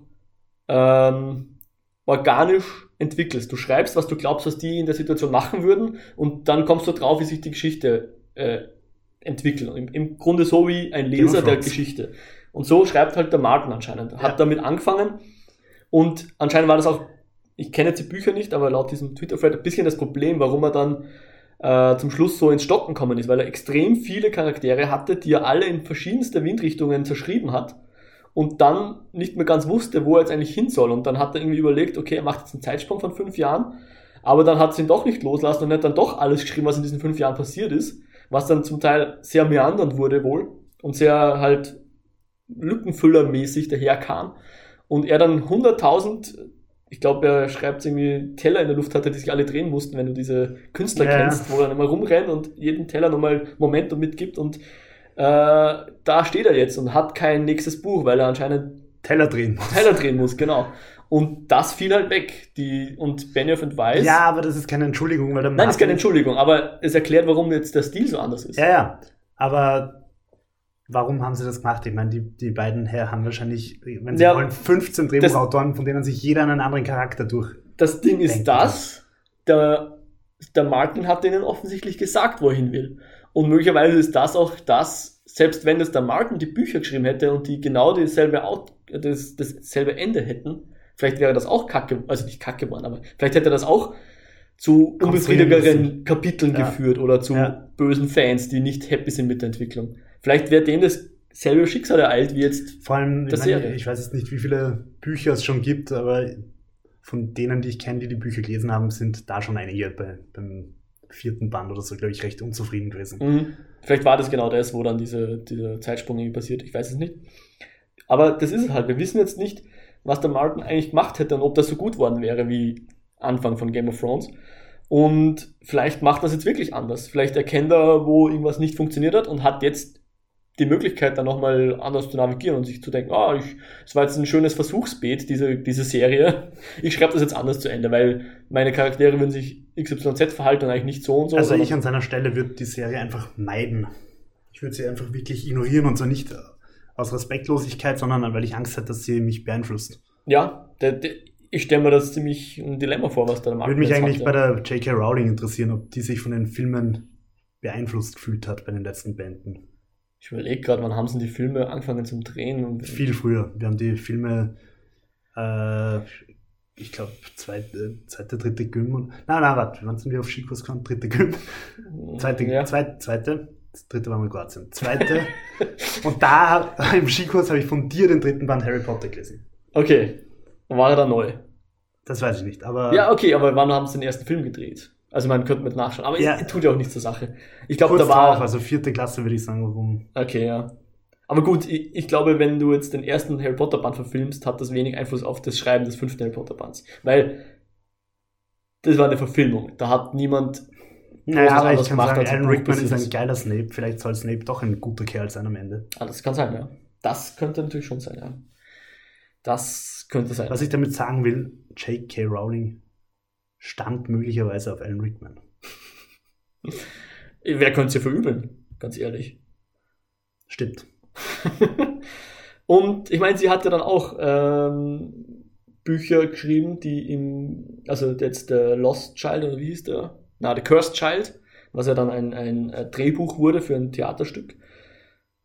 ähm, 0.68 1.57
organisch 2.08 2.88
entwickelst. 2.98 3.52
Du 3.52 3.58
schreibst, 3.58 3.96
was 3.96 4.08
du 4.08 4.16
glaubst, 4.16 4.48
was 4.48 4.58
die 4.58 4.80
in 4.80 4.88
der 4.88 4.96
Situation 4.96 5.30
machen 5.30 5.62
würden 5.62 6.00
und 6.16 6.48
dann 6.48 6.66
kommst 6.66 6.88
du 6.88 6.92
drauf, 6.94 7.20
wie 7.20 7.26
sich 7.26 7.42
die 7.42 7.52
Geschichte 7.52 8.16
äh, 8.34 8.62
entwickelt. 9.20 9.70
Im, 9.76 9.90
Im 9.90 10.18
Grunde 10.18 10.46
so 10.46 10.68
wie 10.68 10.94
ein 10.94 11.06
Leser 11.06 11.44
der. 11.44 11.58
Geschichte. 11.58 12.14
Und 12.54 12.64
so 12.66 12.86
schreibt 12.86 13.16
halt 13.18 13.32
der 13.32 13.40
Martin 13.40 13.72
anscheinend. 13.72 14.14
Hat 14.18 14.32
Ja. 14.32 14.36
damit 14.38 14.60
angefangen 14.60 15.20
und 15.92 16.30
anscheinend 16.40 16.70
war 16.70 16.78
das 16.78 16.88
auch, 16.88 17.02
ich 17.56 17.72
kenne 17.72 17.90
jetzt 17.90 18.00
die 18.00 18.08
Bücher 18.08 18.32
nicht, 18.32 18.54
aber 18.54 18.70
laut 18.70 18.90
diesem 18.92 19.14
Twitter-Thread 19.16 19.54
ein 19.58 19.64
bisschen 19.64 19.86
das 19.86 19.98
Problem, 19.98 20.40
warum 20.40 20.64
er 20.64 20.72
dann 20.72 21.04
äh, 21.60 21.98
zum 21.98 22.10
Schluss 22.10 22.40
so 22.40 22.52
ins 22.52 22.64
Stocken 22.64 22.94
gekommen 22.94 23.18
ist, 23.18 23.28
weil 23.28 23.40
er 23.42 23.48
extrem 23.48 23.96
viele 23.98 24.32
Charaktere 24.32 24.90
hatte, 24.90 25.18
die 25.18 25.34
er 25.34 25.46
alle 25.46 25.66
in 25.66 25.84
verschiedenste 25.84 26.44
Windrichtungen 26.44 27.04
zerschrieben 27.04 27.52
hat 27.52 27.76
und 28.38 28.62
dann 28.62 29.00
nicht 29.14 29.36
mehr 29.36 29.48
ganz 29.48 29.68
wusste, 29.68 30.06
wo 30.06 30.14
er 30.14 30.20
jetzt 30.20 30.32
eigentlich 30.32 30.54
hin 30.54 30.70
soll. 30.70 30.92
Und 30.92 31.08
dann 31.08 31.18
hat 31.18 31.34
er 31.34 31.42
irgendwie 31.42 31.58
überlegt, 31.58 31.98
okay, 31.98 32.18
er 32.18 32.22
macht 32.22 32.42
jetzt 32.42 32.54
einen 32.54 32.62
Zeitsprung 32.62 33.00
von 33.00 33.16
fünf 33.16 33.36
Jahren, 33.36 33.80
aber 34.22 34.44
dann 34.44 34.60
hat 34.60 34.74
es 34.74 34.78
ihn 34.78 34.86
doch 34.86 35.06
nicht 35.06 35.24
loslassen 35.24 35.64
und 35.64 35.72
er 35.72 35.78
hat 35.78 35.84
dann 35.84 35.96
doch 35.96 36.20
alles 36.20 36.42
geschrieben, 36.42 36.68
was 36.68 36.78
in 36.78 36.84
diesen 36.84 37.00
fünf 37.00 37.18
Jahren 37.18 37.34
passiert 37.34 37.72
ist, 37.72 38.00
was 38.30 38.46
dann 38.46 38.64
zum 38.64 38.80
Teil 38.80 39.18
sehr 39.22 39.46
meandernd 39.46 39.98
wurde 39.98 40.24
wohl 40.24 40.50
und 40.84 40.96
sehr 40.96 41.40
halt 41.40 41.80
lückenfüllermäßig 42.48 43.70
daherkam. 43.70 44.34
Und 44.88 45.08
er 45.08 45.18
dann 45.18 45.46
100.000, 45.46 46.38
ich 46.92 47.02
glaube, 47.02 47.26
er 47.28 47.50
schreibt 47.50 47.84
irgendwie 47.88 48.36
Teller 48.36 48.62
in 48.62 48.68
der 48.68 48.78
Luft 48.78 48.94
hatte, 48.94 49.10
die 49.10 49.18
sich 49.18 49.32
alle 49.32 49.46
drehen 49.46 49.72
mussten, 49.72 49.98
wenn 49.98 50.06
du 50.06 50.14
diese 50.14 50.58
Künstler 50.74 51.06
Ja. 51.06 51.18
kennst, 51.18 51.50
wo 51.50 51.56
er 51.56 51.70
dann 51.70 51.72
immer 51.72 51.86
rumrennt 51.86 52.30
und 52.30 52.52
jeden 52.56 52.88
Teller 52.88 53.10
nochmal 53.10 53.48
Momentum 53.58 53.98
mitgibt 53.98 54.38
und 54.38 54.60
äh, 55.18 55.92
da 56.04 56.26
steht 56.26 56.46
er 56.46 56.56
jetzt 56.56 56.78
und 56.78 56.94
hat 56.94 57.16
kein 57.16 57.44
nächstes 57.46 57.82
Buch, 57.82 58.06
weil 58.06 58.20
er 58.20 58.28
anscheinend 58.28 58.82
Teller 59.04 59.28
drehen. 59.28 59.60
Teller 59.74 59.94
drehen 59.94 60.18
muss, 60.18 60.38
genau. 60.38 60.68
Und 61.10 61.48
das 61.52 61.74
fiel 61.74 61.94
halt 61.94 62.10
weg. 62.10 62.52
Die, 62.58 62.96
und 62.98 63.34
Benioff 63.34 63.64
und 63.64 63.78
Weiss. 63.78 64.06
Ja, 64.06 64.20
aber 64.20 64.42
das 64.42 64.56
ist 64.58 64.68
keine 64.68 64.86
Entschuldigung, 64.86 65.34
weil 65.34 65.42
der 65.42 65.52
Nein, 65.52 65.68
das 65.68 65.76
ist 65.76 65.80
keine 65.80 65.94
Martin- 65.94 65.94
Entschuldigung, 65.94 66.38
aber 66.38 66.80
es 66.84 66.94
erklärt, 66.96 67.26
warum 67.28 67.52
jetzt 67.52 67.74
der 67.76 67.84
Stil 67.84 68.08
so 68.08 68.20
anders 68.20 68.46
ist. 68.46 68.58
Ja, 68.60 68.68
ja. 68.70 69.00
Aber 69.38 70.04
warum 70.90 71.22
haben 71.24 71.36
sie 71.36 71.46
das 71.46 71.62
gemacht? 71.62 71.86
Ich 71.86 71.94
meine, 71.94 72.10
die, 72.10 72.22
die 72.22 72.52
beiden 72.52 72.86
Herren 72.86 73.12
haben 73.12 73.26
wahrscheinlich, 73.26 73.80
wenn 73.84 74.18
sie 74.18 74.24
Ja, 74.24 74.36
wollen, 74.36 74.52
15 74.52 75.08
Drehbuchautoren, 75.08 75.76
von 75.76 75.86
denen 75.86 76.04
sich 76.04 76.22
jeder 76.22 76.44
einen 76.44 76.60
anderen 76.60 76.84
Charakter 76.84 77.24
durch. 77.24 77.56
Das 77.78 78.02
Ding 78.02 78.20
ist 78.20 78.44
das, 78.44 79.06
der, 79.48 79.98
der 80.56 80.64
Martin 80.66 81.08
hat 81.08 81.24
denen 81.24 81.44
offensichtlich 81.44 81.98
gesagt, 81.98 82.42
wo 82.42 82.50
er 82.50 82.56
hin 82.56 82.72
will. 82.72 82.98
Und 83.38 83.50
möglicherweise 83.50 84.00
ist 84.00 84.16
das 84.16 84.36
auch 84.36 84.60
das, 84.62 85.22
selbst 85.26 85.64
wenn 85.64 85.78
das 85.78 85.92
der 85.92 86.02
Martin 86.02 86.40
die 86.40 86.48
Bücher 86.48 86.80
geschrieben 86.80 87.06
hätte 87.06 87.32
und 87.32 87.48
die 87.48 87.62
genau 87.62 87.94
dieselbe 87.94 88.44
Out, 88.44 88.74
das, 88.92 89.36
dasselbe 89.36 89.96
Ende 89.96 90.22
hätten, 90.22 90.64
vielleicht 90.96 91.20
wäre 91.20 91.34
das 91.34 91.46
auch 91.46 91.68
kacke, 91.68 92.04
also 92.08 92.26
nicht 92.26 92.40
kacke 92.40 92.66
geworden, 92.66 92.86
aber 92.86 93.00
vielleicht 93.20 93.36
hätte 93.36 93.52
das 93.52 93.64
auch 93.64 93.94
zu 94.58 94.98
unbefriedigeren 95.00 96.04
Kapiteln 96.04 96.54
Ja. 96.54 96.68
geführt 96.68 96.98
oder 96.98 97.22
zu 97.22 97.36
Ja. 97.36 97.70
bösen 97.78 98.10
Fans, 98.10 98.50
die 98.50 98.60
nicht 98.60 98.90
happy 98.90 99.12
sind 99.12 99.28
mit 99.28 99.44
der 99.44 99.48
Entwicklung. 99.50 99.98
Vielleicht 100.22 100.50
wäre 100.50 100.64
denen 100.64 100.82
dasselbe 100.82 101.68
Schicksal 101.68 102.00
ereilt 102.00 102.34
wie 102.34 102.42
jetzt. 102.42 102.84
Vor 102.84 102.96
allem, 102.96 103.28
ich, 103.28 103.34
meine, 103.34 103.44
Serie. 103.44 103.76
ich 103.76 103.86
weiß 103.86 104.00
jetzt 104.00 104.16
nicht, 104.16 104.32
wie 104.32 104.40
viele 104.40 104.88
Bücher 105.00 105.34
es 105.34 105.44
schon 105.44 105.62
gibt, 105.62 105.92
aber 105.92 106.28
von 107.02 107.36
denen, 107.36 107.62
die 107.62 107.70
ich 107.70 107.78
kenne, 107.78 108.00
die 108.00 108.08
die 108.08 108.16
Bücher 108.16 108.42
gelesen 108.42 108.72
haben, 108.72 108.90
sind 108.90 109.30
da 109.30 109.44
schon 109.44 109.58
einige 109.58 109.92
bei, 109.92 110.18
beim 110.34 110.74
vierten 111.10 111.50
Band 111.50 111.72
oder 111.72 111.82
so, 111.82 111.96
glaube 111.96 112.12
ich, 112.12 112.24
recht 112.24 112.42
unzufrieden 112.42 112.90
gewesen. 112.90 113.20
Mhm. 113.20 113.58
Vielleicht 113.82 114.06
war 114.06 114.18
das 114.18 114.30
genau 114.30 114.50
das, 114.50 114.74
wo 114.74 114.84
dann 114.84 114.98
diese, 114.98 115.38
dieser 115.38 115.80
Zeitsprung 115.82 116.20
irgendwie 116.20 116.34
passiert. 116.34 116.64
Ich 116.64 116.74
weiß 116.74 116.92
es 116.92 116.98
nicht. 116.98 117.16
Aber 118.08 118.32
das 118.32 118.52
ist 118.52 118.66
es 118.66 118.70
halt. 118.70 118.88
Wir 118.88 118.98
wissen 118.98 119.18
jetzt 119.18 119.38
nicht, 119.38 119.64
was 120.04 120.22
der 120.22 120.30
Martin 120.30 120.64
eigentlich 120.64 120.90
gemacht 120.90 121.20
hätte 121.20 121.36
und 121.36 121.42
ob 121.42 121.56
das 121.56 121.68
so 121.68 121.76
gut 121.76 121.98
worden 121.98 122.22
wäre 122.22 122.48
wie 122.50 122.88
Anfang 123.20 123.58
von 123.58 123.72
Game 123.72 123.90
of 123.90 124.00
Thrones. 124.00 124.30
Und 124.90 125.54
vielleicht 125.62 126.02
macht 126.02 126.24
das 126.24 126.34
jetzt 126.34 126.46
wirklich 126.46 126.74
anders. 126.74 127.08
Vielleicht 127.08 127.36
erkennt 127.36 127.72
er, 127.72 128.06
wo 128.06 128.30
irgendwas 128.30 128.60
nicht 128.60 128.76
funktioniert 128.76 129.16
hat 129.16 129.28
und 129.28 129.44
hat 129.44 129.64
jetzt 129.64 129.97
die 130.60 130.66
Möglichkeit, 130.66 131.18
dann 131.18 131.26
nochmal 131.26 131.80
anders 131.80 132.10
zu 132.10 132.18
navigieren 132.18 132.58
und 132.58 132.66
sich 132.66 132.82
zu 132.82 132.90
denken, 132.90 133.12
ah, 133.12 133.36
ich, 133.36 133.58
es 133.86 133.96
war 133.96 134.04
jetzt 134.04 134.18
ein 134.18 134.26
schönes 134.26 134.56
Versuchsbeet, 134.56 135.30
diese, 135.30 135.56
diese 135.58 135.84
Serie. 135.84 136.52
Ich 136.82 136.96
schreibe 136.96 137.14
das 137.14 137.22
jetzt 137.22 137.36
anders 137.36 137.60
zu 137.60 137.70
Ende, 137.70 137.92
weil 137.92 138.26
meine 138.50 138.72
Charaktere 138.72 139.20
würden 139.20 139.32
sich 139.32 139.66
XYZ 139.80 140.34
verhalten 140.34 140.66
und 140.66 140.72
eigentlich 140.72 140.86
nicht 140.86 141.04
so 141.04 141.18
und 141.18 141.30
so. 141.30 141.38
Also 141.38 141.56
ich 141.56 141.74
an 141.74 141.82
seiner 141.82 142.02
Stelle 142.02 142.36
würde 142.36 142.56
die 142.56 142.66
Serie 142.66 143.00
einfach 143.00 143.30
meiden. 143.38 143.88
Ich 144.52 144.62
würde 144.62 144.76
sie 144.76 144.88
einfach 144.88 145.14
wirklich 145.14 145.48
ignorieren 145.48 145.86
und 145.86 145.98
zwar 145.98 146.08
nicht 146.08 146.34
aus 146.96 147.14
Respektlosigkeit, 147.14 148.00
sondern 148.00 148.34
weil 148.34 148.44
ich 148.44 148.56
Angst 148.56 148.76
hätte, 148.76 148.88
dass 148.88 149.04
sie 149.04 149.22
mich 149.22 149.44
beeinflusst. 149.44 150.02
Ja, 150.26 150.70
der, 150.82 150.94
der, 150.94 151.12
ich 151.52 151.64
stelle 151.64 151.84
mir 151.84 151.92
das 151.92 152.14
ziemlich 152.14 152.58
ein 152.58 152.80
Dilemma 152.80 153.10
vor, 153.10 153.30
was 153.30 153.42
da 153.42 153.54
Markt 153.54 153.70
Würde 153.70 153.80
mich 153.80 153.94
eigentlich 153.94 154.18
hat, 154.18 154.26
bei 154.26 154.32
der 154.32 154.62
J.K. 154.64 154.92
Rowling 154.92 155.28
interessieren, 155.28 155.72
ob 155.72 155.92
die 155.92 156.02
sich 156.02 156.20
von 156.20 156.32
den 156.32 156.48
Filmen 156.48 157.20
beeinflusst 157.62 158.16
gefühlt 158.16 158.48
hat 158.48 158.66
bei 158.66 158.72
den 158.72 158.84
letzten 158.84 159.16
Bänden. 159.16 159.67
Ich 160.20 160.32
überlege 160.32 160.62
gerade, 160.62 160.82
wann 160.84 160.96
haben 160.96 161.08
sie 161.08 161.20
die 161.20 161.28
Filme 161.28 161.68
angefangen 161.68 162.06
zum 162.06 162.24
Drehen? 162.24 162.82
Viel 162.82 163.14
früher. 163.14 163.52
Wir 163.56 163.68
haben 163.68 163.78
die 163.78 163.98
Filme, 163.98 164.56
äh, 165.36 166.00
ich 166.76 166.92
glaube, 166.92 167.12
zweite, 167.36 168.00
zweite, 168.08 168.38
dritte 168.38 168.68
Gym. 168.68 168.94
Und, 168.96 169.10
nein, 169.28 169.42
nein, 169.42 169.56
warte, 169.56 169.86
wann 169.86 169.98
sind 169.98 170.12
wir 170.12 170.20
auf 170.20 170.30
Skikurs 170.30 170.64
gekommen? 170.64 170.84
Dritte 170.84 171.08
Gym. 171.08 171.36
Zweite, 172.18 172.44
ja. 172.46 172.66
zweite, 172.66 172.98
zweite. 173.00 173.58
Das 173.72 173.88
dritte 173.88 174.10
war 174.10 174.18
mal 174.18 174.30
Kroatien. 174.30 174.72
Zweite. 174.72 175.22
und 176.04 176.22
da 176.22 176.76
im 176.96 177.08
Skikurs 177.08 177.50
habe 177.50 177.60
ich 177.60 177.66
von 177.66 177.88
dir 177.88 178.08
den 178.08 178.20
dritten 178.20 178.48
Band 178.48 178.66
Harry 178.66 178.80
Potter 178.80 179.08
gelesen. 179.10 179.46
Okay, 179.74 180.20
war 180.68 180.90
er 180.90 180.96
da 180.96 181.06
neu. 181.06 181.34
Das 182.06 182.22
weiß 182.22 182.38
ich 182.40 182.44
nicht, 182.44 182.64
aber 182.64 182.94
Ja, 182.94 183.12
okay, 183.12 183.34
aber 183.34 183.56
wann 183.56 183.72
haben 183.72 183.86
sie 183.86 184.00
den 184.00 184.04
ersten 184.04 184.26
Film 184.26 184.44
gedreht? 184.44 184.92
Also 185.18 185.30
man 185.30 185.46
könnte 185.46 185.64
mit 185.64 185.76
nachschauen, 185.76 186.06
aber 186.06 186.22
Ja. 186.22 186.38
es 186.40 186.46
tut 186.46 186.64
ja 186.64 186.70
auch 186.70 186.76
nichts 186.76 186.94
zur 186.94 187.02
Sache. 187.02 187.34
Ich 187.68 187.76
glaube, 187.80 187.98
da 187.98 188.08
war... 188.08 188.34
drauf, 188.34 188.42
also 188.42 188.60
vierte 188.60 188.94
Klasse 188.94 189.24
würde 189.24 189.34
ich 189.34 189.44
sagen, 189.44 189.64
warum. 189.64 190.06
Okay, 190.14 190.46
ja. 190.46 190.78
Aber 191.28 191.44
gut, 191.44 191.68
ich, 191.68 191.96
ich, 191.96 192.08
glaube, 192.08 192.38
wenn 192.38 192.60
du 192.60 192.72
jetzt 192.72 192.94
den 192.94 193.04
ersten 193.04 193.42
Harry 193.42 193.56
Potter 193.56 193.80
Band 193.80 193.96
verfilmst, 193.96 194.46
hat 194.46 194.62
das 194.62 194.72
wenig 194.72 194.96
Einfluss 194.96 195.24
auf 195.24 195.42
das 195.42 195.58
Schreiben 195.58 195.86
des 195.86 195.96
fünften 195.96 196.22
Harry 196.22 196.34
Potter 196.34 196.54
Bands. 196.54 196.84
Weil 197.02 197.44
das 198.84 199.00
war 199.00 199.08
eine 199.08 199.18
Verfilmung. 199.18 199.72
Da 199.80 199.90
hat 199.90 200.14
niemand. 200.14 200.68
Naja, 201.26 201.62
aber 201.62 201.74
ich 201.74 201.90
kann 201.90 201.98
sagen, 201.98 202.28
Alan 202.28 202.46
Rickman 202.46 202.78
ist 202.78 202.94
ein 202.94 203.10
geiler 203.10 203.34
Snape. 203.34 203.70
Vielleicht 203.72 204.00
soll 204.00 204.14
Snape 204.14 204.46
doch 204.46 204.62
ein 204.62 204.80
guter 204.80 205.04
Kerl 205.04 205.32
sein 205.32 205.48
am 205.48 205.56
Ende. 205.56 205.88
Ah, 205.98 206.06
das 206.06 206.22
kann 206.22 206.36
sein, 206.36 206.54
ja. 206.54 206.70
Das 207.02 207.38
könnte 207.38 207.64
natürlich 207.64 207.88
schon 207.88 208.02
sein, 208.02 208.18
ja. 208.20 208.38
Das 209.42 210.06
könnte 210.12 210.36
sein. 210.36 210.52
Was 210.52 210.62
ich 210.62 210.70
damit 210.70 210.94
sagen 210.94 211.24
will, 211.24 211.58
J.K. 211.76 212.26
Rowling 212.26 212.84
stand 213.58 214.10
möglicherweise 214.10 214.74
auf 214.74 214.82
Alan 214.82 215.02
Rickman. 215.02 215.40
Wer 217.44 217.74
könnte 217.74 217.88
es 217.88 217.94
ja 217.94 218.02
verübeln, 218.02 218.66
ganz 218.80 218.98
ehrlich. 218.98 219.40
Stimmt. 220.48 220.86
und 222.66 223.12
ich 223.12 223.20
meine, 223.20 223.38
sie 223.38 223.50
hat 223.50 223.66
ja 223.66 223.72
dann 223.72 223.82
auch 223.82 224.18
ähm, 224.20 225.48
Bücher 225.84 226.28
geschrieben, 226.28 226.80
die 226.80 227.12
im, 227.12 227.84
also 227.88 228.12
jetzt 228.12 228.50
der 228.50 228.76
Lost 228.76 229.16
Child 229.16 229.46
oder 229.46 229.58
wie 229.58 229.68
hieß 229.68 229.84
der? 229.84 230.20
Na, 230.40 230.56
The 230.56 230.62
Cursed 230.62 230.96
Child, 230.96 231.40
was 231.72 231.88
ja 231.88 231.94
dann 231.94 232.10
ein, 232.10 232.34
ein, 232.34 232.72
ein 232.72 232.92
Drehbuch 232.92 233.38
wurde 233.38 233.62
für 233.62 233.76
ein 233.76 233.92
Theaterstück. 233.92 234.56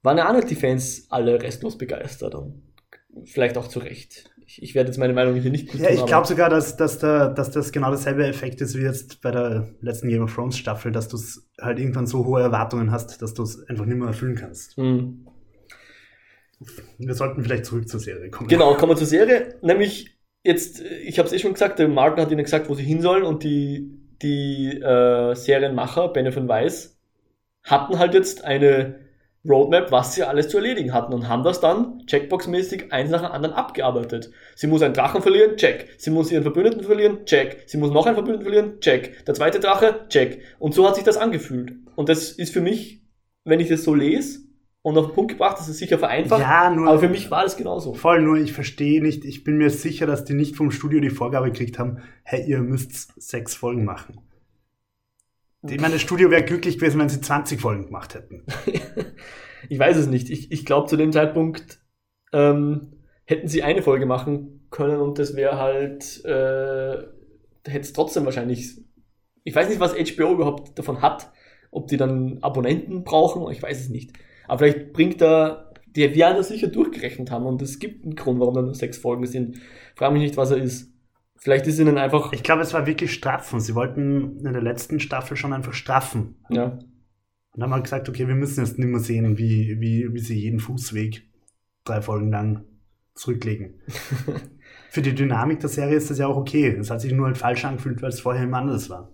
Waren 0.02 0.18
ja 0.18 0.28
auch 0.28 0.34
nicht 0.34 0.50
die 0.50 0.56
Fans 0.56 1.06
alle 1.10 1.40
restlos 1.40 1.78
begeistert 1.78 2.34
und 2.34 2.62
vielleicht 3.24 3.56
auch 3.56 3.68
zu 3.68 3.78
Recht. 3.78 4.31
Ich, 4.52 4.62
ich 4.62 4.74
werde 4.74 4.88
jetzt 4.88 4.98
meine 4.98 5.14
Meinung 5.14 5.34
hier 5.34 5.50
nicht 5.50 5.70
gut 5.70 5.80
Ja, 5.80 5.88
ich 5.88 6.04
glaube 6.04 6.26
sogar, 6.26 6.50
dass, 6.50 6.76
dass, 6.76 6.98
der, 6.98 7.30
dass 7.30 7.50
das 7.50 7.72
genau 7.72 7.90
dasselbe 7.90 8.26
Effekt 8.26 8.60
ist 8.60 8.76
wie 8.76 8.82
jetzt 8.82 9.22
bei 9.22 9.30
der 9.30 9.68
letzten 9.80 10.08
Game 10.08 10.22
of 10.22 10.34
Thrones 10.34 10.58
Staffel, 10.58 10.92
dass 10.92 11.08
du 11.08 11.16
halt 11.60 11.78
irgendwann 11.78 12.06
so 12.06 12.26
hohe 12.26 12.42
Erwartungen 12.42 12.90
hast, 12.90 13.22
dass 13.22 13.32
du 13.32 13.44
es 13.44 13.66
einfach 13.68 13.86
nicht 13.86 13.96
mehr 13.96 14.08
erfüllen 14.08 14.34
kannst. 14.34 14.76
Mhm. 14.76 15.26
Wir 16.98 17.14
sollten 17.14 17.42
vielleicht 17.42 17.64
zurück 17.64 17.88
zur 17.88 17.98
Serie 17.98 18.30
kommen. 18.30 18.48
Genau, 18.48 18.74
kommen 18.74 18.92
wir 18.92 18.96
zur 18.96 19.06
Serie. 19.06 19.58
Nämlich 19.62 20.18
jetzt, 20.44 20.80
ich 20.80 21.18
habe 21.18 21.26
es 21.26 21.32
eh 21.32 21.38
schon 21.38 21.54
gesagt, 21.54 21.78
der 21.78 21.88
Martin 21.88 22.22
hat 22.22 22.30
ihnen 22.30 22.44
gesagt, 22.44 22.68
wo 22.68 22.74
sie 22.74 22.84
hin 22.84 23.00
sollen 23.00 23.22
und 23.22 23.44
die, 23.44 23.90
die 24.20 24.80
äh, 24.80 25.34
Serienmacher, 25.34 26.08
Benefit 26.08 26.46
Weiss, 26.46 27.00
hatten 27.62 27.98
halt 27.98 28.12
jetzt 28.12 28.44
eine 28.44 29.01
Roadmap, 29.48 29.90
was 29.90 30.14
sie 30.14 30.22
alles 30.22 30.48
zu 30.48 30.58
erledigen 30.58 30.92
hatten 30.92 31.12
und 31.12 31.28
haben 31.28 31.42
das 31.42 31.60
dann 31.60 32.06
checkboxmäßig 32.06 32.92
eins 32.92 33.10
nach 33.10 33.22
dem 33.22 33.32
anderen 33.32 33.54
abgearbeitet. 33.54 34.30
Sie 34.54 34.68
muss 34.68 34.82
einen 34.82 34.94
Drachen 34.94 35.20
verlieren, 35.20 35.56
check. 35.56 35.88
Sie 35.98 36.10
muss 36.10 36.30
ihren 36.30 36.44
Verbündeten 36.44 36.84
verlieren, 36.84 37.24
check. 37.24 37.64
Sie 37.66 37.76
muss 37.76 37.90
noch 37.90 38.06
einen 38.06 38.14
Verbündeten 38.14 38.44
verlieren, 38.44 38.80
check. 38.80 39.24
Der 39.24 39.34
zweite 39.34 39.58
Drache, 39.58 40.06
check. 40.08 40.42
Und 40.60 40.74
so 40.74 40.86
hat 40.86 40.94
sich 40.94 41.04
das 41.04 41.16
angefühlt. 41.16 41.72
Und 41.96 42.08
das 42.08 42.30
ist 42.30 42.52
für 42.52 42.60
mich, 42.60 43.02
wenn 43.44 43.58
ich 43.58 43.68
das 43.68 43.82
so 43.82 43.94
lese, 43.94 44.42
und 44.82 44.98
auf 44.98 45.06
den 45.06 45.14
Punkt 45.14 45.30
gebracht, 45.30 45.58
das 45.58 45.68
ist 45.68 45.78
sicher 45.78 45.98
vereinfacht. 45.98 46.40
Ja, 46.40 46.68
nur, 46.68 46.88
aber 46.88 46.98
für 46.98 47.08
mich 47.08 47.30
war 47.30 47.44
das 47.44 47.56
genauso. 47.56 47.94
Voll, 47.94 48.20
nur 48.20 48.36
ich 48.36 48.52
verstehe 48.52 49.00
nicht, 49.00 49.24
ich 49.24 49.44
bin 49.44 49.56
mir 49.56 49.70
sicher, 49.70 50.06
dass 50.06 50.24
die 50.24 50.34
nicht 50.34 50.56
vom 50.56 50.72
Studio 50.72 51.00
die 51.00 51.10
Vorgabe 51.10 51.52
gekriegt 51.52 51.78
haben, 51.78 51.98
hey, 52.24 52.44
ihr 52.48 52.58
müsst 52.58 53.12
sechs 53.16 53.54
Folgen 53.54 53.84
machen. 53.84 54.20
Ich 55.68 55.80
meine, 55.80 55.94
das 55.94 56.02
Studio 56.02 56.30
wäre 56.30 56.42
glücklich 56.42 56.76
gewesen, 56.78 57.00
wenn 57.00 57.08
sie 57.08 57.20
20 57.20 57.60
Folgen 57.60 57.86
gemacht 57.86 58.14
hätten. 58.14 58.44
ich 59.68 59.78
weiß 59.78 59.96
es 59.96 60.08
nicht. 60.08 60.28
Ich, 60.28 60.50
ich 60.50 60.64
glaube, 60.64 60.88
zu 60.88 60.96
dem 60.96 61.12
Zeitpunkt 61.12 61.80
ähm, 62.32 62.94
hätten 63.24 63.48
sie 63.48 63.62
eine 63.62 63.82
Folge 63.82 64.06
machen 64.06 64.66
können 64.70 65.00
und 65.00 65.18
das 65.18 65.36
wäre 65.36 65.58
halt, 65.58 66.24
äh, 66.24 67.70
hätte 67.70 67.80
es 67.80 67.92
trotzdem 67.92 68.24
wahrscheinlich. 68.24 68.78
Ich 69.44 69.54
weiß 69.54 69.68
nicht, 69.68 69.80
was 69.80 69.94
HBO 69.94 70.32
überhaupt 70.32 70.78
davon 70.78 71.00
hat. 71.02 71.32
Ob 71.70 71.86
die 71.86 71.96
dann 71.96 72.38
Abonnenten 72.42 73.02
brauchen, 73.02 73.50
ich 73.50 73.62
weiß 73.62 73.80
es 73.80 73.88
nicht. 73.88 74.12
Aber 74.46 74.58
vielleicht 74.58 74.92
bringt 74.92 75.20
da, 75.20 75.72
die 75.86 76.14
werden 76.14 76.36
das 76.36 76.48
sicher 76.48 76.68
durchgerechnet 76.68 77.30
haben 77.30 77.46
und 77.46 77.62
es 77.62 77.78
gibt 77.78 78.04
einen 78.04 78.14
Grund, 78.14 78.40
warum 78.40 78.54
da 78.54 78.62
nur 78.62 78.74
sechs 78.74 78.98
Folgen 78.98 79.26
sind. 79.26 79.58
Frag 79.94 80.12
mich 80.12 80.22
nicht, 80.22 80.36
was 80.36 80.50
er 80.50 80.58
ist. 80.58 80.91
Vielleicht 81.42 81.66
ist 81.66 81.80
ihnen 81.80 81.98
einfach. 81.98 82.32
Ich 82.32 82.44
glaube, 82.44 82.62
es 82.62 82.72
war 82.72 82.86
wirklich 82.86 83.12
straffen. 83.12 83.58
Sie 83.58 83.74
wollten 83.74 84.46
in 84.46 84.52
der 84.52 84.62
letzten 84.62 85.00
Staffel 85.00 85.36
schon 85.36 85.52
einfach 85.52 85.72
straffen. 85.72 86.36
Ja. 86.50 86.66
Und 86.66 87.60
dann 87.60 87.64
haben 87.64 87.80
wir 87.80 87.82
gesagt, 87.82 88.08
okay, 88.08 88.28
wir 88.28 88.36
müssen 88.36 88.64
jetzt 88.64 88.78
nicht 88.78 88.86
mehr 88.86 89.00
sehen, 89.00 89.38
wie, 89.38 89.80
wie, 89.80 90.08
wie 90.12 90.20
sie 90.20 90.38
jeden 90.38 90.60
Fußweg 90.60 91.28
drei 91.82 92.00
Folgen 92.00 92.30
lang 92.30 92.64
zurücklegen. 93.16 93.80
Für 94.90 95.02
die 95.02 95.16
Dynamik 95.16 95.58
der 95.58 95.68
Serie 95.68 95.96
ist 95.96 96.10
das 96.10 96.18
ja 96.18 96.28
auch 96.28 96.36
okay. 96.36 96.76
Es 96.76 96.90
hat 96.90 97.00
sich 97.00 97.12
nur 97.12 97.26
halt 97.26 97.38
falsch 97.38 97.64
angefühlt, 97.64 98.00
weil 98.02 98.10
es 98.10 98.20
vorher 98.20 98.44
immer 98.44 98.58
anders 98.58 98.88
war. 98.88 99.10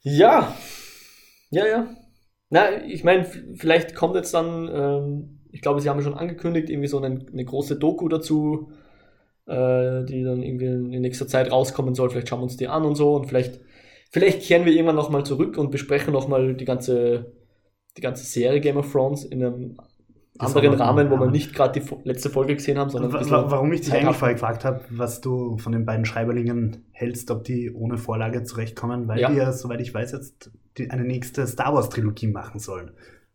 Ja. 0.00 0.52
Ja, 1.50 1.64
ja. 1.64 1.96
Na, 2.50 2.84
ich 2.84 3.04
meine, 3.04 3.24
vielleicht 3.54 3.94
kommt 3.94 4.16
jetzt 4.16 4.34
dann, 4.34 4.68
ähm, 4.68 5.38
ich 5.52 5.60
glaube, 5.60 5.80
sie 5.80 5.88
haben 5.88 6.02
schon 6.02 6.14
angekündigt, 6.14 6.70
irgendwie 6.70 6.88
so 6.88 7.00
eine, 7.00 7.24
eine 7.24 7.44
große 7.44 7.78
Doku 7.78 8.08
dazu 8.08 8.72
äh, 9.48 10.04
die 10.04 10.22
dann 10.22 10.42
irgendwie 10.42 10.66
in 10.66 11.00
nächster 11.00 11.26
Zeit 11.26 11.50
rauskommen 11.50 11.94
soll. 11.94 12.10
Vielleicht 12.10 12.28
schauen 12.28 12.40
wir 12.40 12.44
uns 12.44 12.56
die 12.56 12.68
an 12.68 12.84
und 12.84 12.96
so 12.96 13.14
und 13.16 13.26
vielleicht, 13.26 13.60
vielleicht 14.10 14.42
kehren 14.42 14.66
wir 14.66 14.72
irgendwann 14.72 14.96
nochmal 14.96 15.24
zurück 15.24 15.56
und 15.56 15.70
besprechen 15.70 16.12
nochmal 16.12 16.54
die 16.54 16.64
ganze, 16.64 17.32
die 17.96 18.02
ganze 18.02 18.24
Serie 18.24 18.60
Game 18.60 18.76
of 18.76 18.92
Thrones 18.92 19.24
in 19.24 19.42
einem 19.42 19.76
anderen 20.38 20.74
Rahmen, 20.74 21.10
wo 21.10 21.18
wir 21.18 21.30
nicht 21.30 21.54
gerade 21.54 21.80
die 21.80 21.86
letzte 22.04 22.30
Folge 22.30 22.54
gesehen 22.54 22.78
haben, 22.78 22.90
sondern 22.90 23.12
warum 23.12 23.72
ich 23.72 23.80
dich 23.80 23.92
eigentlich 23.92 24.16
vorher 24.16 24.34
gefragt 24.34 24.64
habe, 24.64 24.84
was 24.90 25.20
du 25.20 25.56
von 25.58 25.72
den 25.72 25.84
beiden 25.84 26.04
Schreiberlingen 26.04 26.84
hältst, 26.92 27.30
ob 27.30 27.42
die 27.42 27.72
ohne 27.72 27.98
Vorlage 27.98 28.44
zurechtkommen, 28.44 29.08
weil 29.08 29.18
ja. 29.18 29.30
die 29.30 29.36
ja, 29.36 29.52
soweit 29.52 29.80
ich 29.80 29.92
weiß, 29.92 30.12
jetzt 30.12 30.52
die, 30.76 30.90
eine 30.90 31.04
nächste 31.04 31.46
Star 31.46 31.74
Wars 31.74 31.88
Trilogie 31.88 32.28
machen 32.28 32.60
sollen. 32.60 32.92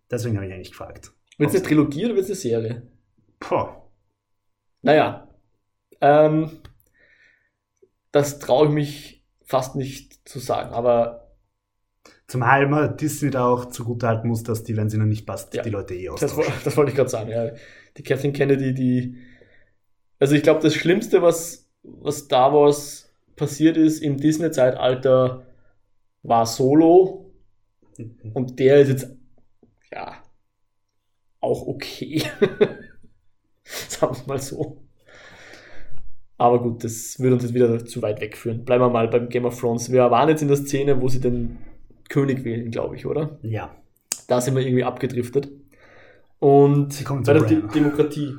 Deswegen 0.09 0.37
habe 0.37 0.45
ich 0.45 0.53
eigentlich 0.53 0.71
gefragt. 0.71 1.11
Wird 1.37 1.49
es 1.49 1.55
eine 1.55 1.65
Trilogie 1.65 2.05
oder 2.05 2.15
wird 2.15 2.25
es 2.25 2.29
eine 2.29 2.35
Serie? 2.35 2.83
Boah. 3.39 3.89
Naja, 4.81 5.27
ähm, 6.03 6.59
das 8.11 8.39
traue 8.39 8.67
ich 8.67 8.73
mich 8.73 9.25
fast 9.41 9.75
nicht 9.75 10.27
zu 10.27 10.39
sagen, 10.39 10.73
aber. 10.73 11.31
Zumal 12.27 12.67
man 12.67 12.97
Disney 12.97 13.29
da 13.29 13.47
auch 13.47 13.65
zugutehalten 13.65 14.29
muss, 14.29 14.43
dass 14.43 14.63
die, 14.63 14.75
wenn 14.75 14.89
sie 14.89 14.97
noch 14.97 15.05
nicht 15.05 15.25
passt, 15.25 15.53
ja, 15.53 15.63
die 15.63 15.69
Leute 15.69 15.95
eh 15.95 16.09
austauschen. 16.09 16.43
Das, 16.45 16.63
das 16.63 16.77
wollte 16.77 16.91
ich 16.91 16.97
gerade 16.97 17.09
sagen, 17.09 17.29
ja. 17.29 17.51
Die 17.97 18.03
Kathleen 18.03 18.33
Kennedy, 18.33 18.73
die. 18.73 19.17
Also 20.19 20.35
ich 20.35 20.43
glaube, 20.43 20.61
das 20.61 20.75
Schlimmste, 20.75 21.21
was, 21.21 21.69
was 21.83 22.19
Star 22.19 22.53
Wars 22.53 23.09
passiert 23.35 23.77
ist 23.77 24.01
im 24.01 24.17
Disney-Zeitalter, 24.17 25.45
war 26.23 26.45
Solo. 26.45 27.31
Mhm. 27.97 28.31
Und 28.33 28.59
der 28.59 28.81
ist 28.81 28.89
jetzt, 28.89 29.07
ja, 29.91 30.21
auch 31.39 31.65
okay. 31.67 32.23
Sagen 33.63 34.17
wir 34.17 34.27
mal 34.27 34.41
so. 34.41 34.82
Aber 36.43 36.61
gut, 36.61 36.83
das 36.83 37.21
würde 37.21 37.35
uns 37.35 37.43
jetzt 37.43 37.53
wieder 37.53 37.85
zu 37.85 38.01
weit 38.01 38.19
wegführen. 38.19 38.65
Bleiben 38.65 38.83
wir 38.83 38.89
mal 38.89 39.07
beim 39.07 39.29
Game 39.29 39.45
of 39.45 39.57
Thrones. 39.57 39.89
Wir 39.93 40.11
waren 40.11 40.27
jetzt 40.27 40.41
in 40.41 40.49
der 40.49 40.57
Szene, 40.57 41.01
wo 41.01 41.07
sie 41.07 41.21
den 41.21 41.59
König 42.09 42.43
wählen, 42.43 42.69
glaube 42.69 42.97
ich, 42.97 43.05
oder? 43.05 43.39
Ja. 43.43 43.73
Da 44.27 44.41
sind 44.41 44.53
wir 44.53 44.61
irgendwie 44.61 44.83
abgedriftet. 44.83 45.47
Und 46.39 47.01
bei 47.23 47.31
der 47.31 47.43
De 47.43 47.61
Demokratie. 47.73 48.35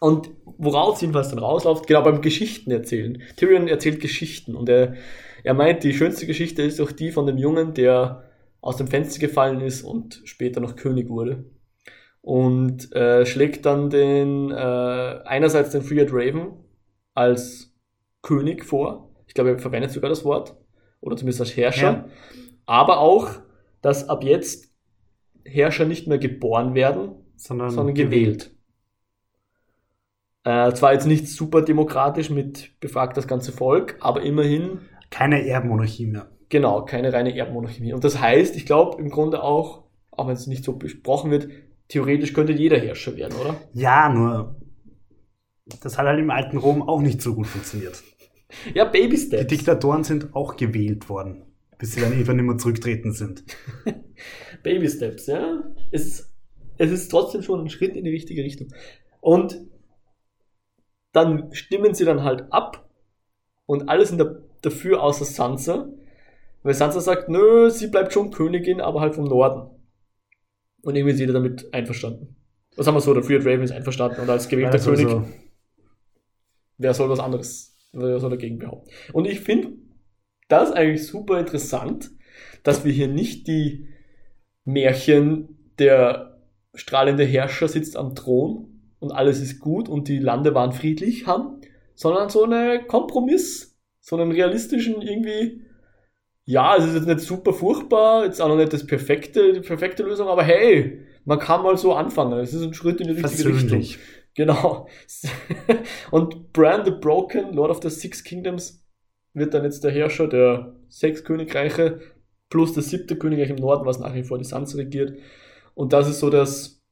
Und 0.00 0.32
woraus 0.44 1.00
jedenfalls 1.00 1.30
dann 1.30 1.38
rausläuft, 1.38 1.86
genau 1.86 2.02
beim 2.02 2.20
Geschichten 2.20 2.70
erzählen. 2.70 3.22
Tyrion 3.38 3.68
erzählt 3.68 3.98
Geschichten 4.00 4.54
und 4.54 4.68
er, 4.68 4.92
er 5.44 5.54
meint, 5.54 5.84
die 5.84 5.94
schönste 5.94 6.26
Geschichte 6.26 6.60
ist 6.60 6.78
auch 6.78 6.92
die 6.92 7.10
von 7.10 7.24
dem 7.24 7.38
Jungen, 7.38 7.72
der 7.72 8.24
aus 8.60 8.76
dem 8.76 8.88
Fenster 8.88 9.18
gefallen 9.18 9.62
ist 9.62 9.80
und 9.80 10.20
später 10.24 10.60
noch 10.60 10.76
König 10.76 11.08
wurde. 11.08 11.46
Und 12.20 12.94
äh, 12.94 13.24
schlägt 13.24 13.64
dann 13.64 13.88
den 13.88 14.50
äh, 14.50 14.54
einerseits 15.24 15.70
den 15.70 15.80
Freed 15.80 16.10
Raven, 16.12 16.58
als 17.14 17.74
König 18.22 18.64
vor. 18.64 19.10
Ich 19.26 19.34
glaube, 19.34 19.50
er 19.50 19.58
verwendet 19.58 19.90
sogar 19.90 20.08
das 20.10 20.24
Wort. 20.24 20.56
Oder 21.00 21.16
zumindest 21.16 21.40
als 21.40 21.56
Herrscher. 21.56 21.92
Ja. 21.92 22.08
Aber 22.66 22.98
auch, 23.00 23.30
dass 23.80 24.08
ab 24.08 24.22
jetzt 24.22 24.72
Herrscher 25.44 25.84
nicht 25.84 26.06
mehr 26.06 26.18
geboren 26.18 26.74
werden, 26.74 27.16
sondern, 27.36 27.70
sondern 27.70 27.94
gewählt. 27.94 28.54
Äh, 30.44 30.72
zwar 30.72 30.92
jetzt 30.92 31.06
nicht 31.06 31.28
super 31.28 31.62
demokratisch 31.62 32.30
mit 32.30 32.78
befragt 32.80 33.16
das 33.16 33.28
ganze 33.28 33.52
Volk, 33.52 33.96
aber 34.00 34.22
immerhin. 34.22 34.80
Keine 35.10 35.46
Erbmonarchie 35.46 36.06
mehr. 36.06 36.30
Genau, 36.48 36.84
keine 36.84 37.12
reine 37.12 37.36
Erbmonarchie 37.36 37.82
mehr. 37.82 37.94
Und 37.94 38.04
das 38.04 38.20
heißt, 38.20 38.56
ich 38.56 38.66
glaube 38.66 39.00
im 39.00 39.10
Grunde 39.10 39.42
auch, 39.42 39.84
auch 40.10 40.26
wenn 40.26 40.34
es 40.34 40.46
nicht 40.46 40.64
so 40.64 40.76
besprochen 40.76 41.30
wird, 41.30 41.48
theoretisch 41.88 42.32
könnte 42.32 42.52
jeder 42.52 42.78
Herrscher 42.78 43.16
werden, 43.16 43.38
oder? 43.40 43.56
Ja, 43.72 44.08
nur 44.08 44.56
das 45.82 45.98
hat 45.98 46.06
halt 46.06 46.18
im 46.18 46.30
alten 46.30 46.56
Rom 46.56 46.82
auch 46.82 47.00
nicht 47.00 47.22
so 47.22 47.34
gut 47.34 47.46
funktioniert. 47.46 48.02
Ja, 48.74 48.84
Baby 48.84 49.16
Steps. 49.16 49.40
Die 49.46 49.56
Diktatoren 49.56 50.04
sind 50.04 50.34
auch 50.34 50.56
gewählt 50.56 51.08
worden, 51.08 51.44
bis 51.78 51.92
sie 51.92 52.00
dann 52.00 52.12
irgendwann 52.12 52.36
mehr 52.44 52.58
zurücktreten 52.58 53.12
sind. 53.12 53.44
Baby 54.62 54.88
Steps, 54.88 55.26
ja. 55.26 55.62
Es, 55.90 56.30
es 56.78 56.90
ist 56.90 57.08
trotzdem 57.10 57.42
schon 57.42 57.60
ein 57.60 57.70
Schritt 57.70 57.96
in 57.96 58.04
die 58.04 58.10
richtige 58.10 58.42
Richtung. 58.44 58.68
Und 59.20 59.58
dann 61.12 61.52
stimmen 61.54 61.94
sie 61.94 62.04
dann 62.04 62.22
halt 62.24 62.52
ab 62.52 62.88
und 63.66 63.88
alle 63.88 64.04
sind 64.06 64.18
da, 64.18 64.36
dafür 64.62 65.02
außer 65.02 65.24
Sansa. 65.24 65.88
Weil 66.62 66.74
Sansa 66.74 67.00
sagt, 67.00 67.28
nö, 67.28 67.70
sie 67.70 67.88
bleibt 67.88 68.12
schon 68.12 68.30
Königin, 68.30 68.80
aber 68.80 69.00
halt 69.00 69.14
vom 69.14 69.24
Norden. 69.24 69.68
Und 70.82 70.94
irgendwie 70.96 71.12
ist 71.14 71.20
jeder 71.20 71.32
damit 71.32 71.72
einverstanden. 71.74 72.36
Was 72.76 72.86
haben 72.86 72.94
wir 72.94 73.00
so? 73.00 73.12
Der 73.14 73.22
Freed 73.22 73.44
Raven 73.44 73.62
ist 73.62 73.72
einverstanden 73.72 74.20
und 74.20 74.30
als 74.30 74.48
gewählter 74.48 74.72
Also 74.74 74.92
König, 74.92 75.08
so- 75.08 75.24
wer 76.82 76.94
soll 76.94 77.08
was 77.08 77.20
anderes, 77.20 77.76
wer 77.92 78.18
soll 78.20 78.30
dagegen 78.30 78.58
behaupten? 78.58 78.90
Und 79.12 79.26
ich 79.26 79.40
finde 79.40 79.72
das 80.48 80.72
eigentlich 80.72 81.06
super 81.06 81.38
interessant, 81.38 82.10
dass 82.62 82.84
wir 82.84 82.92
hier 82.92 83.08
nicht 83.08 83.46
die 83.46 83.88
Märchen, 84.64 85.72
der 85.78 86.40
strahlende 86.74 87.24
Herrscher 87.24 87.68
sitzt 87.68 87.96
am 87.96 88.14
Thron 88.14 88.68
und 88.98 89.12
alles 89.12 89.40
ist 89.40 89.58
gut 89.58 89.88
und 89.88 90.08
die 90.08 90.18
Lande 90.18 90.54
waren 90.54 90.72
friedlich 90.72 91.26
haben, 91.26 91.60
sondern 91.94 92.28
so 92.28 92.44
eine 92.44 92.84
Kompromiss, 92.86 93.78
so 94.00 94.16
einen 94.16 94.30
realistischen 94.30 95.02
irgendwie, 95.02 95.62
ja, 96.44 96.76
es 96.76 96.86
ist 96.86 96.94
jetzt 96.94 97.06
nicht 97.06 97.20
super 97.20 97.52
furchtbar, 97.52 98.24
jetzt 98.24 98.40
auch 98.40 98.48
noch 98.48 98.56
nicht 98.56 98.72
das 98.72 98.86
perfekte, 98.86 99.52
die 99.52 99.60
perfekte 99.60 100.02
Lösung, 100.02 100.28
aber 100.28 100.44
hey, 100.44 101.00
man 101.24 101.38
kann 101.38 101.62
mal 101.62 101.76
so 101.76 101.94
anfangen. 101.94 102.38
Es 102.40 102.52
ist 102.52 102.62
ein 102.62 102.74
Schritt 102.74 103.00
in 103.00 103.08
die 103.08 103.20
richtige 103.22 103.54
Richtung. 103.54 103.84
Genau. 104.34 104.86
Und 106.10 106.52
Bran 106.52 106.84
the 106.84 106.90
Broken, 106.90 107.52
Lord 107.52 107.70
of 107.70 107.82
the 107.82 107.90
Six 107.90 108.24
Kingdoms, 108.24 108.82
wird 109.34 109.54
dann 109.54 109.64
jetzt 109.64 109.84
der 109.84 109.90
Herrscher 109.90 110.28
der 110.28 110.74
sechs 110.88 111.24
Königreiche 111.24 112.00
plus 112.48 112.74
das 112.74 112.90
siebte 112.90 113.16
Königreich 113.16 113.50
im 113.50 113.56
Norden, 113.56 113.86
was 113.86 113.98
nach 113.98 114.14
wie 114.14 114.24
vor 114.24 114.38
die 114.38 114.44
Sansa 114.44 114.76
regiert. 114.76 115.18
Und 115.74 115.92
das 115.92 116.08
ist 116.08 116.20
so 116.20 116.28
das 116.28 116.82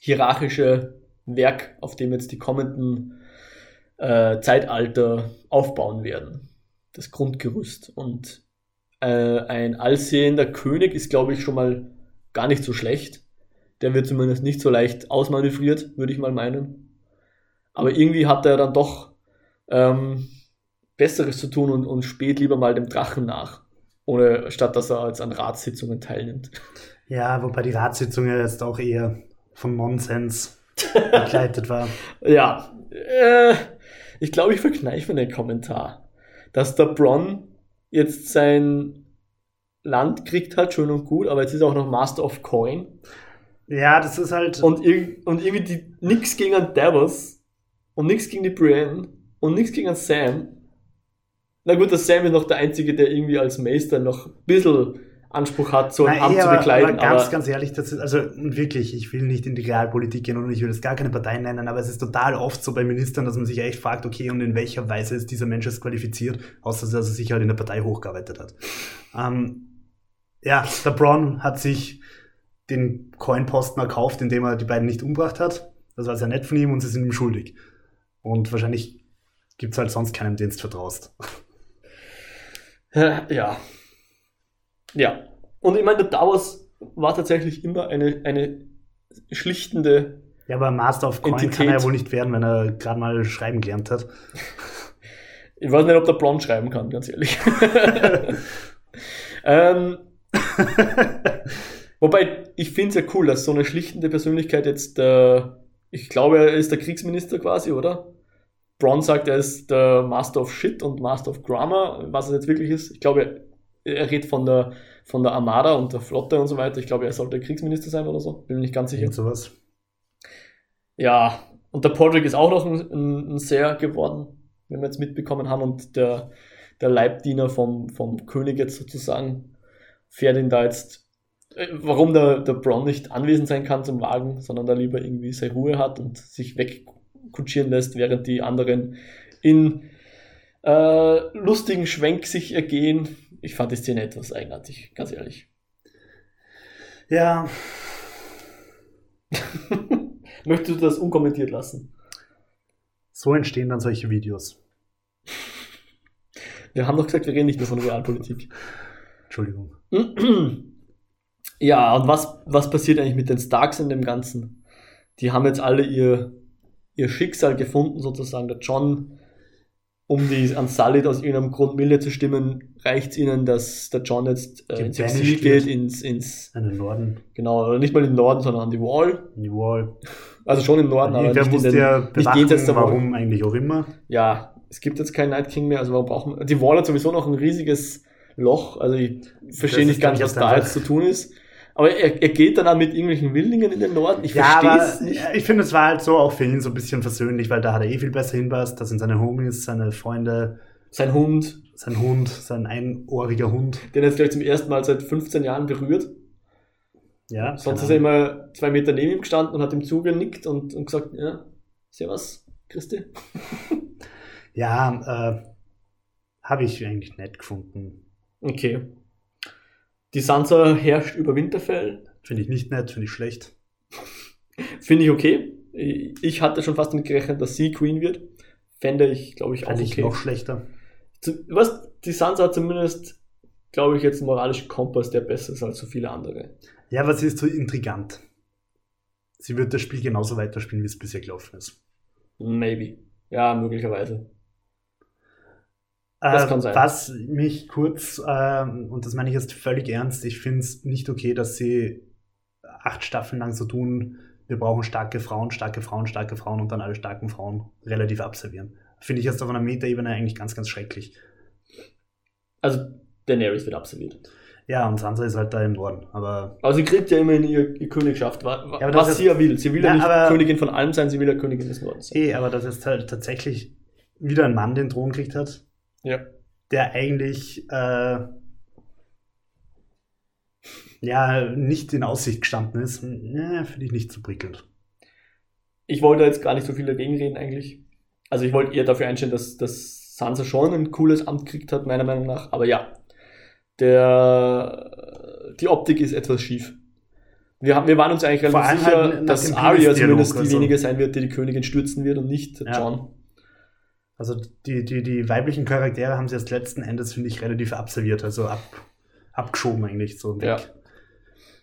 hierarchische 0.00 1.00
Werk, 1.24 1.76
auf 1.80 1.96
dem 1.96 2.12
jetzt 2.12 2.32
die 2.32 2.38
kommenden 2.38 3.20
äh, 3.96 4.40
Zeitalter 4.40 5.30
aufbauen 5.48 6.04
werden. 6.04 6.48
Das 6.92 7.10
Grundgerüst. 7.10 7.92
Und 7.94 8.42
äh, 9.00 9.38
ein 9.40 9.76
allsehender 9.76 10.46
König 10.46 10.94
ist, 10.94 11.10
glaube 11.10 11.32
ich, 11.32 11.42
schon 11.42 11.54
mal 11.54 11.90
gar 12.32 12.48
nicht 12.48 12.64
so 12.64 12.72
schlecht. 12.72 13.19
Der 13.82 13.94
wird 13.94 14.06
zumindest 14.06 14.42
nicht 14.42 14.60
so 14.60 14.70
leicht 14.70 15.10
ausmanövriert, 15.10 15.96
würde 15.96 16.12
ich 16.12 16.18
mal 16.18 16.32
meinen. 16.32 16.96
Aber 17.72 17.90
irgendwie 17.92 18.26
hat 18.26 18.44
er 18.46 18.56
dann 18.56 18.74
doch 18.74 19.12
ähm, 19.68 20.28
Besseres 20.96 21.38
zu 21.38 21.46
tun 21.46 21.70
und, 21.70 21.86
und 21.86 22.02
spät 22.02 22.40
lieber 22.40 22.56
mal 22.56 22.74
dem 22.74 22.88
Drachen 22.88 23.24
nach. 23.24 23.62
Ohne, 24.04 24.50
statt 24.50 24.76
dass 24.76 24.90
er 24.90 25.06
jetzt 25.06 25.20
an 25.20 25.32
Ratssitzungen 25.32 26.00
teilnimmt. 26.00 26.50
Ja, 27.08 27.42
wobei 27.42 27.62
die 27.62 27.72
Ratssitzung 27.72 28.26
ja 28.26 28.38
jetzt 28.38 28.62
auch 28.62 28.78
eher 28.78 29.18
von 29.54 29.76
Nonsens 29.76 30.60
begleitet 30.94 31.68
war. 31.68 31.88
Ja, 32.20 32.72
äh, 32.90 33.54
ich 34.18 34.32
glaube, 34.32 34.54
ich 34.54 34.60
verkneife 34.60 35.14
den 35.14 35.30
Kommentar. 35.30 36.08
Dass 36.52 36.74
der 36.74 36.86
Bronn 36.86 37.48
jetzt 37.90 38.28
sein 38.28 39.06
Land 39.82 40.26
kriegt 40.26 40.56
hat, 40.56 40.74
schön 40.74 40.90
und 40.90 41.06
gut, 41.06 41.28
aber 41.28 41.42
jetzt 41.42 41.54
ist 41.54 41.62
er 41.62 41.68
auch 41.68 41.74
noch 41.74 41.88
Master 41.88 42.24
of 42.24 42.42
Coin. 42.42 42.86
Ja, 43.70 44.00
das 44.00 44.18
ist 44.18 44.32
halt. 44.32 44.62
Und, 44.62 44.84
irg 44.84 45.18
und 45.26 45.44
irgendwie 45.44 45.62
die, 45.64 45.94
nix 46.00 46.36
gegen 46.36 46.56
einen 46.56 46.74
Davos 46.74 47.40
und 47.94 48.06
nix 48.06 48.28
gegen 48.28 48.42
die 48.42 48.50
Brienne 48.50 49.08
und 49.38 49.54
nix 49.54 49.70
gegen 49.70 49.86
einen 49.86 49.96
Sam. 49.96 50.48
Na 51.64 51.76
gut, 51.76 51.92
der 51.92 51.98
Sam 51.98 52.26
ist 52.26 52.32
noch 52.32 52.48
der 52.48 52.56
Einzige, 52.56 52.94
der 52.94 53.10
irgendwie 53.10 53.38
als 53.38 53.58
Meister 53.58 54.00
noch 54.00 54.26
ein 54.26 54.32
bisschen 54.44 54.98
Anspruch 55.28 55.70
hat, 55.70 55.94
so 55.94 56.06
ein 56.06 56.14
Nein, 56.16 56.22
Amt 56.22 56.38
eh, 56.38 56.40
zu 56.40 56.48
bekleiden. 56.48 56.98
Aber 56.98 57.08
ganz, 57.08 57.22
aber 57.22 57.30
ganz 57.30 57.46
ehrlich, 57.46 57.72
das 57.72 57.92
ist, 57.92 58.00
also 58.00 58.18
wirklich, 58.34 58.92
ich 58.92 59.12
will 59.12 59.22
nicht 59.22 59.46
in 59.46 59.54
die 59.54 59.62
Realpolitik 59.62 60.24
gehen 60.24 60.36
und 60.36 60.50
ich 60.50 60.60
will 60.60 60.68
jetzt 60.68 60.82
gar 60.82 60.96
keine 60.96 61.10
Partei 61.10 61.38
nennen, 61.38 61.68
aber 61.68 61.78
es 61.78 61.88
ist 61.88 61.98
total 61.98 62.34
oft 62.34 62.64
so 62.64 62.74
bei 62.74 62.82
Ministern, 62.82 63.24
dass 63.24 63.36
man 63.36 63.46
sich 63.46 63.58
echt 63.58 63.78
fragt, 63.78 64.04
okay, 64.04 64.30
und 64.30 64.40
in 64.40 64.56
welcher 64.56 64.88
Weise 64.88 65.14
ist 65.14 65.30
dieser 65.30 65.46
Mensch 65.46 65.66
jetzt 65.66 65.80
qualifiziert, 65.80 66.40
außer 66.62 66.86
dass 66.86 67.06
er 67.06 67.14
sich 67.14 67.30
halt 67.30 67.42
in 67.42 67.48
der 67.48 67.54
Partei 67.54 67.82
hochgearbeitet 67.82 68.40
hat. 68.40 68.54
Ähm, 69.16 69.68
ja, 70.42 70.66
der 70.84 70.90
Braun 70.90 71.44
hat 71.44 71.60
sich 71.60 71.99
den 72.70 73.12
Coin-Posten 73.18 73.80
erkauft, 73.80 74.20
indem 74.22 74.44
er 74.44 74.56
die 74.56 74.64
beiden 74.64 74.86
nicht 74.86 75.02
umgebracht 75.02 75.40
hat. 75.40 75.70
Das 75.96 76.06
war 76.06 76.16
sehr 76.16 76.28
nett 76.28 76.46
von 76.46 76.56
ihm 76.56 76.72
und 76.72 76.80
sie 76.80 76.88
sind 76.88 77.04
ihm 77.04 77.12
schuldig. 77.12 77.56
Und 78.22 78.50
wahrscheinlich 78.52 79.04
gibt's 79.58 79.78
halt 79.78 79.90
sonst 79.90 80.14
keinen, 80.14 80.36
den 80.36 80.50
du 80.50 80.56
vertraust. 80.56 81.14
Äh, 82.92 83.34
Ja. 83.34 83.56
Ja. 84.94 85.24
Und 85.60 85.76
ich 85.76 85.84
meine, 85.84 85.98
der 85.98 86.06
Davos 86.06 86.68
war 86.80 87.14
tatsächlich 87.14 87.64
immer 87.64 87.88
eine, 87.88 88.22
eine 88.24 88.64
schlichtende. 89.30 90.20
Ja, 90.48 90.56
aber 90.56 90.70
Master 90.70 91.08
of 91.08 91.22
Coin 91.22 91.34
Entität. 91.34 91.56
kann 91.56 91.68
er 91.68 91.74
ja 91.74 91.82
wohl 91.82 91.92
nicht 91.92 92.10
werden, 92.12 92.32
wenn 92.32 92.42
er 92.42 92.72
gerade 92.72 92.98
mal 92.98 93.24
schreiben 93.24 93.60
gelernt 93.60 93.90
hat. 93.90 94.06
Ich 95.62 95.70
weiß 95.70 95.84
nicht, 95.84 95.94
ob 95.94 96.06
der 96.06 96.14
Blond 96.14 96.42
schreiben 96.42 96.70
kann, 96.70 96.88
ganz 96.88 97.10
ehrlich. 97.10 97.38
ähm, 99.44 99.98
wobei, 102.00 102.44
ich 102.56 102.72
finde 102.72 102.88
es 102.88 102.94
ja 102.96 103.02
cool, 103.14 103.26
dass 103.26 103.44
so 103.44 103.52
eine 103.52 103.64
schlichtende 103.64 104.08
Persönlichkeit 104.08 104.66
jetzt 104.66 104.98
der, 104.98 105.64
ich 105.90 106.08
glaube, 106.08 106.38
er 106.38 106.54
ist 106.54 106.70
der 106.70 106.78
Kriegsminister 106.78 107.38
quasi, 107.38 107.72
oder? 107.72 108.12
Braun 108.80 109.02
sagt, 109.02 109.28
er 109.28 109.36
ist 109.36 109.70
der 109.70 110.02
Master 110.02 110.40
of 110.40 110.52
Shit 110.52 110.82
und 110.82 111.00
Master 111.00 111.30
of 111.30 111.42
Grammar, 111.42 112.12
was 112.12 112.28
er 112.28 112.36
jetzt 112.36 112.48
wirklich 112.48 112.70
ist. 112.70 112.90
Ich 112.90 113.00
glaube, 113.00 113.42
er, 113.84 114.10
redet 114.10 114.28
von 114.28 114.46
der, 114.46 114.72
von 115.04 115.22
der 115.22 115.32
Armada 115.32 115.74
und 115.74 115.92
der 115.92 116.00
Flotte 116.00 116.40
und 116.40 116.48
so 116.48 116.56
weiter. 116.56 116.78
Ich 116.78 116.86
glaube, 116.86 117.04
er 117.04 117.12
sollte 117.12 117.40
Kriegsminister 117.40 117.90
sein 117.90 118.06
oder 118.06 118.20
so. 118.20 118.32
Bin 118.32 118.56
mir 118.56 118.62
nicht 118.62 118.74
ganz 118.74 118.90
sicher. 118.90 119.06
Und 119.06 119.12
sowas. 119.12 119.52
Ja, 120.96 121.40
und 121.70 121.84
der 121.84 121.90
Podrick 121.90 122.24
ist 122.24 122.34
auch 122.34 122.50
noch 122.50 122.66
ein, 122.66 122.90
ein, 122.90 123.34
ein 123.34 123.38
Ser 123.38 123.76
geworden, 123.76 124.50
wenn 124.68 124.80
wir 124.80 124.86
jetzt 124.86 124.98
mitbekommen 124.98 125.48
haben. 125.48 125.62
Und 125.62 125.96
der, 125.96 126.30
der 126.80 126.88
Leibdiener 126.88 127.48
vom, 127.48 127.90
vom 127.90 128.26
König 128.26 128.58
jetzt 128.58 128.76
sozusagen 128.76 129.56
fährt 130.08 130.36
ihn 130.36 130.48
da 130.48 130.64
jetzt. 130.64 131.09
Äh, 131.54 131.68
Warum 131.72 132.14
der, 132.14 132.40
der 132.40 132.54
Bronn 132.54 132.84
nicht 132.84 133.12
anwesend 133.12 133.48
sein 133.48 133.64
kann 133.64 133.84
zum 133.84 134.00
Wagen, 134.00 134.40
sondern 134.40 134.66
da 134.66 134.72
lieber 134.72 135.02
irgendwie 135.02 135.32
seine 135.32 135.52
Ruhe 135.52 135.78
hat 135.78 135.98
und 135.98 136.18
sich 136.18 136.56
wegkutschieren 136.56 137.70
lässt, 137.70 137.96
während 137.96 138.26
die 138.26 138.42
anderen 138.42 138.96
in 139.42 139.90
äh, 140.62 141.36
lustigen 141.36 141.86
Schwenk 141.86 142.26
sich 142.26 142.54
ergehen. 142.54 143.16
Ich 143.42 143.54
fand 143.54 143.72
die 143.72 143.76
Szene 143.76 144.02
etwas 144.02 144.32
eigenartig, 144.32 144.94
ganz 144.94 145.12
ehrlich. 145.12 145.48
Ja, 147.08 147.48
Möchtest 150.44 150.80
du 150.80 150.86
das 150.86 150.98
unkommentiert 150.98 151.50
lassen? 151.50 151.92
so 153.12 153.34
entstehen 153.34 153.68
dann 153.68 153.80
solche 153.80 154.08
Videos. 154.08 154.62
Wir 156.72 156.86
haben 156.86 156.96
doch 156.96 157.04
gesagt, 157.04 157.26
wir 157.26 157.34
reden 157.34 157.46
nicht 157.46 157.58
mehr 157.58 157.68
von 157.68 157.78
Realpolitik. 157.78 158.48
Entschuldigung. 159.24 159.76
Ja, 161.60 161.94
und 161.94 162.08
was, 162.08 162.38
was 162.46 162.70
passiert 162.70 162.98
eigentlich 162.98 163.14
mit 163.14 163.28
den 163.28 163.38
Starks 163.38 163.80
in 163.80 163.90
dem 163.90 164.00
Ganzen? 164.00 164.64
Die 165.20 165.30
haben 165.30 165.44
jetzt 165.44 165.60
alle 165.60 165.84
ihr, 165.84 166.32
ihr 166.94 167.08
Schicksal 167.08 167.54
gefunden, 167.54 168.00
sozusagen. 168.00 168.48
Der 168.48 168.58
John, 168.58 169.18
um 170.06 170.28
die 170.30 170.56
an 170.56 170.68
Sully 170.68 171.06
aus 171.06 171.22
irgendeinem 171.22 171.50
Grund 171.52 171.76
milde 171.76 171.98
zu 171.98 172.10
stimmen, 172.10 172.74
reicht 172.82 173.12
es 173.12 173.18
ihnen, 173.18 173.44
dass 173.44 173.90
der 173.90 174.00
John 174.00 174.24
jetzt 174.24 174.70
äh, 174.72 174.86
ins 174.86 174.98
Exil 174.98 175.36
geht, 175.36 175.66
ins, 175.66 176.00
ins, 176.00 176.50
An 176.54 176.64
den 176.64 176.78
Norden, 176.78 177.18
genau, 177.34 177.68
oder 177.68 177.78
nicht 177.78 177.92
mal 177.92 178.00
in 178.00 178.10
den 178.10 178.16
Norden, 178.16 178.40
sondern 178.40 178.62
an 178.62 178.70
die 178.70 178.80
Wall. 178.80 179.28
in 179.36 179.42
die 179.42 179.52
Wall. 179.52 179.96
Also 180.46 180.62
schon 180.62 180.78
im 180.78 180.88
Norden, 180.88 181.14
aber 181.14 181.28
nicht, 181.28 181.46
in 181.46 181.52
musste 181.52 181.70
den, 181.70 181.78
ja 181.78 182.10
nicht 182.16 182.34
jenseits 182.34 182.64
der 182.64 182.74
Wall. 182.74 182.84
warum 182.84 183.12
eigentlich 183.12 183.44
auch 183.44 183.54
immer. 183.54 183.84
Ja, 184.08 184.54
es 184.70 184.80
gibt 184.80 184.98
jetzt 184.98 185.12
keinen 185.12 185.30
Night 185.30 185.50
King 185.50 185.68
mehr, 185.68 185.80
also 185.80 185.92
warum 185.92 186.06
brauchen 186.06 186.38
wir, 186.38 186.46
die 186.46 186.60
Wall 186.62 186.78
hat 186.78 186.86
sowieso 186.86 187.12
noch 187.12 187.26
ein 187.26 187.34
riesiges 187.34 188.02
Loch, 188.36 188.80
also 188.80 188.96
ich 188.96 189.30
verstehe 189.50 189.84
nicht 189.84 190.00
ganz, 190.00 190.22
was 190.22 190.32
da 190.32 190.56
jetzt 190.56 190.72
zu 190.72 190.80
tun 190.80 191.02
ist. 191.02 191.34
Aber 191.74 191.90
er, 191.90 192.20
er 192.22 192.28
geht 192.30 192.58
dann 192.58 192.66
auch 192.68 192.76
mit 192.76 192.92
irgendwelchen 192.92 193.32
Wildlingen 193.34 193.72
in 193.72 193.80
den 193.80 193.94
Norden. 193.94 194.24
Ich 194.24 194.34
Ja, 194.34 194.60
verstehe 194.60 194.78
es 194.86 195.00
nicht. 195.00 195.20
ich 195.34 195.44
finde, 195.44 195.62
es 195.62 195.72
war 195.72 195.86
halt 195.88 196.02
so 196.02 196.16
auch 196.18 196.32
für 196.32 196.44
ihn 196.44 196.60
so 196.60 196.70
ein 196.70 196.74
bisschen 196.74 197.02
versöhnlich, 197.02 197.48
weil 197.50 197.60
da 197.60 197.72
hat 197.72 197.82
er 197.82 197.88
eh 197.90 197.98
viel 197.98 198.10
besser 198.10 198.36
hinpasst. 198.36 198.80
Das 198.80 198.88
sind 198.88 198.98
seine 198.98 199.20
Homies, 199.20 199.64
seine 199.64 199.92
Freunde, 199.92 200.60
Sein 200.90 201.14
Hund, 201.14 201.62
sein 201.74 201.98
Hund, 202.00 202.28
sein 202.28 202.66
einohriger 202.66 203.50
Hund. 203.52 203.80
den 203.94 204.02
er 204.02 204.08
jetzt 204.08 204.16
gleich 204.16 204.30
zum 204.30 204.42
ersten 204.42 204.68
Mal 204.68 204.84
seit 204.84 205.02
15 205.02 205.44
Jahren 205.44 205.66
berührt. 205.66 206.08
Ja, 207.30 207.56
Sonst 207.56 207.82
ist 207.82 207.88
keine 207.88 207.94
er 207.94 207.96
immer 207.98 208.52
zwei 208.54 208.70
Meter 208.72 208.92
neben 208.92 209.12
ihm 209.12 209.20
gestanden 209.20 209.54
und 209.54 209.62
hat 209.62 209.72
ihm 209.72 209.84
zugenickt 209.84 210.46
und, 210.48 210.74
und 210.74 210.84
gesagt, 210.86 211.10
ja, 211.14 211.44
servus, 211.90 212.44
Christi. 212.68 213.04
Ja, 214.52 215.38
äh, 215.38 215.42
habe 216.42 216.64
ich 216.64 216.84
eigentlich 216.84 217.16
nett 217.16 217.38
gefunden. 217.38 218.04
Okay. 218.40 218.88
Die 220.14 220.20
Sansa 220.20 220.74
herrscht 220.74 221.16
über 221.16 221.34
Winterfell. 221.34 222.04
Finde 222.22 222.42
ich 222.42 222.48
nicht 222.48 222.70
nett, 222.70 222.90
finde 222.90 223.04
ich 223.04 223.10
schlecht. 223.10 223.56
Finde 224.80 225.04
ich 225.04 225.10
okay. 225.10 225.56
Ich 225.72 226.42
hatte 226.42 226.62
schon 226.62 226.74
fast 226.74 226.92
damit 226.92 227.06
gerechnet, 227.06 227.40
dass 227.40 227.56
sie 227.56 227.72
Queen 227.72 228.00
wird. 228.00 228.20
Fände 228.80 229.08
ich, 229.08 229.36
glaube 229.36 229.54
ich, 229.54 229.66
auch 229.66 229.78
ich 229.78 229.92
okay. 229.92 230.02
noch 230.02 230.14
schlechter. 230.14 230.66
Was, 231.48 231.92
die 232.04 232.12
Sansa 232.12 232.44
hat 232.44 232.54
zumindest, 232.54 233.20
glaube 233.72 233.96
ich, 233.96 234.02
jetzt 234.02 234.18
einen 234.18 234.26
moralischen 234.26 234.68
Kompass, 234.68 235.10
der 235.10 235.20
besser 235.20 235.52
ist 235.52 235.62
als 235.62 235.78
so 235.78 235.86
viele 235.86 236.10
andere. 236.10 236.56
Ja, 236.88 237.02
aber 237.02 237.14
sie 237.14 237.26
ist 237.26 237.38
so 237.38 237.46
intrigant. 237.46 238.20
Sie 239.38 239.56
wird 239.56 239.72
das 239.72 239.80
Spiel 239.80 240.02
genauso 240.02 240.36
weiterspielen, 240.36 240.82
wie 240.82 240.86
es 240.86 240.98
bisher 240.98 241.20
gelaufen 241.20 241.56
ist. 241.56 241.82
Maybe. 242.38 242.98
Ja, 243.30 243.54
möglicherweise. 243.54 244.28
Das 246.20 246.44
Äh, 246.44 246.48
kann 246.48 246.60
sein. 246.60 246.74
Was 246.74 247.08
mich 247.08 247.66
kurz, 247.68 248.20
ähm, 248.26 248.86
und 248.90 249.06
das 249.06 249.14
meine 249.14 249.30
ich 249.30 249.34
jetzt 249.34 249.52
völlig 249.54 249.88
ernst, 249.88 250.24
ich 250.24 250.40
finde 250.40 250.60
es 250.60 250.84
nicht 250.84 251.08
okay, 251.08 251.32
dass 251.34 251.56
sie 251.56 252.02
acht 252.62 253.04
Staffeln 253.04 253.38
lang 253.40 253.52
so 253.52 253.64
tun, 253.64 254.18
wir 254.46 254.58
brauchen 254.58 254.82
starke 254.82 255.20
Frauen, 255.20 255.50
starke 255.50 255.80
Frauen, 255.80 256.06
starke 256.06 256.36
Frauen 256.36 256.60
und 256.60 256.72
dann 256.72 256.80
alle 256.80 256.94
starken 256.94 257.28
Frauen 257.28 257.70
relativ 257.86 258.20
abservieren. 258.20 258.76
Finde 259.00 259.20
ich 259.20 259.26
jetzt 259.26 259.42
auf 259.42 259.48
einer 259.48 259.60
Metaebene 259.60 260.10
eigentlich 260.10 260.34
ganz, 260.34 260.54
ganz 260.54 260.68
schrecklich. 260.68 261.16
Also 262.60 262.80
Daenerys 263.26 263.64
wird 263.64 263.74
absolviert. 263.74 264.18
Ja, 264.66 264.86
und 264.88 264.98
Sansa 265.00 265.24
ist 265.24 265.36
halt 265.36 265.52
da 265.54 265.62
im 265.64 265.72
Norden. 265.72 266.06
Aber, 266.12 266.58
Aber 266.62 266.74
sie 266.74 266.84
kriegt 266.84 267.10
ja 267.10 267.18
immerhin 267.18 267.44
ihr, 267.44 267.80
ihr 267.80 267.88
Königschaft, 267.88 268.44
wa- 268.44 268.70
wa- 268.70 268.78
Ja, 268.80 268.92
was 268.94 269.08
ist- 269.08 269.16
sie 269.16 269.24
ja 269.24 269.38
will. 269.38 269.58
Sie 269.58 269.72
will 269.72 269.82
ja, 269.82 269.88
Ja, 269.88 269.94
nicht 269.94 270.04
aber- 270.04 270.28
Königin 270.28 270.58
von 270.58 270.68
allem 270.68 270.92
sein, 270.92 271.10
sie 271.10 271.18
will 271.18 271.28
ja 271.28 271.34
Königin 271.34 271.66
des 271.66 271.80
Nordens 271.82 272.08
sein. 272.08 272.20
eh, 272.22 272.34
aber 272.34 272.50
dass 272.50 272.64
jetzt 272.64 272.84
halt 272.86 273.08
tatsächlich 273.08 273.76
wieder 274.18 274.44
ein 274.44 274.54
Mann 274.54 274.74
den 274.74 274.88
Thron 274.90 275.10
gekriegt 275.10 275.34
hat, 275.34 275.64
Ja. 276.02 276.20
der 276.70 276.92
eigentlich 276.92 277.68
äh, 277.70 278.18
ja 281.00 281.50
nicht 281.56 281.92
in 281.94 282.02
Aussicht 282.02 282.42
gestanden 282.42 282.82
ist, 282.82 283.02
ne, 283.02 283.64
finde 283.64 283.86
ich 283.86 283.92
nicht 283.92 284.12
so 284.12 284.20
prickelnd. 284.20 284.64
Ich 285.86 286.02
wollte 286.02 286.24
jetzt 286.24 286.42
gar 286.42 286.54
nicht 286.54 286.66
so 286.66 286.72
viel 286.72 286.86
dagegen 286.86 287.16
reden 287.16 287.36
eigentlich. 287.36 287.80
Also 288.28 288.44
ich 288.44 288.52
wollte 288.52 288.72
eher 288.74 288.84
dafür 288.84 289.08
einstellen, 289.08 289.32
dass, 289.32 289.56
dass 289.56 290.16
Sansa 290.16 290.44
schon 290.44 290.72
ein 290.72 290.90
cooles 290.90 291.26
Amt 291.26 291.46
gekriegt 291.46 291.72
hat, 291.72 291.86
meiner 291.86 292.04
Meinung 292.04 292.26
nach. 292.26 292.52
Aber 292.52 292.64
ja, 292.64 292.92
der, 293.80 295.54
die 295.60 295.68
Optik 295.68 296.00
ist 296.00 296.12
etwas 296.12 296.40
schief. 296.42 296.74
Wir, 297.60 297.74
haben, 297.74 297.88
wir 297.88 297.96
waren 297.98 298.12
uns 298.12 298.22
eigentlich 298.24 298.42
relativ 298.42 298.80
sicher, 298.80 299.02
halt 299.02 299.28
dass 299.28 299.52
Arya 299.52 299.94
zumindest 299.94 300.34
die 300.34 300.38
also- 300.38 300.56
wenige 300.56 300.78
sein 300.78 300.98
wird, 300.98 301.16
die 301.16 301.20
die 301.20 301.28
Königin 301.28 301.62
stürzen 301.62 302.04
wird 302.04 302.18
und 302.18 302.26
nicht 302.26 302.60
Ja. 302.60 302.78
John. 302.78 303.08
Also 304.20 304.34
die, 304.66 304.84
die, 304.84 305.02
die 305.02 305.30
weiblichen 305.30 305.64
Charaktere 305.64 306.18
haben 306.18 306.28
sie 306.28 306.36
jetzt 306.36 306.50
letzten 306.50 306.82
Endes, 306.82 307.14
finde 307.14 307.30
ich, 307.30 307.40
relativ 307.40 307.72
abserviert, 307.72 308.22
also 308.22 308.48
ab, 308.48 308.60
abgeschoben 309.32 309.82
eigentlich 309.86 310.18
so 310.18 310.36
weg. 310.36 310.46
Ja. 310.46 310.60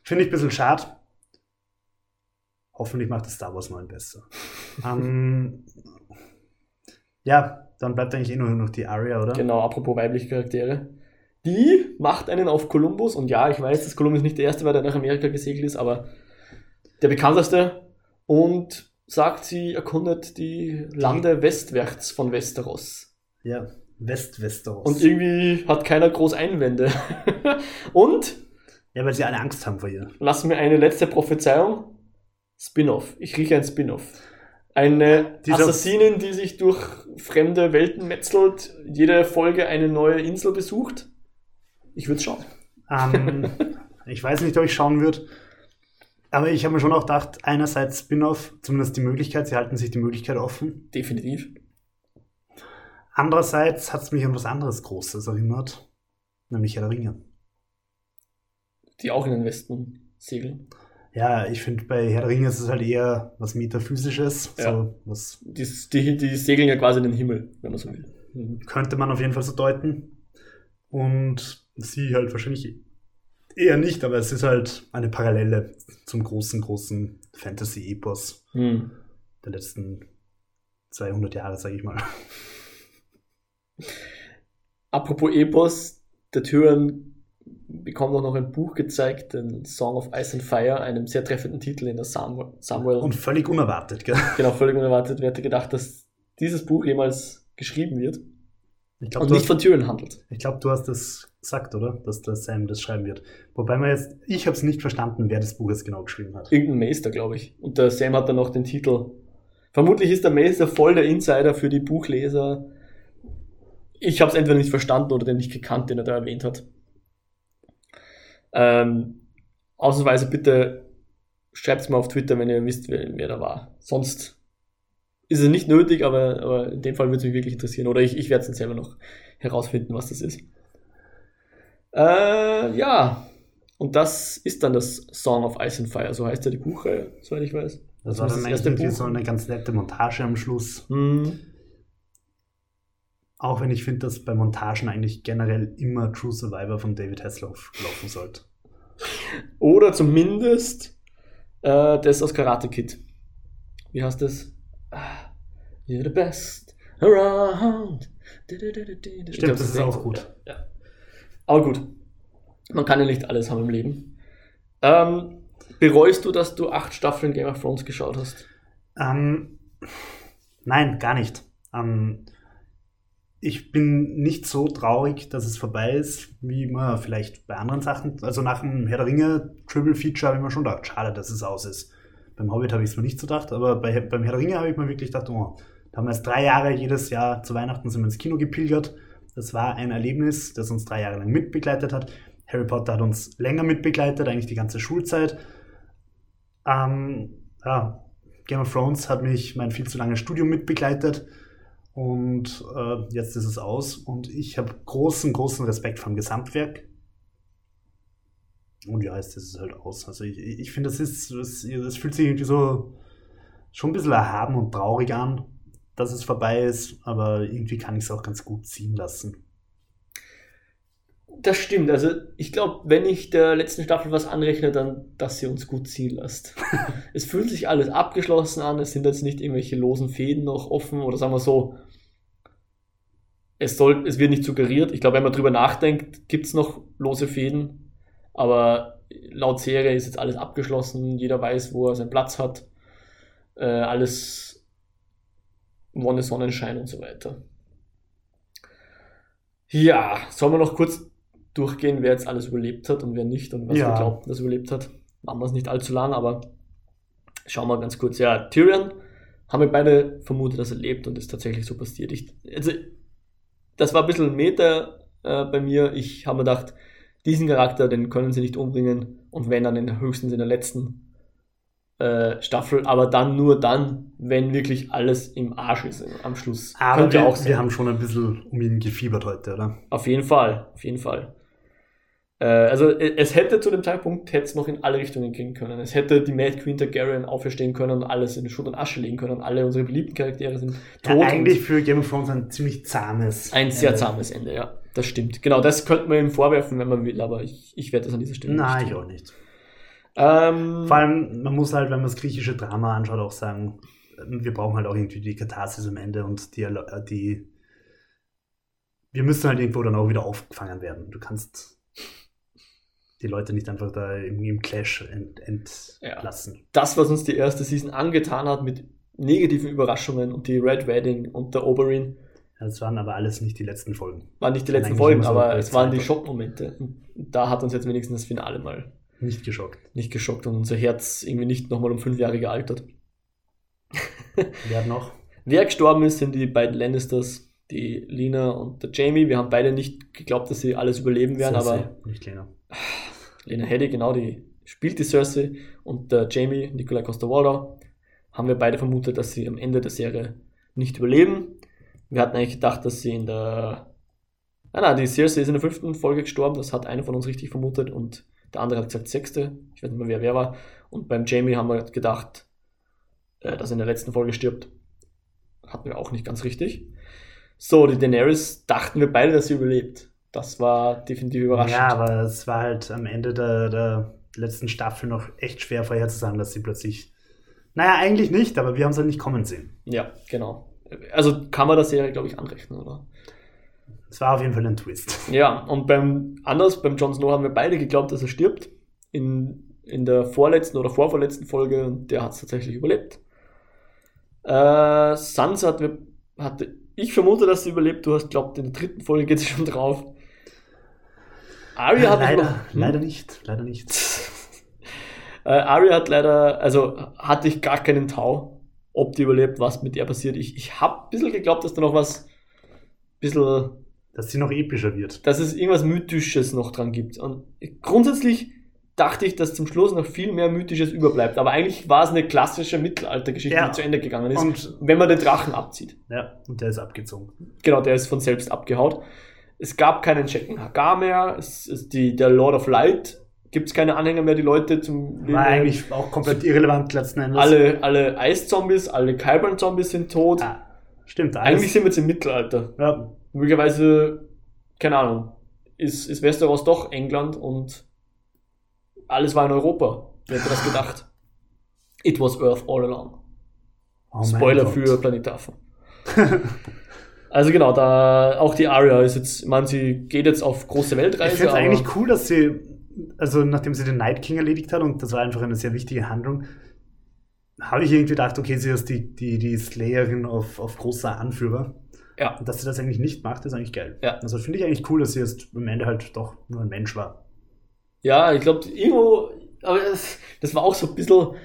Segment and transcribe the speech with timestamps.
[0.01, 0.86] Finde ich ein bisschen schade.
[2.74, 4.24] Hoffentlich macht das Star Wars 9 besser.
[4.84, 5.66] ähm,
[7.22, 9.34] ja, dann bleibt eigentlich eh nur noch die Arya, oder?
[9.34, 10.89] Genau, apropos weibliche Charaktere.
[11.45, 14.74] Die macht einen auf Kolumbus und ja, ich weiß, dass Kolumbus nicht der erste war,
[14.74, 16.08] der nach Amerika gesegelt ist, aber
[17.03, 17.88] der bekannteste
[18.26, 23.16] und sagt, sie erkundet die Lande westwärts von Westeros.
[23.43, 23.68] Ja,
[23.99, 24.86] West-Westeros.
[24.86, 26.91] Und irgendwie hat keiner groß Einwände.
[27.93, 28.36] und
[28.93, 30.08] ja, weil sie alle Angst haben vor ihr.
[30.20, 31.95] lass mir eine letzte Prophezeiung.
[32.60, 33.16] Spin-off.
[33.20, 34.03] Ich rieche ein Spin-off.
[34.74, 36.80] Eine Dieser- Assassinin, die sich durch
[37.18, 41.08] fremde Welten metzelt, jede Folge eine neue Insel besucht.
[41.95, 42.43] Ich würde schauen.
[42.89, 43.49] Ähm,
[44.05, 45.28] ich weiß nicht, ob ich schauen würde.
[46.30, 49.91] Aber ich habe mir schon auch gedacht, einerseits Spin-off, zumindest die Möglichkeit, sie halten sich
[49.91, 50.89] die Möglichkeit offen.
[50.91, 51.49] Definitiv.
[53.13, 55.89] Andererseits hat es mich an was anderes Großes erinnert,
[56.49, 57.21] nämlich Herr der Ringe.
[59.01, 60.67] Die auch in den Westen segeln.
[61.13, 64.53] Ja, ich finde, bei Herr der Ringe ist es halt eher was Metaphysisches.
[64.57, 64.71] Ja.
[64.71, 68.05] So, was Die, die, die segeln ja quasi in den Himmel, wenn man so will.
[68.67, 70.28] könnte man auf jeden Fall so deuten.
[70.89, 72.80] Und sie halt wahrscheinlich
[73.58, 78.91] eher nicht, aber es ist halt eine Parallele zum großen, großen Fantasy-Epos Hm.
[79.45, 80.01] der letzten
[80.91, 81.97] 200 Jahre, sage ich mal.
[84.91, 86.01] Apropos Epos,
[86.34, 87.14] der Tyrion
[87.68, 91.60] bekommt auch noch ein Buch gezeigt, den Song of Ice and Fire, einem sehr treffenden
[91.60, 92.53] Titel in der Samuel.
[92.60, 94.16] Samuel Und völlig unerwartet, gell?
[94.38, 95.20] genau, völlig unerwartet.
[95.20, 96.08] Wer hätte gedacht, dass
[96.39, 98.20] dieses Buch jemals geschrieben wird
[98.99, 100.26] Ich glaube, und nicht hast- von Tyrion handelt.
[100.30, 101.93] ich glaub, du hast das gesagt, oder?
[102.06, 103.24] Dass der Sam das schreiben wird.
[103.56, 106.52] Wobei man jetzt, ich habe es nicht verstanden, wer das Buch jetzt genau geschrieben hat.
[106.52, 107.56] Irgendein Meister, glaube ich.
[107.60, 109.12] Und der Sam hat dann noch den Titel.
[109.72, 112.66] Vermutlich ist der Meister voll der Insider für die Buchleser.
[114.00, 116.66] Ich habe es entweder nicht verstanden oder den nicht gekannt, den er da erwähnt hat.
[118.52, 119.22] Ähm,
[119.78, 120.86] ausnahmsweise bitte
[121.54, 123.76] schreibt mir auf Twitter, wenn ihr wisst, wer, wer da war.
[123.80, 124.38] Sonst
[125.30, 127.88] ist es nicht nötig, aber, aber in dem Fall würde es mich wirklich interessieren.
[127.88, 128.98] Oder ich, ich werde es dann selber noch
[129.38, 130.41] herausfinden, was das ist.
[131.98, 133.28] Äh, ja,
[133.78, 137.12] und das ist dann das Song of Ice and Fire, so heißt ja die Buchreihe,
[137.22, 137.80] soweit ich weiß.
[138.04, 138.95] Das war das dann eigentlich erste irgendwie Buch.
[138.95, 140.86] so eine ganz nette Montage am Schluss.
[140.89, 141.39] Hm,
[143.39, 147.72] Auch wenn ich finde, dass bei Montagen eigentlich generell immer True Survivor von David Hasselhoff
[147.84, 148.41] laufen sollte.
[149.60, 150.98] Oder zumindest
[151.62, 152.98] äh, das aus Karate Kid.
[153.91, 154.52] Wie heißt das?
[154.91, 155.32] Ah,
[155.88, 158.10] You're the best around.
[158.50, 160.28] Stimmt, das ist auch gut.
[160.48, 160.66] Ja.
[161.48, 161.82] Aber gut.
[162.72, 164.18] Man kann ja nicht alles haben im Leben.
[164.82, 165.39] Ähm,
[165.80, 168.45] bereust du, dass du acht Staffeln Game of Thrones geschaut hast?
[169.00, 169.58] Ähm,
[170.66, 171.43] nein, gar nicht.
[171.74, 172.26] Ähm,
[173.39, 178.22] ich bin nicht so traurig, dass es vorbei ist, wie man vielleicht bei anderen Sachen.
[178.24, 181.30] Also nach dem Herr der Ringe Triple Feature habe ich mir schon gedacht, schade, dass
[181.30, 181.91] es aus ist.
[182.36, 184.58] Beim Hobbit habe ich es mir nicht so gedacht, aber bei, beim Herr der Ringe
[184.58, 185.56] habe ich mir wirklich gedacht, oh,
[185.91, 188.93] da haben wir jetzt drei Jahre jedes Jahr zu Weihnachten sind wir ins Kino gepilgert.
[189.38, 192.11] Das war ein Erlebnis, das uns drei Jahre lang mitbegleitet hat.
[192.47, 195.38] Harry Potter hat uns länger mitbegleitet, eigentlich die ganze Schulzeit.
[196.65, 198.03] Ähm, ja,
[198.47, 201.27] Game of Thrones hat mich mein viel zu langes Studium mitbegleitet
[201.93, 206.88] und äh, jetzt ist es aus und ich habe großen, großen Respekt vom Gesamtwerk.
[208.88, 210.07] Und ja, jetzt ist es halt aus.
[210.07, 212.97] Also ich, ich finde, es ist, es, es fühlt sich irgendwie so
[213.71, 215.45] schon ein bisschen erhaben und traurig an,
[215.98, 219.43] dass es vorbei ist, aber irgendwie kann ich es auch ganz gut ziehen lassen.
[221.39, 221.89] Das stimmt.
[221.89, 225.88] Also ich glaube, wenn ich der letzten Staffel was anrechne, dann, dass sie uns gut
[225.88, 226.56] ziehen lässt.
[227.14, 228.80] es fühlt sich alles abgeschlossen an.
[228.80, 231.76] Es sind jetzt nicht irgendwelche losen Fäden noch offen oder sagen wir so.
[233.60, 234.91] Es soll, es wird nicht suggeriert.
[234.91, 237.91] Ich glaube, wenn man drüber nachdenkt, gibt es noch lose Fäden.
[238.34, 242.68] Aber laut Serie ist jetzt alles abgeschlossen, jeder weiß, wo er seinen Platz hat.
[243.56, 244.47] Äh, alles
[246.04, 247.41] Wonne Sonnenschein und so weiter.
[249.70, 251.10] Ja, sollen wir noch kurz
[251.54, 253.89] durchgehen, wer jetzt alles überlebt hat und wer nicht und was Ja.
[253.89, 254.89] wir glauben, dass er überlebt hat.
[255.24, 256.41] Machen wir es nicht allzu lang, aber
[257.45, 258.18] schauen wir ganz kurz.
[258.20, 258.93] Ja, Tyrion
[259.50, 262.12] haben wir beide vermutet, dass er lebt und ist tatsächlich so passiert.
[262.12, 262.72] Ich, also,
[263.76, 265.93] das war ein bisschen Meta äh, bei mir.
[265.93, 266.74] Ich habe mir gedacht,
[267.26, 271.07] diesen Charakter, den können sie nicht umbringen und wenn dann in, höchstens in der letzten
[272.00, 276.76] äh, Staffel, aber dann nur dann, wenn wirklich alles im Arsch ist am Schluss.
[276.80, 277.48] Aber Könnte wir, auch sein.
[277.50, 279.78] wir haben schon ein bisschen um ihn gefiebert heute, oder?
[279.89, 281.34] Auf jeden Fall, auf jeden Fall.
[282.39, 285.56] Äh, also äh, es hätte zu dem Zeitpunkt hätte es noch in alle Richtungen gehen
[285.56, 285.80] können.
[285.80, 289.18] Es hätte die Mad Queen Targaryen auferstehen können und alles in Schutt und Asche legen
[289.18, 289.41] können.
[289.41, 291.24] Alle unsere beliebten Charaktere sind Ja, tot.
[291.24, 293.54] eigentlich für Game of Thrones ein ziemlich zahmes.
[293.54, 294.00] ein sehr Ende.
[294.00, 294.74] zahmes Ende, ja.
[294.93, 295.41] Das stimmt.
[295.41, 298.20] Genau, das könnte man ihm vorwerfen, wenn man will, aber ich, ich werde das an
[298.20, 299.04] dieser Stelle Nein, nicht ich tun.
[299.04, 299.34] auch nicht.
[300.18, 303.80] Ähm, Vor allem, man muss halt, wenn man das griechische Drama anschaut, auch sagen,
[304.28, 306.68] wir brauchen halt auch irgendwie die Katharsis am Ende und die,
[307.07, 307.47] die
[309.11, 311.11] wir müssen halt irgendwo dann auch wieder aufgefangen werden.
[311.11, 311.80] Du kannst
[313.22, 316.68] die Leute nicht einfach da irgendwie im Clash ent, entlassen.
[316.72, 318.86] das, was uns die erste Season angetan hat mit
[319.18, 322.18] negativen Überraschungen und die Red Wedding und der Oberyn,
[322.59, 324.30] Das waren aber alles nicht die letzten Folgen.
[324.39, 325.99] waren nicht die letzten Folgen, aber es waren die.
[325.99, 326.78] Schockmomente.
[327.15, 329.80] Da hat uns jetzt wenigstens das Finale mal Nicht geschockt.
[329.95, 332.84] nicht geschockt und unser Herz irgendwie nicht nochmal um fünf Jahre gealtert.
[334.70, 335.11] Wer noch?
[335.45, 339.28] Wer gestorben ist, sind die beiden Lannisters, die Lina und der Jamie.
[339.28, 342.47] Wir haben beide nicht geglaubt, dass sie alles überleben werden, Cersei, aber nicht Lena.
[343.45, 347.80] Lena Headey, genau, die spielt die Cersei und der Jamie, Nikolai Costa-Waldau,
[348.34, 350.36] haben wir beide vermutet, dass sie am Ende der Serie
[350.76, 351.57] nicht überleben.
[352.09, 353.93] Wir hatten eigentlich gedacht, dass sie in der...
[354.74, 357.26] Nein, nein, die Cersei ist in der fünften Folge gestorben, das hat einer von uns
[357.26, 360.56] richtig vermutet und der andere hat gesagt sechste, ich weiß nicht mehr, wer wer war.
[360.89, 362.48] Und beim Jamie haben wir gedacht,
[363.41, 364.70] äh, dass er in der letzten Folge stirbt.
[365.66, 366.88] Hatten wir auch nicht ganz richtig.
[367.58, 370.12] So, die Daenerys dachten wir beide, dass sie überlebt.
[370.32, 371.78] Das war definitiv überraschend.
[371.78, 376.38] Ja, aber es war halt am Ende der, der letzten Staffel noch echt schwer vorherzusagen,
[376.38, 377.14] dass sie plötzlich.
[377.74, 379.80] Naja, eigentlich nicht, aber wir haben es halt nicht kommen sehen.
[379.86, 380.70] Ja, genau.
[381.12, 383.06] Also kann man der Serie, glaube ich, anrechnen, oder?
[384.10, 385.30] Es war auf jeden Fall ein Twist.
[385.32, 388.70] Ja, und beim anders, beim Jon Snow haben wir beide geglaubt, dass er stirbt.
[389.12, 393.20] In, in der vorletzten oder vorvorletzten Folge und der hat es tatsächlich überlebt.
[394.43, 395.82] Äh, Sansa hat,
[396.38, 398.05] hatte ich vermute, dass sie überlebt.
[398.05, 400.03] Du hast glaubt, in der dritten Folge geht sie schon drauf.
[401.76, 402.80] Arya hat leider, noch- hm?
[402.80, 403.91] leider nicht, leider nicht.
[405.45, 408.60] Äh, Arya hat leider, also hatte ich gar keinen Tau,
[408.91, 410.36] ob die überlebt, was mit ihr passiert.
[410.36, 412.28] Ich, ich habe ein bisschen geglaubt, dass da noch was,
[413.22, 413.86] bisschen,
[414.18, 415.26] Dass sie noch epischer wird.
[415.26, 417.18] dass es irgendwas Mythisches noch dran gibt.
[417.18, 417.43] Und
[417.82, 418.51] grundsätzlich
[418.97, 421.38] dachte ich, dass zum Schluss noch viel mehr Mythisches überbleibt.
[421.38, 423.68] Aber eigentlich war es eine klassische Mittelaltergeschichte, Ja.
[423.68, 425.95] die zu Ende gegangen ist, Und, wenn man den Drachen abzieht.
[426.09, 427.30] ja, und der ist abgezogen.
[427.63, 429.01] Genau, der ist von selbst abgehaut.
[429.59, 431.36] Es gab keinen Checken Hagar mehr.
[431.38, 433.22] Es ist die, der Lord of Light.
[433.51, 437.39] Gibt es keine Anhänger mehr, die Leute zum War eigentlich auch komplett irrelevant letzten Endes.
[437.39, 440.41] alle, alle Eiszombies, alle Kyburn-Zombies sind tot.
[440.41, 440.65] Ah,
[441.05, 441.49] stimmt, alles.
[441.59, 442.74] Eigentlich sind wir jetzt im Mittelalter.
[442.80, 444.27] ja, Möglicherweise,
[444.79, 445.31] keine Ahnung,
[445.77, 447.85] ist, ist Westeros doch England und
[449.07, 450.09] alles war in Europa.
[450.27, 451.07] Wer hätte das gedacht?
[452.03, 453.19] It was Earth all along.
[454.11, 455.53] oh Spoiler für Planetaffen.
[457.30, 460.95] also genau, da auch die Arya ist jetzt, ich meine, sie geht jetzt auf große
[460.95, 461.35] Ich Weltreise.
[461.35, 462.59] finde es eigentlich cool, dass sie,
[463.18, 466.09] also nachdem sie den Night King erledigt hat, und das war einfach eine sehr wichtige
[466.09, 466.43] Handlung,
[467.61, 471.76] habe ich irgendwie gedacht, okay, sie ist die, die, die Slayerin auf, auf großer Anführer.
[472.19, 472.38] Ja.
[472.38, 473.98] Und dass sie das eigentlich nicht macht, ist eigentlich geil.
[474.02, 474.18] Ja.
[474.19, 476.95] Also finde ich eigentlich cool, dass sie jetzt am Ende halt doch nur ein Mensch
[476.95, 477.26] war.
[478.02, 479.30] Ja, ich glaube, irgendwo,
[479.64, 481.35] aber das, das war auch so ein bisschen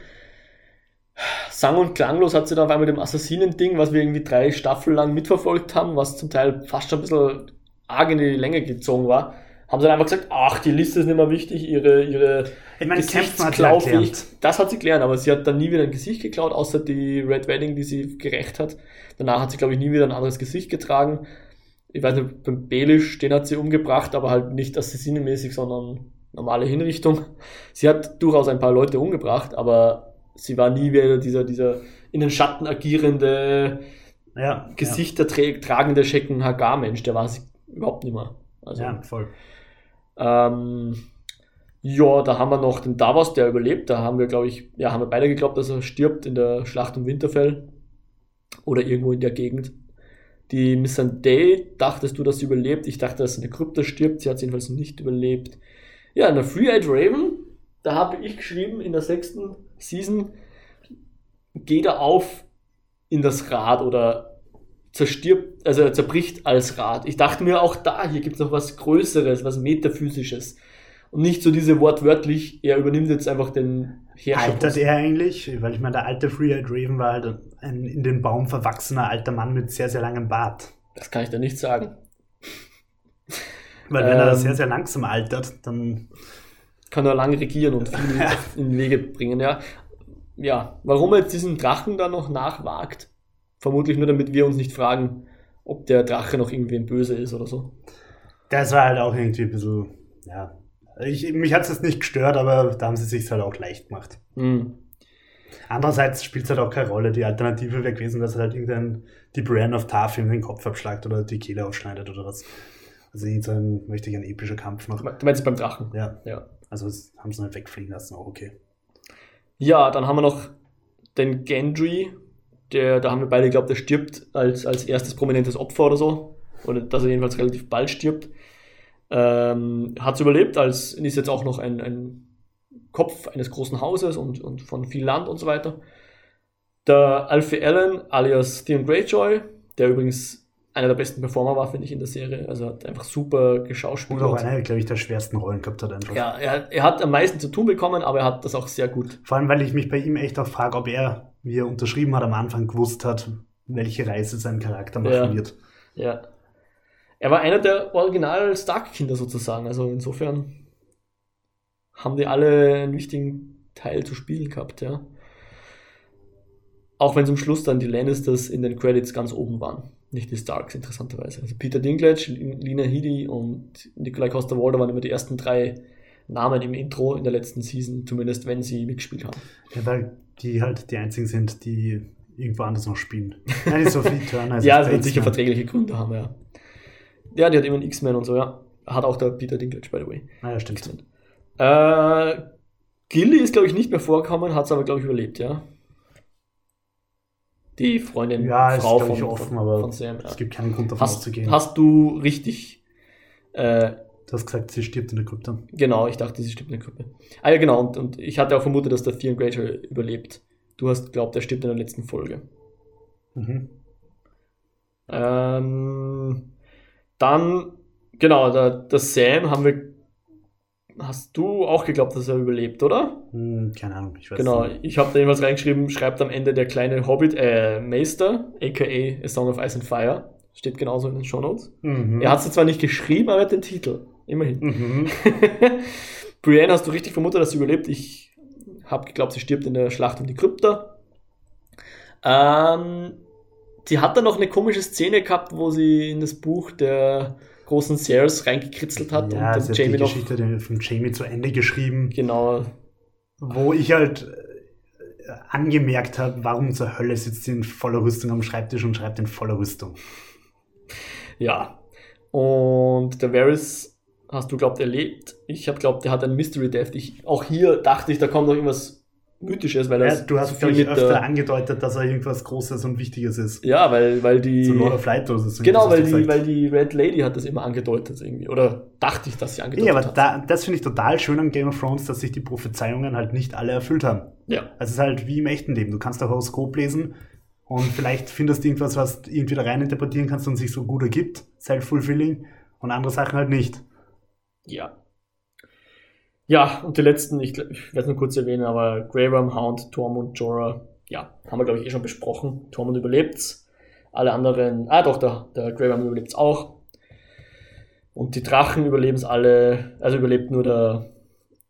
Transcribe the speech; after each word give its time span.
sang- 1.51 1.77
und 1.77 1.94
klanglos, 1.94 2.35
hat 2.35 2.49
sie 2.49 2.55
dann 2.55 2.65
auf 2.65 2.70
einmal 2.70 2.86
mit 2.86 2.97
dem 2.97 3.03
Assassinen-Ding, 3.03 3.78
was 3.78 3.93
wir 3.93 4.01
irgendwie 4.01 4.24
drei 4.24 4.51
Staffeln 4.51 4.97
lang 4.97 5.15
mitverfolgt 5.15 5.74
haben, 5.74 5.97
was 5.97 6.16
zum 6.16 6.31
Teil 6.31 6.62
fast 6.66 6.90
schon 6.90 7.01
ein 7.01 7.03
bisschen 7.03 7.53
arg 7.86 8.11
in 8.11 8.19
die 8.19 8.31
Länge 8.31 8.62
gezogen 8.62 9.09
war, 9.09 9.35
haben 9.69 9.81
sie 9.81 9.86
dann 9.86 9.93
einfach 9.99 10.11
gesagt, 10.11 10.28
ach, 10.31 10.59
die 10.59 10.70
Liste 10.70 11.01
ist 11.01 11.07
nicht 11.07 11.16
mehr 11.16 11.31
wichtig, 11.31 11.69
ihre, 11.69 12.05
ihre 12.05 12.44
Ich 12.83 12.89
meine, 12.89 13.01
Kämpfen 13.03 13.45
hat 13.45 13.55
Gesichtsklaufähig- 13.55 13.93
erklärt. 13.95 14.27
Das 14.41 14.59
hat 14.59 14.71
sie 14.71 14.79
gelernt, 14.79 15.03
aber 15.03 15.17
sie 15.17 15.31
hat 15.31 15.47
dann 15.47 15.57
nie 15.59 15.71
wieder 15.71 15.83
ein 15.85 15.91
Gesicht 15.91 16.23
geklaut, 16.23 16.53
außer 16.53 16.81
die 16.81 17.21
Red 17.21 17.49
Wedding, 17.49 17.77
die 17.77 17.83
sie 17.85 18.19
gerecht 18.19 18.59
hat. 18.59 18.77
Danach 19.19 19.41
hat 19.41 19.51
sie, 19.51 19.57
glaube 19.57 19.75
ich, 19.75 19.79
nie 19.79 19.93
wieder 19.93 20.05
ein 20.05 20.13
anderes 20.13 20.39
Gesicht 20.39 20.71
getragen. 20.71 21.27
Ich 21.93 22.03
weiß 22.03 22.15
nicht, 22.15 22.43
beim 22.43 22.69
Belisch, 22.69 23.19
den 23.19 23.33
hat 23.33 23.47
sie 23.47 23.57
umgebracht, 23.57 24.15
aber 24.15 24.31
halt 24.31 24.53
nicht 24.53 24.77
assassinenmäßig, 24.79 25.55
sondern 25.55 26.13
normale 26.33 26.65
Hinrichtung. 26.67 27.25
Sie 27.73 27.89
hat 27.89 28.23
durchaus 28.23 28.49
ein 28.49 28.59
paar 28.59 28.73
Leute 28.73 28.99
umgebracht, 28.99 29.55
aber 29.55 30.15
sie 30.35 30.57
war 30.57 30.71
nie 30.71 30.93
wieder 30.93 31.19
dieser, 31.19 31.45
dieser 31.45 31.81
in 32.11 32.21
den 32.21 32.31
Schatten 32.31 32.67
agierende, 32.67 33.81
Ja, 34.35 34.71
Gesichter 34.77 35.25
tra- 35.25 35.61
tragende 35.61 36.05
Schecken 36.05 36.43
Hagar-Mensch. 36.43 37.03
Der 37.03 37.15
war 37.15 37.29
sie 37.29 37.43
überhaupt 37.69 38.05
nicht 38.05 38.15
mehr. 38.15 38.35
Also, 38.63 38.83
Ja, 38.83 38.93
ja 38.95 39.03
voll. 39.03 39.29
ähm, 40.17 40.95
ja, 41.83 42.23
da 42.23 42.39
haben 42.39 42.51
wir 42.51 42.61
noch 42.61 42.79
den 42.81 42.97
Davos, 42.97 43.35
der 43.35 43.49
überlebt. 43.49 43.91
Da 43.91 43.99
haben 43.99 44.19
wir, 44.19 44.29
glaube 44.29 44.47
ich, 44.47 44.71
ja, 44.77 44.93
haben 44.93 45.03
wir 45.03 45.11
beide 45.11 45.29
geglaubt, 45.29 45.59
dass 45.59 45.69
er 45.69 45.83
stirbt 45.83 46.27
in 46.27 46.37
der 46.37 46.65
Schlacht 46.65 46.97
um 46.97 47.07
Winterfell. 47.07 47.69
Oder 48.65 48.83
irgendwo 48.83 49.13
in 49.13 49.21
der 49.21 49.33
Gegend. 49.33 49.73
Die 50.53 50.77
Missandei, 50.77 51.67
dachtest 51.79 52.19
du, 52.19 52.23
dass 52.23 52.39
sie 52.39 52.45
überlebt? 52.45 52.87
Ich 52.87 52.99
dachte, 52.99 53.25
dass 53.25 53.35
sie 53.35 53.43
in 53.43 53.51
der 53.51 53.57
Krypta 53.57 53.83
stirbt. 53.83 54.21
Sie 54.21 54.31
hat 54.31 54.41
jedenfalls 54.41 54.69
nicht 54.69 55.01
überlebt. 55.01 55.59
Ja, 56.15 56.29
in 56.29 56.37
der 56.37 56.45
Free-Eyed 56.45 56.87
Raven, 56.87 57.33
da 57.83 57.95
habe 57.95 58.25
ich 58.25 58.37
geschrieben, 58.37 58.81
in 58.81 58.93
der 58.93 59.03
sechsten 59.03 59.57
Season 59.79 60.31
geht 61.55 61.87
er 61.87 62.01
auf 62.01 62.45
in 63.09 63.23
das 63.23 63.51
Rad 63.51 63.83
oder 63.83 64.41
zerstirbt, 64.93 65.67
also 65.67 65.83
er 65.83 65.93
zerbricht 65.93 66.47
als 66.47 66.79
Rad. 66.79 67.09
Ich 67.09 67.17
dachte 67.17 67.45
mir 67.45 67.63
auch 67.63 67.77
da, 67.77 68.09
hier 68.09 68.21
gibt 68.21 68.35
es 68.37 68.41
noch 68.41 68.53
was 68.53 68.77
Größeres, 68.77 69.43
was 69.43 69.59
Metaphysisches. 69.59 70.57
Und 71.12 71.20
nicht 71.20 71.43
so 71.43 71.51
diese 71.51 71.78
wortwörtlich, 71.78 72.64
er 72.64 72.78
übernimmt 72.78 73.09
jetzt 73.09 73.28
einfach 73.28 73.51
den 73.51 74.09
Herrscher. 74.16 74.52
Altert 74.52 74.76
er 74.78 74.97
eigentlich? 74.97 75.60
Weil 75.60 75.74
ich 75.74 75.80
meine, 75.80 75.93
der 75.93 76.06
alte 76.06 76.30
Free-Eyed 76.30 76.64
Raven 76.70 76.98
war 76.98 77.12
halt 77.12 77.39
ein 77.60 77.84
in 77.84 78.02
den 78.02 78.22
Baum 78.22 78.48
verwachsener 78.48 79.10
alter 79.10 79.30
Mann 79.32 79.52
mit 79.52 79.70
sehr, 79.70 79.90
sehr 79.90 80.01
langem 80.01 80.28
Bart. 80.28 80.72
Das 80.97 81.10
kann 81.10 81.22
ich 81.22 81.28
dir 81.30 81.39
nicht 81.39 81.59
sagen. 81.59 81.97
Weil 83.90 84.06
wenn 84.06 84.16
er 84.18 84.26
Ähm. 84.32 84.36
sehr, 84.36 84.55
sehr 84.55 84.66
langsam 84.66 85.05
altert, 85.05 85.66
dann 85.66 86.09
Kann 86.90 87.06
er 87.06 87.14
lange 87.14 87.39
regieren 87.40 87.74
und 87.74 87.89
viel 87.89 88.20
in 88.56 88.70
den 88.70 88.78
Wege 88.78 88.98
bringen, 88.98 89.40
ja. 89.40 89.60
Ja, 90.36 90.80
warum 90.84 91.12
er 91.12 91.20
jetzt 91.20 91.32
diesen 91.32 91.59
Drachen 91.59 91.98
da 91.98 92.09
noch 92.09 92.28
nachwagt? 92.30 93.10
Vermutlich 93.59 93.98
nur, 93.98 94.06
damit 94.06 94.32
wir 94.32 94.47
uns 94.47 94.56
nicht 94.56 94.72
fragen, 94.72 95.26
ob 95.64 95.86
der 95.86 96.05
Drache 96.05 96.39
noch 96.39 96.51
irgendwem 96.51 96.86
böse 96.86 97.14
ist 97.14 97.32
oder 97.34 97.47
so. 97.47 97.72
das 98.51 98.72
war 98.72 98.84
halt 98.86 98.98
auch 98.98 99.14
irgendwie 99.14 99.43
ein 99.43 99.51
bisschen, 99.51 99.94
ja. 100.26 100.59
Ich, 101.05 101.33
mich 101.33 101.53
hat 101.55 101.62
es 101.62 101.69
jetzt 101.69 101.83
nicht 101.83 102.01
gestört, 102.01 102.37
aber 102.37 102.74
da 102.77 102.87
haben 102.87 102.97
sie 102.97 103.05
sich 103.05 103.31
halt 103.31 103.43
auch 103.43 103.57
leicht 103.57 103.89
gemacht. 103.89 104.19
Hm. 104.35 104.79
Andererseits 105.69 106.24
spielt 106.24 106.45
es 106.45 106.51
halt 106.51 106.61
auch 106.61 106.70
keine 106.70 106.89
Rolle. 106.89 107.12
Die 107.12 107.24
Alternative 107.24 107.83
wäre 107.83 107.95
gewesen, 107.95 108.20
dass 108.20 108.35
er 108.35 108.43
halt 108.43 108.55
irgendein 108.55 109.05
die 109.37 109.43
Brienne 109.43 109.74
of 109.77 109.87
Tarth 109.87 110.19
ihm 110.19 110.31
den 110.31 110.41
Kopf 110.41 110.66
abschlagt 110.66 111.07
oder 111.07 111.24
die 111.24 111.39
Kehle 111.39 111.66
ausschneidet 111.66 112.09
oder 112.11 112.24
was. 112.24 112.45
Also 113.12 113.27
irgend 113.27 113.45
so 113.45 113.53
ein 113.53 113.87
möchte 113.87 114.11
ich 114.11 114.16
ein 114.16 114.24
epischer 114.24 114.57
Kampf 114.57 114.89
noch. 114.89 115.01
Du 115.03 115.27
meinst 115.27 115.45
beim 115.45 115.57
Drachen? 115.57 115.91
Ja, 115.95 116.20
Ja. 116.24 116.47
also 116.70 116.87
haben 117.19 117.33
sie 117.33 117.43
nicht 117.43 117.55
wegfliegen 117.55 117.93
lassen, 117.93 118.15
auch 118.15 118.27
okay. 118.27 118.53
Ja, 119.59 119.91
dann 119.91 120.07
haben 120.07 120.16
wir 120.16 120.23
noch 120.23 120.49
den 121.19 121.45
Gendry, 121.45 122.12
der, 122.73 123.01
da 123.01 123.11
haben 123.11 123.20
wir 123.20 123.29
beide 123.29 123.45
geglaubt, 123.45 123.69
der 123.69 123.74
stirbt 123.74 124.27
als, 124.33 124.65
als 124.66 124.85
erstes 124.85 125.15
prominentes 125.15 125.57
Opfer 125.57 125.85
oder 125.85 125.97
so. 125.97 126.37
Oder 126.65 126.81
dass 126.81 127.03
er 127.05 127.11
jedenfalls 127.11 127.39
relativ 127.39 127.69
bald 127.69 127.91
stirbt. 127.91 128.29
Ähm, 129.14 129.94
hat 130.01 130.14
es 130.14 130.20
überlebt, 130.20 130.56
als 130.56 130.94
ist 130.94 131.16
jetzt 131.16 131.28
auch 131.28 131.44
noch 131.44 131.59
ein, 131.59 131.80
ein 131.82 132.26
Kopf 132.93 133.28
eines 133.28 133.51
großen 133.51 133.80
Hauses 133.80 134.16
und, 134.16 134.40
und 134.40 134.62
von 134.62 134.86
viel 134.86 135.05
Land 135.05 135.28
und 135.28 135.36
so 135.36 135.44
weiter. 135.47 135.80
Der 136.86 137.30
Alfie 137.30 137.62
Allen 137.62 138.01
alias 138.10 138.64
Theon 138.64 138.86
Greyjoy, 138.86 139.43
der 139.76 139.90
übrigens 139.90 140.48
einer 140.74 140.89
der 140.89 140.94
besten 140.94 141.20
Performer 141.20 141.55
war, 141.55 141.70
finde 141.70 141.84
ich, 141.84 141.93
in 141.93 141.98
der 141.98 142.09
Serie. 142.09 142.48
Also 142.48 142.66
hat 142.66 142.86
einfach 142.86 143.05
super 143.05 143.52
Und 143.52 143.60
auch 143.60 143.68
geschauspielert. 143.68 144.44
eine, 144.44 144.62
glaube 144.62 144.78
ich, 144.78 144.86
der 144.86 144.97
schwersten 144.97 145.36
Rollen 145.36 145.60
gehabt 145.60 145.82
hat 145.82 145.93
einfach. 145.93 146.14
Ja, 146.14 146.39
er, 146.39 146.72
er 146.72 146.82
hat 146.82 147.02
am 147.02 147.10
meisten 147.10 147.39
zu 147.39 147.48
tun 147.48 147.66
bekommen, 147.66 148.02
aber 148.02 148.20
er 148.20 148.24
hat 148.24 148.44
das 148.47 148.55
auch 148.55 148.66
sehr 148.66 148.89
gut 148.89 149.20
Vor 149.24 149.36
allem, 149.36 149.48
weil 149.48 149.60
ich 149.60 149.74
mich 149.74 149.90
bei 149.90 149.98
ihm 149.98 150.16
echt 150.16 150.39
auch 150.39 150.47
frage, 150.47 150.78
ob 150.78 150.89
er, 150.89 151.32
wie 151.43 151.59
er 151.59 151.66
unterschrieben 151.66 152.16
hat, 152.16 152.22
am 152.22 152.32
Anfang 152.32 152.66
gewusst 152.66 153.05
hat, 153.05 153.28
welche 153.66 154.06
Reise 154.06 154.39
sein 154.39 154.59
Charakter 154.60 154.98
machen 155.01 155.12
Ja. 155.12 155.34
wird. 155.34 155.55
Ja. 155.94 156.22
Er 157.23 157.31
war 157.31 157.40
einer 157.40 157.61
der 157.61 157.94
original 157.94 158.57
Stark-Kinder 158.57 159.15
sozusagen. 159.15 159.69
Also 159.69 159.89
insofern 159.89 160.57
haben 161.94 162.16
die 162.16 162.27
alle 162.27 162.74
einen 162.74 162.94
wichtigen 162.94 163.69
Teil 163.77 164.05
zu 164.05 164.16
spielen 164.16 164.51
gehabt, 164.51 164.81
ja. 164.81 165.07
Auch 166.99 167.15
wenn 167.15 167.24
zum 167.24 167.36
Schluss 167.36 167.62
dann 167.62 167.78
die 167.78 167.86
Lannisters 167.86 168.49
in 168.49 168.62
den 168.62 168.77
Credits 168.77 169.15
ganz 169.15 169.32
oben 169.32 169.61
waren. 169.61 169.85
Nicht 170.11 170.32
die 170.32 170.36
Starks, 170.36 170.74
interessanterweise. 170.74 171.43
Also 171.43 171.55
Peter 171.57 171.78
Dinklage, 171.78 172.32
Lina 172.32 172.82
Headey 172.82 173.28
und 173.28 173.90
Nikolai 173.94 174.28
Costa-Waldau 174.28 174.81
waren 174.81 174.90
immer 174.90 175.01
die 175.01 175.11
ersten 175.11 175.36
drei 175.36 175.77
Namen 176.27 176.61
im 176.61 176.74
Intro 176.74 177.15
in 177.15 177.23
der 177.23 177.32
letzten 177.32 177.62
Season, 177.62 178.05
zumindest 178.05 178.47
wenn 178.47 178.65
sie 178.65 178.85
mitgespielt 178.85 179.24
haben. 179.24 179.40
Ja, 179.77 179.86
weil 179.86 180.16
die 180.40 180.61
halt 180.61 180.90
die 180.90 180.97
einzigen 180.97 181.28
sind, 181.28 181.65
die 181.65 182.03
irgendwo 182.36 182.65
anders 182.65 182.86
noch 182.86 182.97
spielen. 182.97 183.36
Nein, 183.65 183.89
Sophie 183.89 184.19
Turner 184.31 184.59
ist 184.59 184.65
ja, 184.65 184.78
jetzt 184.78 184.86
es 184.86 184.93
wird 184.93 185.05
sicher 185.05 185.23
verträgliche 185.23 185.65
Gründe 185.66 185.97
haben, 185.97 186.15
ja. 186.15 186.35
Ja, 187.37 187.51
die 187.51 187.59
hat 187.59 187.65
immer 187.65 187.77
einen 187.77 187.85
X-Men 187.85 188.17
und 188.17 188.25
so, 188.25 188.37
ja. 188.37 188.61
Hat 188.87 189.05
auch 189.05 189.17
der 189.17 189.31
Peter 189.31 189.59
Dinklage, 189.59 189.89
by 189.91 189.99
the 190.01 190.07
way. 190.07 190.23
Ah, 190.43 190.51
ja, 190.53 190.61
stimmt. 190.61 191.05
Äh, 191.59 192.43
Gilly 193.09 193.39
ist, 193.39 193.53
glaube 193.53 193.67
ich, 193.69 193.75
nicht 193.75 193.91
mehr 193.91 194.01
vorgekommen, 194.01 194.55
hat 194.55 194.65
es 194.67 194.73
aber, 194.73 194.85
glaube 194.85 195.01
ich, 195.01 195.05
überlebt, 195.05 195.39
ja. 195.39 195.63
Die 197.79 197.99
Freundin, 198.01 198.45
Ja, 198.45 198.75
ist, 198.75 198.83
Frau 198.83 198.97
glaube 198.99 199.07
von, 199.07 199.17
ich, 199.17 199.23
offen, 199.23 199.49
von, 199.49 199.59
aber 199.59 199.81
von 199.81 199.93
Sam. 199.93 200.19
Ja. 200.21 200.29
es 200.29 200.37
gibt 200.37 200.53
keinen 200.55 200.75
Grund 200.75 200.93
davon 200.93 201.01
Hast, 201.01 201.17
auszugehen. 201.19 201.51
hast 201.51 201.77
du 201.79 202.19
richtig, 202.19 202.83
äh, 203.55 203.93
du 204.27 204.33
hast 204.33 204.47
gesagt, 204.47 204.71
sie 204.73 204.83
stirbt 204.83 205.13
in 205.13 205.17
der 205.17 205.25
Krypta. 205.25 205.59
genau, 205.73 206.07
ich 206.07 206.17
dachte, 206.17 206.43
sie 206.43 206.51
stirbt 206.51 206.71
in 206.71 206.79
der 206.79 206.87
Gruppe. 206.87 207.05
Ah 207.43 207.51
ja, 207.51 207.59
genau, 207.59 207.81
und, 207.81 207.97
und 207.97 208.19
ich 208.19 208.39
hatte 208.39 208.57
auch 208.57 208.63
vermutet, 208.63 208.93
dass 208.93 209.03
der 209.03 209.19
Theon 209.19 209.37
Greyjoy 209.37 209.87
überlebt. 209.91 210.43
Du 210.77 210.89
hast 210.89 211.13
glaubt, 211.13 211.37
er 211.37 211.43
stirbt 211.43 211.65
in 211.65 211.71
der 211.71 211.79
letzten 211.79 212.05
Folge. 212.05 212.43
Mhm. 213.35 213.69
Ähm, 215.09 216.52
dann, 217.23 217.73
genau, 218.19 218.51
der, 218.51 218.70
der 218.70 218.99
Sam 218.99 219.51
haben 219.51 219.65
wir. 219.65 219.93
Hast 220.99 221.35
du 221.39 221.65
auch 221.65 221.86
geglaubt, 221.86 222.15
dass 222.15 222.28
er 222.28 222.36
überlebt, 222.36 222.82
oder? 222.82 223.23
Hm, 223.31 223.73
keine 223.78 223.94
Ahnung, 223.97 224.16
ich 224.20 224.31
weiß 224.31 224.36
Genau, 224.36 224.65
nicht. 224.66 224.81
ich 224.82 224.99
habe 224.99 225.09
da 225.12 225.19
jedenfalls 225.20 225.43
reingeschrieben, 225.43 225.89
schreibt 225.89 226.20
am 226.20 226.28
Ende 226.28 226.53
der 226.53 226.66
kleine 226.66 227.07
Hobbit, 227.07 227.35
äh, 227.35 227.81
Meister, 227.81 228.53
aka 228.62 228.85
A 229.24 229.28
Song 229.28 229.49
of 229.49 229.57
Ice 229.59 229.77
and 229.77 229.85
Fire. 229.85 230.35
Steht 230.53 230.77
genauso 230.77 231.09
in 231.09 231.15
den 231.15 231.24
Show 231.24 231.40
Notes. 231.40 231.73
Mhm. 231.81 232.20
Er 232.20 232.31
hat 232.31 232.40
es 232.40 232.51
zwar 232.53 232.65
nicht 232.65 232.78
geschrieben, 232.78 233.31
aber 233.31 233.39
er 233.39 233.44
hat 233.47 233.53
den 233.53 233.62
Titel. 233.62 234.01
Immerhin. 234.27 234.59
Mhm. 234.61 235.07
Brienne 236.43 236.74
hast 236.74 236.86
du 236.86 236.90
richtig 236.90 237.15
vermutet, 237.15 237.40
dass 237.40 237.53
sie 237.53 237.57
überlebt. 237.57 237.89
Ich 237.89 238.36
habe 238.85 239.07
geglaubt, 239.07 239.32
sie 239.32 239.40
stirbt 239.40 239.65
in 239.65 239.73
der 239.73 239.89
Schlacht 239.90 240.20
um 240.20 240.27
die 240.27 240.35
Krypta. 240.35 240.97
Ähm, 242.23 243.15
sie 243.85 243.99
hat 243.99 244.17
dann 244.17 244.25
noch 244.25 244.37
eine 244.37 244.49
komische 244.49 244.83
Szene 244.83 245.23
gehabt, 245.23 245.53
wo 245.53 245.71
sie 245.71 246.11
in 246.11 246.21
das 246.21 246.35
Buch 246.35 246.71
der 246.71 247.37
großen 247.67 247.97
Sears 247.97 248.47
reingekritzelt 248.47 249.13
hat 249.13 249.33
Ja, 249.33 249.55
und 249.55 249.69
dann 249.69 249.75
Jamie 249.75 249.93
die 249.93 249.99
noch 249.99 250.13
Geschichte 250.13 250.61
von 250.61 250.79
Jamie 250.81 251.13
zu 251.13 251.25
Ende 251.25 251.53
geschrieben, 251.53 252.11
genau 252.11 252.65
wo 253.43 253.73
ich 253.73 253.93
halt 253.93 254.29
äh, 255.27 255.33
angemerkt 255.49 256.19
habe, 256.19 256.45
warum 256.45 256.73
zur 256.73 256.99
Hölle 256.99 257.17
sitzt 257.17 257.45
sie 257.45 257.51
in 257.51 257.65
voller 257.65 258.03
Rüstung 258.03 258.31
am 258.31 258.43
Schreibtisch 258.43 258.85
und 258.85 258.97
schreibt 258.97 259.19
in 259.19 259.27
voller 259.27 259.59
Rüstung. 259.59 259.97
Ja. 261.39 261.81
Und 262.31 263.21
der 263.21 263.33
Varys 263.33 264.01
hast 264.29 264.53
du 264.53 264.57
glaubt, 264.57 264.79
er 264.79 264.87
lebt. 264.87 265.35
Ich 265.49 265.69
habe 265.69 265.79
glaubt, 265.79 266.05
der 266.05 266.13
hat 266.13 266.23
ein 266.23 266.37
Mystery 266.37 266.71
Death. 266.71 266.95
Ich, 266.95 267.27
auch 267.27 267.45
hier 267.45 267.77
dachte 267.77 268.13
ich, 268.13 268.19
da 268.19 268.29
kommt 268.29 268.47
noch 268.47 268.55
irgendwas 268.55 269.02
Mythisches, 269.43 269.90
weil 269.90 270.01
Ja, 270.01 270.06
das 270.09 270.27
du 270.27 270.39
hast, 270.39 270.60
so 270.60 270.66
viel 270.69 270.86
öfter 270.89 271.23
angedeutet, 271.23 271.82
dass 271.82 271.97
er 271.97 272.05
irgendwas 272.05 272.44
Großes 272.44 272.85
und 272.85 272.98
Wichtiges 272.98 273.39
ist. 273.39 273.64
Ja, 273.64 273.90
weil, 273.90 274.23
weil 274.23 274.40
die. 274.40 274.62
Zu 274.64 274.74
Lord 274.74 274.94
of 274.94 275.05
Light 275.05 275.28
oder 275.28 275.39
so. 275.40 275.62
genau, 275.62 275.90
weil 275.90 276.02
die, 276.05 276.28
weil 276.28 276.43
die 276.43 276.66
Red 276.69 276.93
Lady 276.94 277.19
hat 277.20 277.36
das 277.36 277.44
immer 277.44 277.62
angedeutet 277.64 278.20
irgendwie. 278.20 278.48
Oder 278.48 278.86
dachte 279.01 279.28
ich, 279.28 279.36
dass 279.36 279.56
sie 279.56 279.62
angedeutet 279.62 279.86
Ja, 279.89 279.93
aber 279.98 280.06
hat. 280.06 280.16
da, 280.16 280.39
das 280.47 280.64
finde 280.64 280.77
ich 280.77 280.82
total 280.82 281.19
schön 281.19 281.39
an 281.40 281.51
Game 281.51 281.69
of 281.69 281.78
Thrones, 281.78 282.05
dass 282.05 282.20
sich 282.20 282.32
die 282.32 282.40
Prophezeiungen 282.40 283.16
halt 283.16 283.32
nicht 283.32 283.55
alle 283.55 283.73
erfüllt 283.73 284.05
haben. 284.05 284.32
ja. 284.47 284.70
Es 284.78 284.90
ist 284.90 284.98
halt 284.98 285.27
wie 285.27 285.40
im 285.40 285.47
echten 285.47 285.74
Leben. 285.74 285.90
Du 285.90 285.98
kannst 285.98 286.23
ein 286.23 286.28
Horoskop 286.28 286.77
lesen 286.77 287.14
und 287.64 287.85
vielleicht 287.85 288.31
findest 288.31 288.62
du 288.64 288.69
irgendwas, 288.69 288.97
was 288.97 289.23
du 289.23 289.31
irgendwie 289.31 289.55
da 289.55 289.62
rein 289.62 289.82
interpretieren 289.82 290.28
kannst 290.28 290.47
und 290.47 290.56
sich 290.56 290.70
so 290.73 290.85
gut 290.85 291.02
ergibt. 291.02 291.44
Self-fulfilling. 291.60 292.47
Und 292.78 292.90
andere 292.90 293.12
Sachen 293.12 293.39
halt 293.39 293.48
nicht. 293.48 293.82
Ja. 294.66 294.97
Ja, 296.47 296.82
und 296.85 296.98
die 296.98 297.02
letzten, 297.02 297.40
ich, 297.40 297.56
ich 297.56 297.94
werde 297.94 298.01
es 298.01 298.06
nur 298.06 298.16
kurz 298.16 298.36
erwähnen, 298.36 298.64
aber 298.64 299.02
Grey 299.02 299.27
Ram, 299.27 299.55
Hound, 299.55 299.93
Tormund, 299.93 300.39
Jorah, 300.39 300.81
ja, 301.09 301.32
haben 301.51 301.59
wir, 301.59 301.64
glaube 301.64 301.81
ich, 301.81 301.86
eh 301.86 301.90
schon 301.90 302.02
besprochen. 302.02 302.70
Tormund 302.70 302.97
überlebt's. 302.97 303.69
Alle 304.12 304.32
anderen, 304.32 304.89
ah 304.90 305.02
doch, 305.02 305.19
der, 305.19 305.48
der 305.56 305.73
Grey 305.73 305.89
Ram 305.90 306.02
überlebt's 306.06 306.35
auch. 306.35 306.74
Und 308.14 308.35
die 308.35 308.43
Drachen 308.43 308.85
überleben's 308.85 309.24
alle, 309.24 309.97
also 310.01 310.19
überlebt 310.19 310.51
nur 310.51 310.62
der 310.62 311.10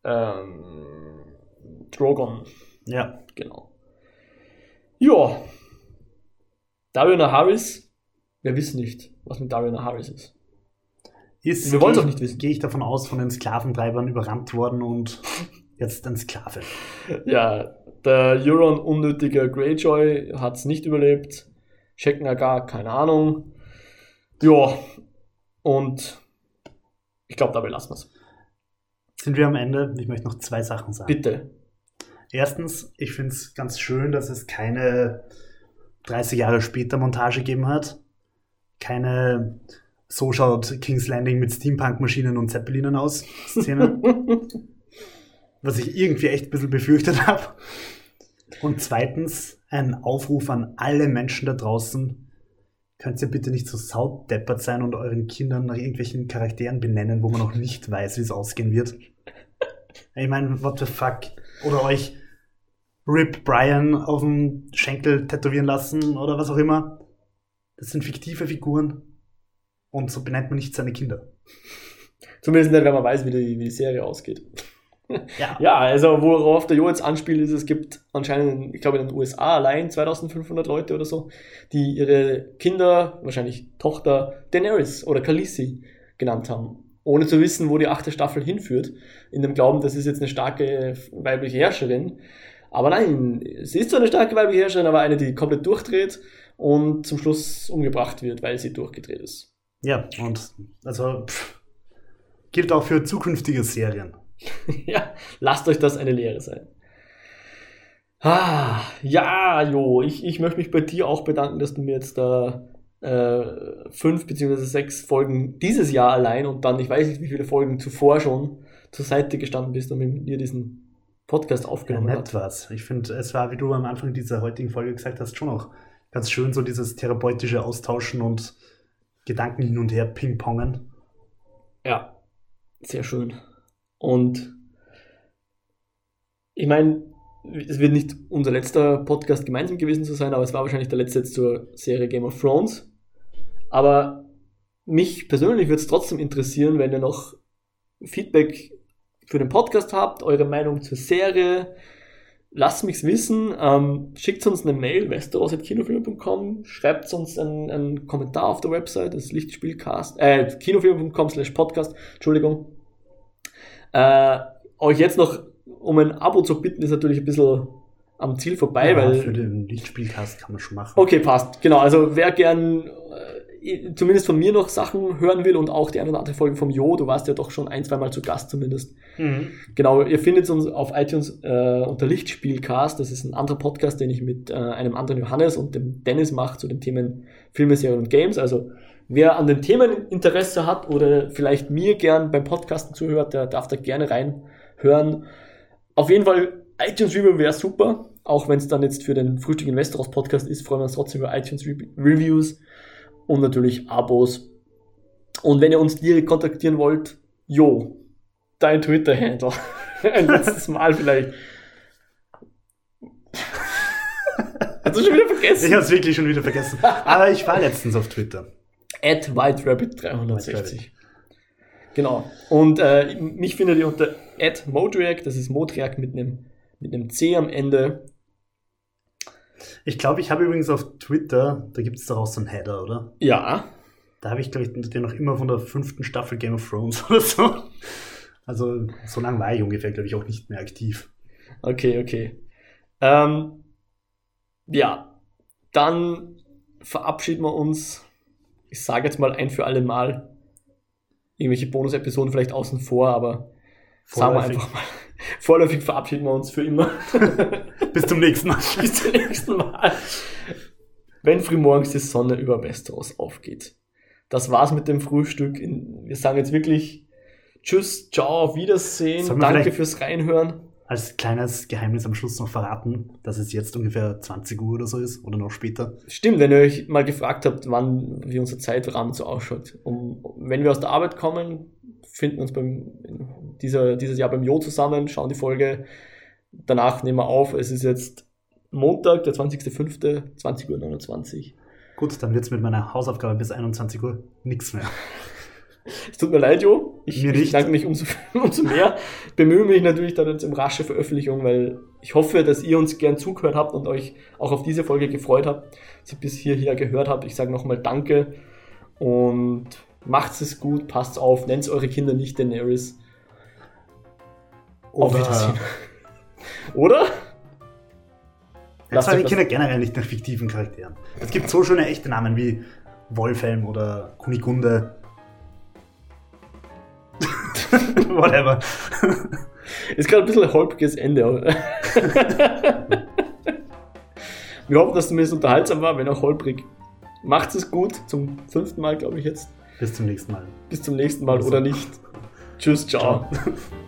ähm, 0.05 1.21
Drogon, 1.93 2.45
Ja. 2.87 3.21
genau. 3.35 3.71
Ja. 4.99 5.41
Dario 6.93 7.17
Naharis, 7.17 7.93
wir 8.43 8.57
wissen 8.57 8.81
nicht, 8.81 9.13
was 9.25 9.39
mit 9.39 9.53
Dario 9.53 9.71
Naharis 9.71 10.09
ist. 10.09 10.35
Ist, 11.43 11.73
Wir 11.73 11.83
auch 11.83 11.91
ich- 11.91 12.05
nicht 12.05 12.21
wissen. 12.21 12.39
Gehe 12.39 12.51
ich 12.51 12.59
davon 12.61 12.83
aus, 12.83 13.09
von 13.09 13.19
den 13.19 13.31
Sklaventreibern 13.31 14.07
überrannt 14.09 14.55
worden 14.55 14.83
und 14.83 15.21
jetzt 15.77 16.07
ein 16.07 16.17
Sklave. 16.17 16.61
Ja, 17.27 17.75
der 18.05 18.41
Euron 18.45 18.79
unnötiger 18.79 19.49
Greyjoy 19.49 20.33
hat 20.37 20.57
es 20.57 20.65
nicht 20.65 20.87
überlebt. 20.87 21.49
Checken 21.97 22.27
Agar, 22.27 22.67
keine 22.67 22.91
Ahnung. 22.91 23.53
Ja, 24.41 24.77
und 25.63 26.21
ich 27.29 27.37
glaube, 27.37 27.53
dabei 27.53 27.69
lassen 27.69 27.91
wir 27.91 27.95
es. 27.95 28.11
Sind 29.21 29.37
wir 29.37 29.47
am 29.47 29.55
Ende? 29.57 29.95
Ich 29.99 30.09
möchte 30.09 30.25
noch 30.27 30.39
zwei 30.39 30.63
Sachen 30.63 30.93
sagen. 30.93 31.07
Bitte. 31.13 31.51
Erstens, 32.33 32.93
ich 32.97 33.13
finde 33.13 33.33
es 33.33 33.55
ganz 33.55 33.79
schön, 33.79 34.11
dass 34.11 34.31
es 34.31 34.47
keine 34.47 35.25
30 36.05 36.39
Jahre 36.39 36.61
später 36.61 36.99
Montage 36.99 37.39
gegeben 37.41 37.69
hat. 37.69 38.01
Keine 38.81 39.61
so 40.13 40.31
schaut 40.31 40.79
King's 40.83 41.09
Landing 41.09 41.39
mit 41.39 41.55
Steampunk-Maschinen 41.55 42.37
und 42.37 42.51
Zeppelinern 42.51 42.97
aus, 42.97 43.25
Szene. 43.47 43.99
was 45.63 45.79
ich 45.79 45.97
irgendwie 45.97 46.27
echt 46.27 46.45
ein 46.45 46.51
bisschen 46.51 46.69
befürchtet 46.69 47.27
habe. 47.27 47.55
Und 48.61 48.83
zweitens 48.83 49.59
ein 49.71 49.95
Aufruf 49.95 50.51
an 50.51 50.75
alle 50.77 51.09
Menschen 51.09 51.47
da 51.47 51.55
draußen. 51.55 52.31
Könnt 52.99 53.23
ihr 53.23 53.29
bitte 53.29 53.51
nicht 53.51 53.67
so 53.67 53.79
sautdeppert 53.79 54.61
sein 54.61 54.83
und 54.83 54.95
euren 54.95 55.29
Kindern 55.29 55.65
nach 55.65 55.77
irgendwelchen 55.77 56.29
Charakteren 56.29 56.79
benennen, 56.79 57.23
wo 57.23 57.31
man 57.31 57.41
noch 57.41 57.55
nicht 57.55 57.91
weiß, 57.91 58.19
wie 58.19 58.23
es 58.23 58.31
ausgehen 58.31 58.71
wird? 58.71 58.95
Ich 60.15 60.29
meine, 60.29 60.63
what 60.63 60.79
the 60.79 60.85
fuck? 60.85 61.21
Oder 61.65 61.83
euch 61.85 62.15
Rip 63.07 63.45
Brian 63.45 63.95
auf 63.95 64.21
dem 64.21 64.69
Schenkel 64.75 65.27
tätowieren 65.27 65.65
lassen 65.65 66.19
oder 66.19 66.37
was 66.37 66.51
auch 66.51 66.59
immer. 66.59 67.01
Das 67.79 67.91
sind 67.91 68.05
fiktive 68.05 68.47
Figuren. 68.47 69.12
Und 69.93 70.11
so 70.11 70.25
benennt 70.25 70.51
man 70.51 70.59
nicht 70.59 70.75
seine 70.75 70.93
Kinder. 70.93 71.29
Zumindest 72.41 72.73
nicht, 72.73 72.85
wenn 72.85 72.95
man 72.95 73.05
weiß, 73.05 73.25
wie 73.25 73.31
die, 73.31 73.61
wie 73.61 73.65
die 73.65 73.71
Serie 73.71 74.05
ausgeht. 74.05 74.43
Ja. 75.39 75.57
Ja, 75.61 75.79
also 75.79 76.23
worauf 76.23 76.67
der 76.67 76.77
Jo 76.79 76.89
jetzt 76.89 77.03
anspielt, 77.03 77.41
ist, 77.41 77.53
es 77.53 77.67
gibt 77.67 78.01
anscheinend, 78.15 78.75
ich 78.75 78.81
glaube 78.81 78.97
in 78.99 79.09
den 79.09 79.17
USA 79.17 79.57
allein 79.57 79.91
2500 79.91 80.67
Leute 80.67 80.95
oder 80.95 81.05
so, 81.05 81.29
die 81.73 81.93
ihre 81.99 82.47
Kinder, 82.59 83.21
wahrscheinlich 83.23 83.67
Tochter 83.79 84.45
Daenerys 84.53 85.07
oder 85.07 85.21
Khaleesi 85.21 85.83
genannt 86.17 86.49
haben. 86.49 86.79
Ohne 87.05 87.27
zu 87.27 87.41
wissen, 87.41 87.69
wo 87.69 87.77
die 87.77 87.89
achte 87.89 88.11
Staffel 88.11 88.43
hinführt. 88.43 88.93
In 89.31 89.43
dem 89.43 89.53
Glauben, 89.55 89.83
das 89.83 89.95
ist 89.95 90.07
jetzt 90.07 90.21
eine 90.21 90.29
starke 90.29 90.95
weibliche 91.13 91.59
Herrscherin. 91.59 92.21
Aber 92.71 92.89
nein, 92.89 93.45
sie 93.63 93.81
ist 93.81 93.91
zwar 93.91 94.01
eine 94.01 94.09
starke 94.09 94.35
weibliche 94.35 94.63
Herrscherin, 94.63 94.87
aber 94.87 95.01
eine, 95.01 95.19
die 95.19 95.35
komplett 95.35 95.67
durchdreht 95.67 96.21
und 96.57 97.07
zum 97.07 97.19
Schluss 97.19 97.69
umgebracht 97.69 98.23
wird, 98.23 98.43
weil 98.43 98.59
sie 98.59 98.73
durchgedreht 98.73 99.21
ist. 99.21 99.52
Ja, 99.83 100.09
und 100.21 100.55
also 100.85 101.27
pff, 101.27 101.61
gilt 102.53 102.73
auch 102.73 102.85
für 102.85 103.05
zukünftige 103.05 103.65
Serien. 103.65 104.17
ja, 104.87 105.15
lasst 105.41 105.69
euch 105.69 105.79
das 105.79 105.97
eine 105.97 106.13
Lehre 106.13 106.41
sein. 106.41 106.69
Ah, 108.21 108.83
ja, 109.03 109.63
Jo, 109.63 110.01
ich, 110.03 110.25
ich 110.25 110.39
möchte 110.39 110.59
mich 110.59 110.71
bei 110.71 110.81
dir 110.81 111.09
auch 111.09 111.25
bedanken, 111.25 111.59
dass 111.59 111.75
du 111.75 111.83
mir 111.83 111.93
jetzt 111.95 112.17
da 112.19 112.69
äh, 113.01 113.91
fünf 113.91 114.27
beziehungsweise 114.27 114.67
sechs 114.67 115.01
Folgen 115.03 115.59
dieses 115.59 115.91
Jahr 115.91 116.13
allein 116.13 116.47
und 116.47 116.65
dann, 116.65 116.79
ich 116.79 116.89
weiß 116.89 117.09
nicht, 117.09 117.21
wie 117.21 117.29
viele 117.29 117.45
Folgen 117.45 117.81
zuvor 117.81 118.21
schon 118.21 118.59
zur 118.93 119.05
Seite 119.05 119.39
gestanden 119.39 119.73
bist 119.73 119.91
und 119.91 119.99
mit 119.99 120.23
mir 120.25 120.39
diesen 120.39 120.95
Podcast 121.27 121.67
Ja, 121.71 121.71
aufgenommen 121.71 122.07
nett 122.07 122.33
hast. 122.33 122.35
war's. 122.35 122.71
Ich 122.71 122.85
finde, 122.85 123.15
es 123.15 123.35
war, 123.35 123.51
wie 123.51 123.57
du 123.57 123.73
am 123.73 123.85
Anfang 123.87 124.13
dieser 124.15 124.41
heutigen 124.41 124.71
Folge 124.71 124.95
gesagt 124.95 125.19
hast, 125.19 125.37
schon 125.37 125.49
auch 125.49 125.71
ganz 126.13 126.31
schön, 126.31 126.53
so 126.53 126.63
dieses 126.63 126.95
therapeutische 126.95 127.65
Austauschen 127.65 128.23
und 128.23 128.55
Gedanken 129.25 129.63
hin 129.63 129.79
und 129.79 129.93
her 129.93 130.07
ping-pongen. 130.07 130.91
Ja, 131.85 132.17
sehr 132.81 133.03
schön. 133.03 133.35
Und 133.99 134.57
ich 136.55 136.67
meine, 136.67 137.03
es 137.45 137.79
wird 137.79 137.93
nicht 137.93 138.15
unser 138.29 138.51
letzter 138.51 138.99
Podcast 138.99 139.47
gemeinsam 139.47 139.79
gewesen 139.79 140.05
zu 140.05 140.15
sein, 140.15 140.35
aber 140.35 140.45
es 140.45 140.53
war 140.53 140.63
wahrscheinlich 140.63 140.89
der 140.89 140.99
letzte 140.99 141.23
zur 141.25 141.69
Serie 141.75 142.09
Game 142.09 142.25
of 142.25 142.41
Thrones. 142.41 142.91
Aber 143.71 144.29
mich 144.85 145.29
persönlich 145.29 145.69
würde 145.69 145.81
es 145.81 145.87
trotzdem 145.87 146.19
interessieren, 146.19 146.79
wenn 146.79 146.93
ihr 146.93 146.99
noch 146.99 147.35
Feedback 148.05 148.73
für 149.27 149.39
den 149.39 149.49
Podcast 149.49 149.93
habt, 149.93 150.23
eure 150.23 150.45
Meinung 150.45 150.83
zur 150.83 150.99
Serie. 150.99 151.75
Lasst 152.55 152.85
mich's 152.85 153.03
wissen. 153.03 153.55
Ähm, 153.59 154.13
schickt 154.15 154.47
uns 154.47 154.63
eine 154.67 154.75
Mail, 154.75 155.09
westeros.kinofilm.com, 155.09 156.65
schreibt 156.65 157.13
uns 157.15 157.39
einen, 157.39 157.71
einen 157.71 158.07
Kommentar 158.07 158.45
auf 158.45 158.61
der 158.61 158.71
Website, 158.71 159.15
das 159.15 159.33
Lichtspielcast, 159.33 160.19
äh, 160.19 160.47
kinofilm.com 160.61 161.31
slash 161.31 161.51
podcast, 161.53 161.95
Entschuldigung. 162.15 162.67
Äh, 163.93 164.39
euch 164.79 164.99
jetzt 164.99 165.17
noch 165.17 165.41
um 165.81 165.99
ein 165.99 166.13
Abo 166.13 166.43
zu 166.43 166.61
bitten, 166.61 166.83
ist 166.83 166.91
natürlich 166.91 167.19
ein 167.19 167.25
bisschen 167.25 167.69
am 168.19 168.39
Ziel 168.39 168.57
vorbei, 168.57 168.91
Ja, 168.91 168.97
weil 168.97 169.15
für 169.15 169.33
den 169.33 169.67
Lichtspielcast 169.69 170.39
kann 170.39 170.53
man 170.53 170.61
schon 170.61 170.77
machen. 170.77 170.93
Okay, 170.97 171.19
passt. 171.19 171.61
Genau, 171.61 171.79
also 171.79 172.15
wer 172.15 172.31
gern 172.33 172.89
zumindest 173.95 174.27
von 174.27 174.39
mir 174.39 174.53
noch 174.53 174.69
Sachen 174.69 175.21
hören 175.21 175.45
will 175.45 175.57
und 175.57 175.71
auch 175.71 175.91
die 175.91 176.01
eine 176.01 176.11
oder 176.11 176.19
andere 176.19 176.35
Folge 176.35 176.57
vom 176.57 176.71
Jo, 176.71 176.97
du 176.97 177.07
warst 177.07 177.29
ja 177.29 177.35
doch 177.35 177.51
schon 177.51 177.69
ein, 177.69 177.85
zwei 177.85 177.97
Mal 177.97 178.13
zu 178.13 178.21
Gast 178.21 178.51
zumindest. 178.51 178.95
Mhm. 179.19 179.49
Genau, 179.75 180.03
ihr 180.03 180.19
findet 180.19 180.51
uns 180.51 180.67
auf 180.67 180.93
iTunes 180.95 181.41
äh, 181.43 181.83
unter 181.87 182.07
Lichtspielcast. 182.07 182.99
Das 182.99 183.11
ist 183.11 183.25
ein 183.25 183.35
anderer 183.35 183.59
Podcast, 183.59 184.01
den 184.01 184.11
ich 184.11 184.23
mit 184.23 184.51
äh, 184.51 184.55
einem 184.55 184.97
anderen 184.97 185.21
Johannes 185.21 185.57
und 185.57 185.75
dem 185.75 186.03
Dennis 186.03 186.33
mache 186.33 186.59
zu 186.59 186.67
den 186.67 186.81
Themen 186.81 187.25
Filme, 187.53 187.77
Serien 187.77 188.01
und 188.01 188.11
Games. 188.11 188.39
Also 188.39 188.73
wer 189.09 189.39
an 189.39 189.47
den 189.47 189.63
Themen 189.63 190.09
Interesse 190.09 190.67
hat 190.67 190.89
oder 190.89 191.31
vielleicht 191.31 191.71
mir 191.71 191.95
gern 191.97 192.31
beim 192.31 192.45
Podcasten 192.45 192.95
zuhört, 192.95 193.33
der 193.33 193.47
darf 193.47 193.69
da 193.69 193.77
gerne 193.77 194.11
reinhören. 194.11 195.25
Auf 195.95 196.11
jeden 196.11 196.25
Fall 196.25 196.65
iTunes 196.85 197.15
Review 197.15 197.39
wäre 197.39 197.53
super. 197.53 198.09
Auch 198.25 198.49
wenn 198.49 198.59
es 198.59 198.69
dann 198.69 198.83
jetzt 198.83 199.03
für 199.05 199.15
den 199.15 199.39
Frühstück 199.39 199.69
in 199.69 199.77
Westeros 199.77 200.11
Podcast 200.11 200.49
ist, 200.49 200.67
freuen 200.67 200.81
wir 200.81 200.85
uns 200.85 200.95
trotzdem 200.95 201.21
über 201.21 201.37
iTunes 201.37 201.67
Re 201.67 201.77
Reviews 201.97 202.61
und 203.27 203.41
natürlich 203.41 203.89
Abos. 203.91 204.51
Und 205.43 205.61
wenn 205.61 205.73
ihr 205.73 205.81
uns 205.81 205.97
direkt 205.97 206.27
kontaktieren 206.29 206.79
wollt, 206.79 207.17
jo, 207.47 207.97
dein 208.59 208.81
Twitter-Handle. 208.83 209.53
Ein 210.03 210.27
letztes 210.27 210.69
Mal 210.69 210.95
vielleicht. 210.95 211.33
Hast 214.85 214.97
du 214.97 215.05
schon 215.05 215.15
wieder 215.15 215.25
Ich 215.27 215.33
vergessen? 215.33 215.73
habe 215.73 215.83
es 215.83 215.91
wirklich 215.91 216.17
schon 216.17 216.29
wieder 216.29 216.43
vergessen. 216.43 216.79
Aber 216.83 217.31
ich 217.31 217.47
war 217.47 217.61
letztens 217.61 217.95
auf 217.95 218.09
Twitter. 218.09 218.49
At 219.03 219.31
WhiteRabbit360. 219.31 220.91
Genau. 221.95 222.31
Und 222.49 222.79
äh, 222.79 223.17
mich 223.21 223.57
findet 223.57 223.79
ihr 223.79 223.87
unter 223.87 224.15
at 224.41 224.67
Modriac, 224.67 225.23
das 225.25 225.37
ist 225.37 225.51
Modriac 225.51 225.99
mit 225.99 226.15
einem 226.15 226.47
mit 226.81 226.95
einem 226.95 227.11
C 227.11 227.37
am 227.37 227.49
Ende. 227.49 228.05
Ich 229.85 229.99
glaube, 229.99 230.21
ich 230.21 230.31
habe 230.31 230.45
übrigens 230.45 230.71
auf 230.71 230.99
Twitter, 230.99 231.69
da 231.73 231.83
gibt 231.83 231.99
es 231.99 232.07
doch 232.07 232.19
auch 232.19 232.27
so 232.27 232.41
einen 232.41 232.49
Header, 232.49 232.83
oder? 232.83 233.13
Ja. 233.19 233.65
Da 234.21 234.31
habe 234.31 234.41
ich, 234.41 234.51
glaube 234.51 234.67
ich, 234.67 234.91
den 234.91 235.03
noch 235.03 235.13
immer 235.13 235.37
von 235.37 235.49
der 235.49 235.59
fünften 235.59 236.05
Staffel 236.05 236.39
Game 236.39 236.55
of 236.55 236.69
Thrones 236.69 237.05
oder 237.11 237.21
so. 237.21 237.63
Also, 238.47 238.87
so 239.07 239.21
lange 239.21 239.39
war 239.39 239.55
ich 239.55 239.63
ungefähr, 239.63 239.93
glaube 239.93 240.07
ich, 240.07 240.15
auch 240.15 240.25
nicht 240.25 240.51
mehr 240.51 240.61
aktiv. 240.61 241.11
Okay, 241.61 242.01
okay. 242.01 242.41
Ähm, 243.01 243.65
ja, 244.67 245.21
dann 245.73 246.37
verabschieden 246.81 247.43
wir 247.43 247.55
uns. 247.55 248.05
Ich 248.71 248.85
sage 248.85 249.07
jetzt 249.07 249.19
mal 249.19 249.33
ein 249.33 249.51
für 249.51 249.65
alle 249.65 249.83
Mal. 249.83 250.29
Irgendwelche 251.37 251.67
Bonus-Episoden 251.67 252.33
vielleicht 252.33 252.53
außen 252.53 252.81
vor, 252.81 253.09
aber 253.09 253.51
sagen 254.05 254.35
wir 254.35 254.41
Vorläufig. 254.41 254.57
einfach 254.57 254.75
mal. 254.75 254.83
Vorläufig 255.41 255.83
verabschieden 255.83 256.25
wir 256.25 256.33
uns 256.33 256.51
für 256.51 256.65
immer. 256.65 256.91
Bis 257.93 258.07
zum 258.07 258.21
nächsten 258.21 258.49
Mal. 258.49 258.59
Bis 258.81 258.95
zum 258.95 259.13
nächsten 259.13 259.57
Mal. 259.57 259.93
Wenn 261.23 261.41
frühmorgens 261.41 261.91
die 261.91 261.99
Sonne 261.99 262.35
über 262.35 262.63
Westeros 262.63 263.19
aufgeht. 263.19 263.77
Das 264.29 264.51
war's 264.51 264.73
mit 264.73 264.89
dem 264.89 265.01
Frühstück. 265.01 265.59
Wir 265.59 266.17
sagen 266.17 266.39
jetzt 266.39 266.53
wirklich 266.53 267.07
Tschüss, 267.63 268.11
ciao, 268.11 268.27
auf 268.27 268.57
Wiedersehen. 268.57 269.39
Danke 269.39 269.73
fürs 269.73 270.01
Reinhören. 270.01 270.61
Als 270.87 271.17
kleines 271.17 271.69
Geheimnis 271.69 272.05
am 272.05 272.15
Schluss 272.15 272.39
noch 272.39 272.49
verraten, 272.49 273.19
dass 273.23 273.39
es 273.39 273.53
jetzt 273.53 273.77
ungefähr 273.77 274.21
20 274.21 274.61
Uhr 274.61 274.75
oder 274.75 274.87
so 274.87 274.99
ist 274.99 275.25
oder 275.25 275.39
noch 275.39 275.51
später. 275.51 275.97
Stimmt, 276.07 276.39
wenn 276.39 276.51
ihr 276.51 276.59
euch 276.59 276.89
mal 276.89 277.05
gefragt 277.05 277.47
habt, 277.47 277.71
wann 277.71 278.21
wie 278.27 278.39
unser 278.39 278.59
Zeitrahmen 278.59 279.13
so 279.13 279.25
ausschaut. 279.25 279.79
Um, 279.85 280.25
wenn 280.37 280.65
wir 280.65 280.71
aus 280.71 280.81
der 280.81 280.91
Arbeit 280.91 281.17
kommen, 281.17 281.73
finden 282.11 282.37
wir 282.37 282.43
uns 282.43 282.53
beim, 282.53 282.91
dieser, 283.63 283.97
dieses 283.97 284.19
Jahr 284.19 284.31
beim 284.31 284.43
Jo 284.43 284.59
zusammen, 284.59 285.09
schauen 285.09 285.29
die 285.29 285.35
Folge. 285.35 285.85
Danach 286.53 287.03
nehmen 287.03 287.19
wir 287.19 287.27
auf. 287.27 287.55
Es 287.55 287.71
ist 287.71 287.83
jetzt 287.83 288.27
Montag, 288.71 289.25
der 289.25 289.35
20.05., 289.35 290.37
20.29 290.37 291.37
Uhr. 291.37 291.53
Gut, 291.97 292.23
dann 292.23 292.35
wird 292.35 292.45
es 292.45 292.51
mit 292.51 292.61
meiner 292.61 292.95
Hausaufgabe 292.95 293.35
bis 293.35 293.51
21 293.51 294.03
Uhr 294.03 294.23
nichts 294.45 294.73
mehr. 294.73 294.85
Es 295.85 296.17
tut 296.17 296.31
mir 296.31 296.39
leid, 296.39 296.63
Jo. 296.63 297.03
Ich, 297.07 297.25
Mir 297.25 297.35
ich 297.35 297.51
danke 297.51 297.69
mich 297.69 297.85
umso, 297.85 298.05
umso 298.35 298.63
mehr. 298.63 298.97
Bemühe 299.35 299.65
mich 299.65 299.83
natürlich 299.83 300.15
dann 300.15 300.29
jetzt 300.29 300.45
um 300.45 300.53
rasche 300.53 300.85
Veröffentlichung, 300.85 301.43
weil 301.43 301.81
ich 302.01 302.15
hoffe, 302.15 302.45
dass 302.45 302.63
ihr 302.63 302.79
uns 302.79 302.99
gern 302.99 303.19
zugehört 303.19 303.57
habt 303.57 303.75
und 303.75 303.89
euch 303.89 304.15
auch 304.39 304.53
auf 304.53 304.63
diese 304.63 304.85
Folge 304.85 305.09
gefreut 305.09 305.45
habt, 305.45 305.77
dass 306.03 306.13
ihr 306.13 306.21
bis 306.21 306.39
hierher 306.39 306.77
gehört 306.77 307.09
habt. 307.09 307.25
Ich 307.25 307.35
sage 307.35 307.51
nochmal 307.51 307.79
Danke 307.79 308.35
und 309.01 309.67
macht's 310.05 310.41
es 310.41 310.61
gut, 310.61 310.87
passt 310.87 311.19
auf, 311.19 311.49
nennt 311.49 311.69
eure 311.69 311.89
Kinder 311.89 312.15
nicht 312.15 312.39
Daenerys. 312.39 312.97
Auf 314.93 315.15
Wiedersehen. 315.15 315.59
Oder? 316.75 317.07
Lasst 318.91 319.09
frage 319.09 319.19
euch 319.19 319.25
ich 319.25 319.29
Kinder 319.31 319.45
generell 319.47 319.79
nicht 319.79 319.97
nach 319.97 320.05
fiktiven 320.05 320.49
Charakteren. 320.49 320.95
Es 321.19 321.31
gibt 321.31 321.49
so 321.49 321.63
schöne 321.65 321.87
echte 321.87 322.09
Namen 322.09 322.37
wie 322.37 322.63
Wolfhelm 323.11 323.67
oder 323.67 324.15
Kunigunde. 324.19 324.95
Whatever. 328.09 328.59
Ist 329.97 330.09
gerade 330.09 330.23
ein 330.25 330.27
bisschen 330.27 330.43
ein 330.43 330.53
holpriges 330.53 330.95
Ende. 330.97 331.25
aber- 331.25 331.47
Wir 334.69 334.79
hoffen, 334.79 334.95
dass 334.95 335.05
es 335.05 335.09
zumindest 335.09 335.33
unterhaltsam 335.35 335.81
war, 335.81 335.97
wenn 335.97 336.09
auch 336.09 336.23
holprig. 336.23 336.65
Macht 337.25 337.55
es 337.55 337.71
gut, 337.71 337.95
zum 338.09 338.39
fünften 338.49 338.81
Mal, 338.81 338.97
glaube 338.99 339.19
ich 339.19 339.25
jetzt. 339.25 339.49
Bis 339.79 339.95
zum 339.95 340.07
nächsten 340.07 340.33
Mal. 340.33 340.47
Bis 340.69 340.83
zum 340.83 340.97
nächsten 340.97 341.25
Mal 341.25 341.41
oder 341.41 341.61
nicht. 341.61 341.89
Tschüss, 342.59 342.87
ciao. 342.87 343.27
ciao. 343.33 343.53